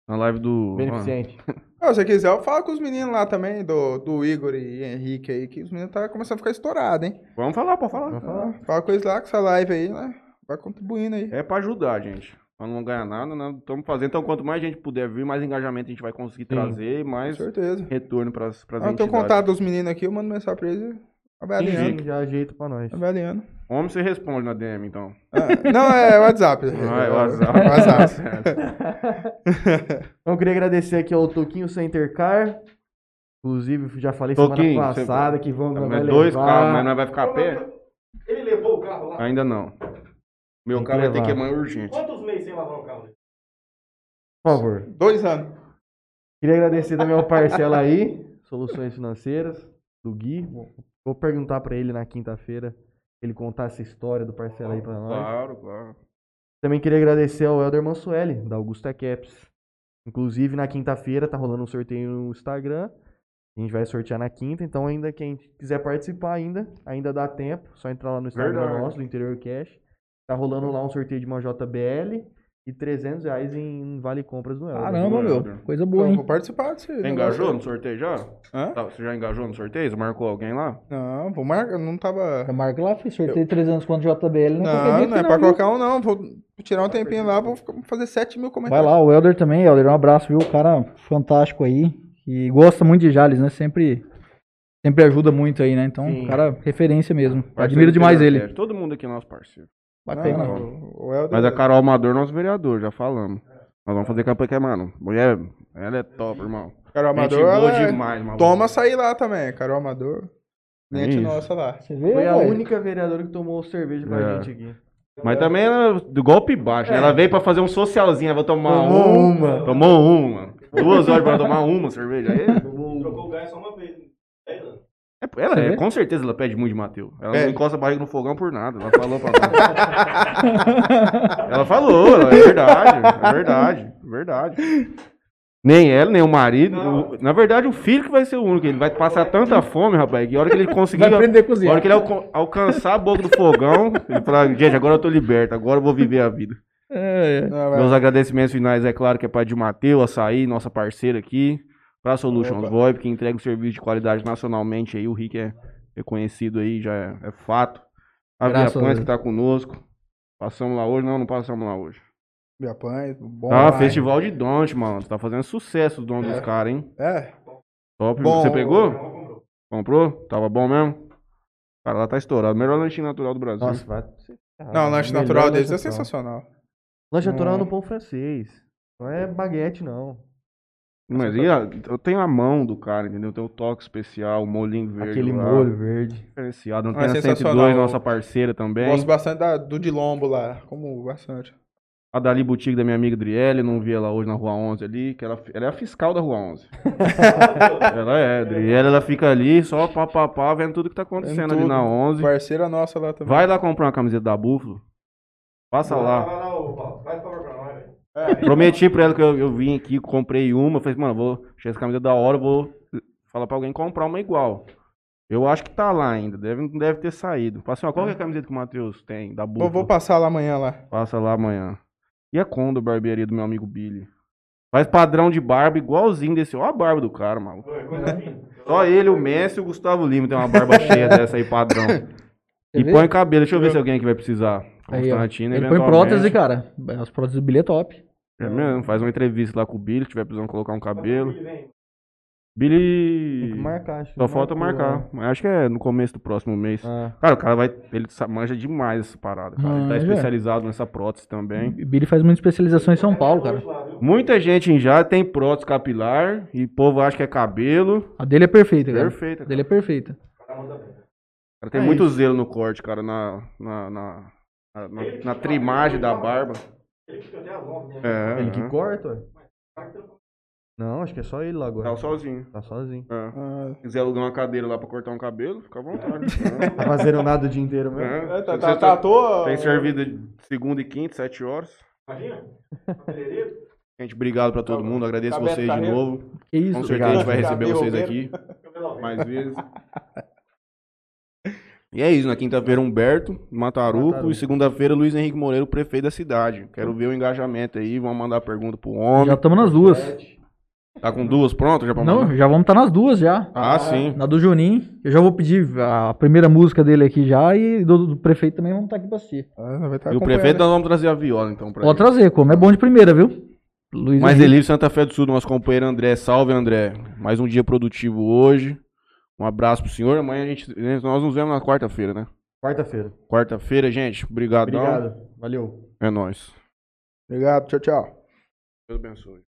[0.09, 0.73] Na live do.
[0.75, 1.37] Beneficente.
[1.79, 4.83] Ah, se você quiser, eu falo com os meninos lá também, do, do Igor e
[4.83, 7.21] Henrique aí, que os meninos tá começando a ficar estourados, hein?
[7.37, 8.09] Vamos falar, pode falar.
[8.09, 8.53] Vamos falar.
[8.65, 10.15] Fala com eles lá, com essa live aí, né?
[10.47, 11.29] Vai contribuindo aí.
[11.31, 12.35] É pra ajudar, gente.
[12.57, 13.55] Pra não ganhar nada, né?
[13.57, 14.07] Estamos fazendo.
[14.09, 17.09] Então, quanto mais gente puder vir, mais engajamento a gente vai conseguir trazer e Com
[17.11, 17.85] mais certeza.
[17.89, 19.21] retorno pras, pras Ah, eu tenho entidades.
[19.29, 20.95] contato dos meninos aqui, eu mando mensagem pra eles.
[21.41, 22.93] Sim, já ajeita pra nós.
[22.93, 23.41] Avaliando.
[23.69, 25.15] Homem, você responde na DM, então.
[25.31, 26.65] Ah, não, é WhatsApp.
[26.91, 27.59] Ah, é WhatsApp.
[27.69, 28.13] WhatsApp.
[30.21, 32.59] Então, eu queria agradecer aqui ao Toquinho Center Car.
[33.43, 36.45] Inclusive, já falei Toquinho, semana passada que vamos Mas vai dois levar.
[36.45, 37.69] carros, mas nós vai ficar a pé?
[38.27, 39.23] Ele levou o carro lá.
[39.23, 39.71] Ainda não.
[40.67, 41.91] Meu Tem carro vai ter que ir mais urgente.
[41.91, 43.03] Quantos meses sem lavar o carro?
[43.05, 43.09] né?
[44.43, 44.81] Por favor.
[44.89, 45.53] Dois anos.
[46.41, 49.65] Queria agradecer também ao Parcela aí, Soluções Financeiras,
[50.03, 50.41] do Gui.
[51.05, 52.75] Vou- perguntar pra ele na quinta-feira,
[53.21, 55.07] ele contar essa história do Parcela aí pra nós.
[55.09, 55.95] Claro, claro.
[56.61, 59.49] Também queria agradecer ao Elder Mansueli, da Augusta Caps.
[60.05, 62.91] Inclusive, na quinta-feira tá rolando um sorteio no Instagram.
[63.57, 67.69] A gente vai sortear na quinta, então ainda quem quiser participar ainda, ainda dá tempo.
[67.75, 68.79] Só entrar lá no Instagram Verdade.
[68.81, 69.79] nosso, do Interior Cash.
[70.27, 72.23] Tá rolando lá um sorteio de uma JBL
[72.69, 74.81] e 300 reais em Vale Compras do Elder.
[74.83, 75.43] Caramba, meu.
[75.65, 76.15] Coisa boa, Eu hein?
[76.15, 78.15] vou participar desse Você negócio engajou no sorteio já?
[78.53, 78.67] Hã?
[78.67, 79.89] Tá, Você já engajou no sorteio?
[79.89, 80.79] Você marcou alguém lá?
[80.89, 81.77] Não, vou marcar.
[81.77, 82.43] Não tava.
[82.45, 84.61] Já marca lá, fiz sorteio 300 conto de JBL.
[84.63, 85.47] Não, é Não, é pra viu?
[85.47, 86.01] qualquer um, não.
[86.01, 86.17] Vou
[86.63, 88.85] tirar um tempinho lá, vou ficar- fazer 7 mil Vai comentários.
[88.85, 89.63] lá, o Elder também.
[89.63, 90.37] Elder, um abraço, viu?
[90.37, 91.93] O cara fantástico aí.
[92.27, 93.49] E gosta muito de Jales, né?
[93.49, 94.03] Sempre,
[94.85, 95.85] sempre ajuda muito aí, né?
[95.85, 96.25] Então, Sim.
[96.25, 97.43] o cara, referência mesmo.
[97.55, 98.39] Admiro demais ele.
[98.41, 98.53] Cast.
[98.53, 99.67] Todo mundo aqui é nosso parceiro.
[100.15, 100.43] Bacana.
[100.43, 103.41] Não, o- o Helder- Mas a Carol Amador, nosso vereador, já falamos.
[103.85, 104.93] Nós vamos fazer campanha que é, mano.
[104.99, 105.37] Mulher,
[105.75, 106.71] ela é top, irmão.
[106.93, 109.51] Carol Gente Amador, boa ela é- demais, toma açaí lá também.
[109.53, 110.23] Carol Amador.
[110.91, 111.21] Cliente Isso.
[111.21, 111.73] nossa lá.
[111.79, 114.35] Você vê, Foi a única vereadora que tomou cerveja com a É.
[114.41, 114.75] gente aqui.
[115.23, 116.97] Mas também ela, do golpe baixo, né?
[116.97, 119.29] Ela veio pra fazer um socialzinho, ela vai tomar Tomou um.
[119.37, 119.65] uma.
[119.65, 120.49] Tomou uma.
[120.73, 122.31] Duas horas pra tomar uma cerveja.
[122.31, 123.78] Aí, Trocou o gás só uma vez.
[125.35, 125.57] 10 anos.
[125.57, 127.11] é, ela, é, com certeza ela pede muito de Matheus.
[127.21, 127.43] Ela Pede.
[127.45, 128.79] não encosta a barriga no fogão por nada.
[128.81, 129.49] Ela falou pra nós.
[131.51, 133.01] ela falou, é verdade.
[133.23, 133.81] É verdade.
[134.05, 134.89] É verdade.
[135.63, 136.79] Nem ela, nem o marido.
[136.79, 138.65] O- na verdade, o filho que vai ser o único.
[138.65, 141.03] Ele vai passar tanta fome, rapaz, que a hora que ele conseguir.
[141.03, 141.71] Vai aprender a A cozinhar.
[141.73, 145.09] hora que ele alco- alcançar a boca do fogão, ele falar, gente, agora eu tô
[145.09, 146.55] liberto, agora eu vou viver a vida.
[146.91, 147.49] É, é.
[147.49, 151.59] Vai- Meus agradecimentos finais, é claro, que é para de Mateu, Açaí, nossa parceira aqui,
[152.03, 152.69] para Solutions Opa.
[152.69, 155.53] VoIP, que entrega um serviço de qualidade nacionalmente aí, o Rick é
[155.95, 157.81] reconhecido aí, já é, é fato.
[158.39, 159.83] A Graças a Via Pães que tá conosco.
[160.39, 161.05] Passamos lá hoje?
[161.05, 162.01] Não, não passamos lá hoje.
[162.61, 163.51] Biapanha, bom.
[163.51, 165.03] Ah, lá, Festival de Donte, mano.
[165.05, 166.93] Tá fazendo sucesso os donos dos caras, hein?
[166.97, 167.33] É.
[167.97, 168.21] Top.
[168.21, 168.41] Bom.
[168.41, 169.45] Você pegou?
[169.71, 170.11] Comprou?
[170.27, 171.09] Tava bom mesmo?
[171.85, 172.57] Cara, lá tá estourado.
[172.57, 173.65] Melhor lanchinho natural do Brasil.
[173.67, 174.03] Nossa, vai.
[174.73, 175.91] Não, o lanche Melhor natural deles é lanche natural.
[176.05, 176.45] sensacional.
[177.11, 177.57] Lanche natural Hum.
[177.59, 178.65] no pão francês.
[178.99, 180.17] Não é baguete, não.
[181.09, 183.31] Mas e a- eu tenho a mão do cara, entendeu?
[183.33, 185.11] Tem o toque especial, o molinho verde.
[185.11, 186.15] Aquele lá, molho verde.
[186.15, 186.87] Diferenciado.
[186.91, 187.53] Não Ah, tem a sensacional.
[187.55, 188.87] 102, nossa parceira também.
[188.89, 190.57] Gosto bastante da, do de lombo lá.
[190.67, 191.53] Como bastante.
[192.11, 195.13] A Dali Boutique da minha amiga Driele, não vi ela hoje na Rua 11 ali,
[195.13, 196.67] que ela, ela é a fiscal da Rua 11.
[197.95, 201.53] ela é, Driele, ela fica ali só pá, pá, pá, vendo tudo que tá acontecendo
[201.53, 202.21] ali na 11.
[202.21, 203.27] Parceira nossa lá também.
[203.31, 204.81] Vai lá comprar uma camiseta da Búfalo.
[205.71, 206.21] Passa lá.
[206.21, 207.03] Vai lá, ô, Paulo.
[207.03, 207.21] Faz
[208.27, 208.39] velho.
[208.39, 210.79] Prometi pra ela que eu, eu vim aqui, comprei uma.
[210.79, 212.73] Falei, mano, vou achei essa camiseta da hora, eu vou
[213.31, 214.65] falar pra alguém comprar uma igual.
[215.29, 217.61] Eu acho que tá lá ainda, deve, não deve ter saído.
[217.61, 219.69] Passa uma, qual que é a camiseta que o Matheus tem, da Búfalo?
[219.69, 220.71] Vou, vou passar lá amanhã lá.
[220.71, 221.77] Passa lá amanhã.
[222.33, 224.07] E a Condo barbearia do meu amigo Billy?
[224.71, 226.55] Faz padrão de barba igualzinho desse.
[226.55, 228.39] Ó a barba do cara, fina.
[228.67, 231.85] Só ele, o Messi e o Gustavo Lima tem uma barba cheia dessa aí, padrão.
[232.73, 233.45] E põe cabelo.
[233.45, 234.63] Deixa eu ver se alguém aqui vai precisar.
[234.91, 235.15] Aí, ó.
[235.15, 236.07] Constantino, Ele põe eventualmente.
[236.09, 236.71] prótese, cara.
[236.99, 238.03] As próteses do Billy é top.
[238.39, 241.31] É mesmo, faz uma entrevista lá com o Billy, se tiver precisando colocar um cabelo.
[241.33, 241.69] Vem.
[242.57, 243.53] Tem Billy.
[243.53, 244.99] que marcar, acho que Só falta marcou, marcar.
[244.99, 245.09] né?
[245.13, 246.83] Mas Acho que é no começo do próximo mês.
[246.85, 247.73] Ah, Cara, o cara vai.
[247.93, 249.69] Ele manja demais essa parada, cara.
[249.69, 250.07] Ele tá Manja.
[250.07, 251.69] especializado nessa prótese também.
[251.69, 253.61] O Billy faz muita especialização em São Paulo, cara.
[254.01, 258.13] Muita gente já tem prótese capilar e o povo acha que é cabelo.
[258.17, 259.03] A dele é perfeita, cara.
[259.09, 259.43] Perfeita.
[259.43, 260.17] A dele é perfeita.
[261.61, 262.15] Cara, tem É muito isso.
[262.15, 264.23] zelo no corte, cara, na, na, na,
[264.75, 266.53] na, na- na trimagem da barba.
[267.09, 268.01] Ele fica até as 11, né?
[268.03, 268.69] É, ele que é.
[268.69, 269.17] corta, ué.
[270.77, 271.89] Não, acho que é só ele lá agora.
[271.89, 272.45] Tá sozinho.
[272.53, 273.05] Tá sozinho.
[273.09, 273.13] É.
[273.35, 276.25] Ah, Se quiser alugar uma cadeira lá pra cortar um cabelo, fica à vontade.
[276.77, 278.09] Tá fazendo nada o dia inteiro mesmo.
[278.13, 278.39] É.
[278.39, 279.43] é, tá, Você tá, tá- tá à toa.
[279.45, 281.77] Tem servido de segunda e quinta, sete horas.
[282.07, 282.45] Imagina?
[282.85, 283.57] Cabeleireiro.
[283.99, 285.03] Gente, obrigado pra todo mundo.
[285.05, 286.31] Agradeço Tá aberto vocês de novo.
[286.49, 288.29] Que isso, Com certeza a gente vai receber vocês Cabelo aqui
[288.63, 289.01] Cabelão.
[289.01, 289.53] mais vezes.
[291.93, 294.31] E é isso, na quinta-feira Humberto, Mataruco, Mataruco.
[294.31, 296.67] e segunda-feira Luiz Henrique Moreira, o prefeito da cidade.
[296.71, 299.25] Quero ver o engajamento aí, vamos mandar pergunta pro homem.
[299.27, 300.17] Já estamos nas duas.
[301.01, 302.35] Tá com duas prontas já pra Não, mandar?
[302.35, 303.49] já vamos estar nas duas já.
[303.55, 304.13] Ah, sim.
[304.17, 308.05] Na do Juninho, eu já vou pedir a primeira música dele aqui já e do,
[308.05, 309.47] do prefeito também vamos estar aqui pra assistir.
[309.57, 312.51] Ah, tá E o prefeito nós vamos trazer a viola, então, pra Pode trazer, como
[312.53, 313.45] é bom de primeira, viu?
[313.93, 314.45] Luiz Mas Henrique.
[314.45, 316.15] Elívio Santa Fé do Sul, nosso companheiro André.
[316.15, 316.93] Salve, André.
[317.17, 318.77] Mais um dia produtivo hoje.
[319.39, 320.17] Um abraço pro senhor.
[320.17, 320.73] Amanhã a gente.
[321.01, 322.27] Nós nos vemos na quarta-feira, né?
[322.61, 323.11] Quarta-feira.
[323.29, 324.25] Quarta-feira, gente.
[324.25, 324.81] Obrigadão.
[324.81, 325.29] Obrigado.
[325.37, 325.95] Valeu.
[325.99, 326.53] É nóis.
[327.29, 328.25] Obrigado, tchau, tchau.
[328.89, 329.48] Deus abençoe.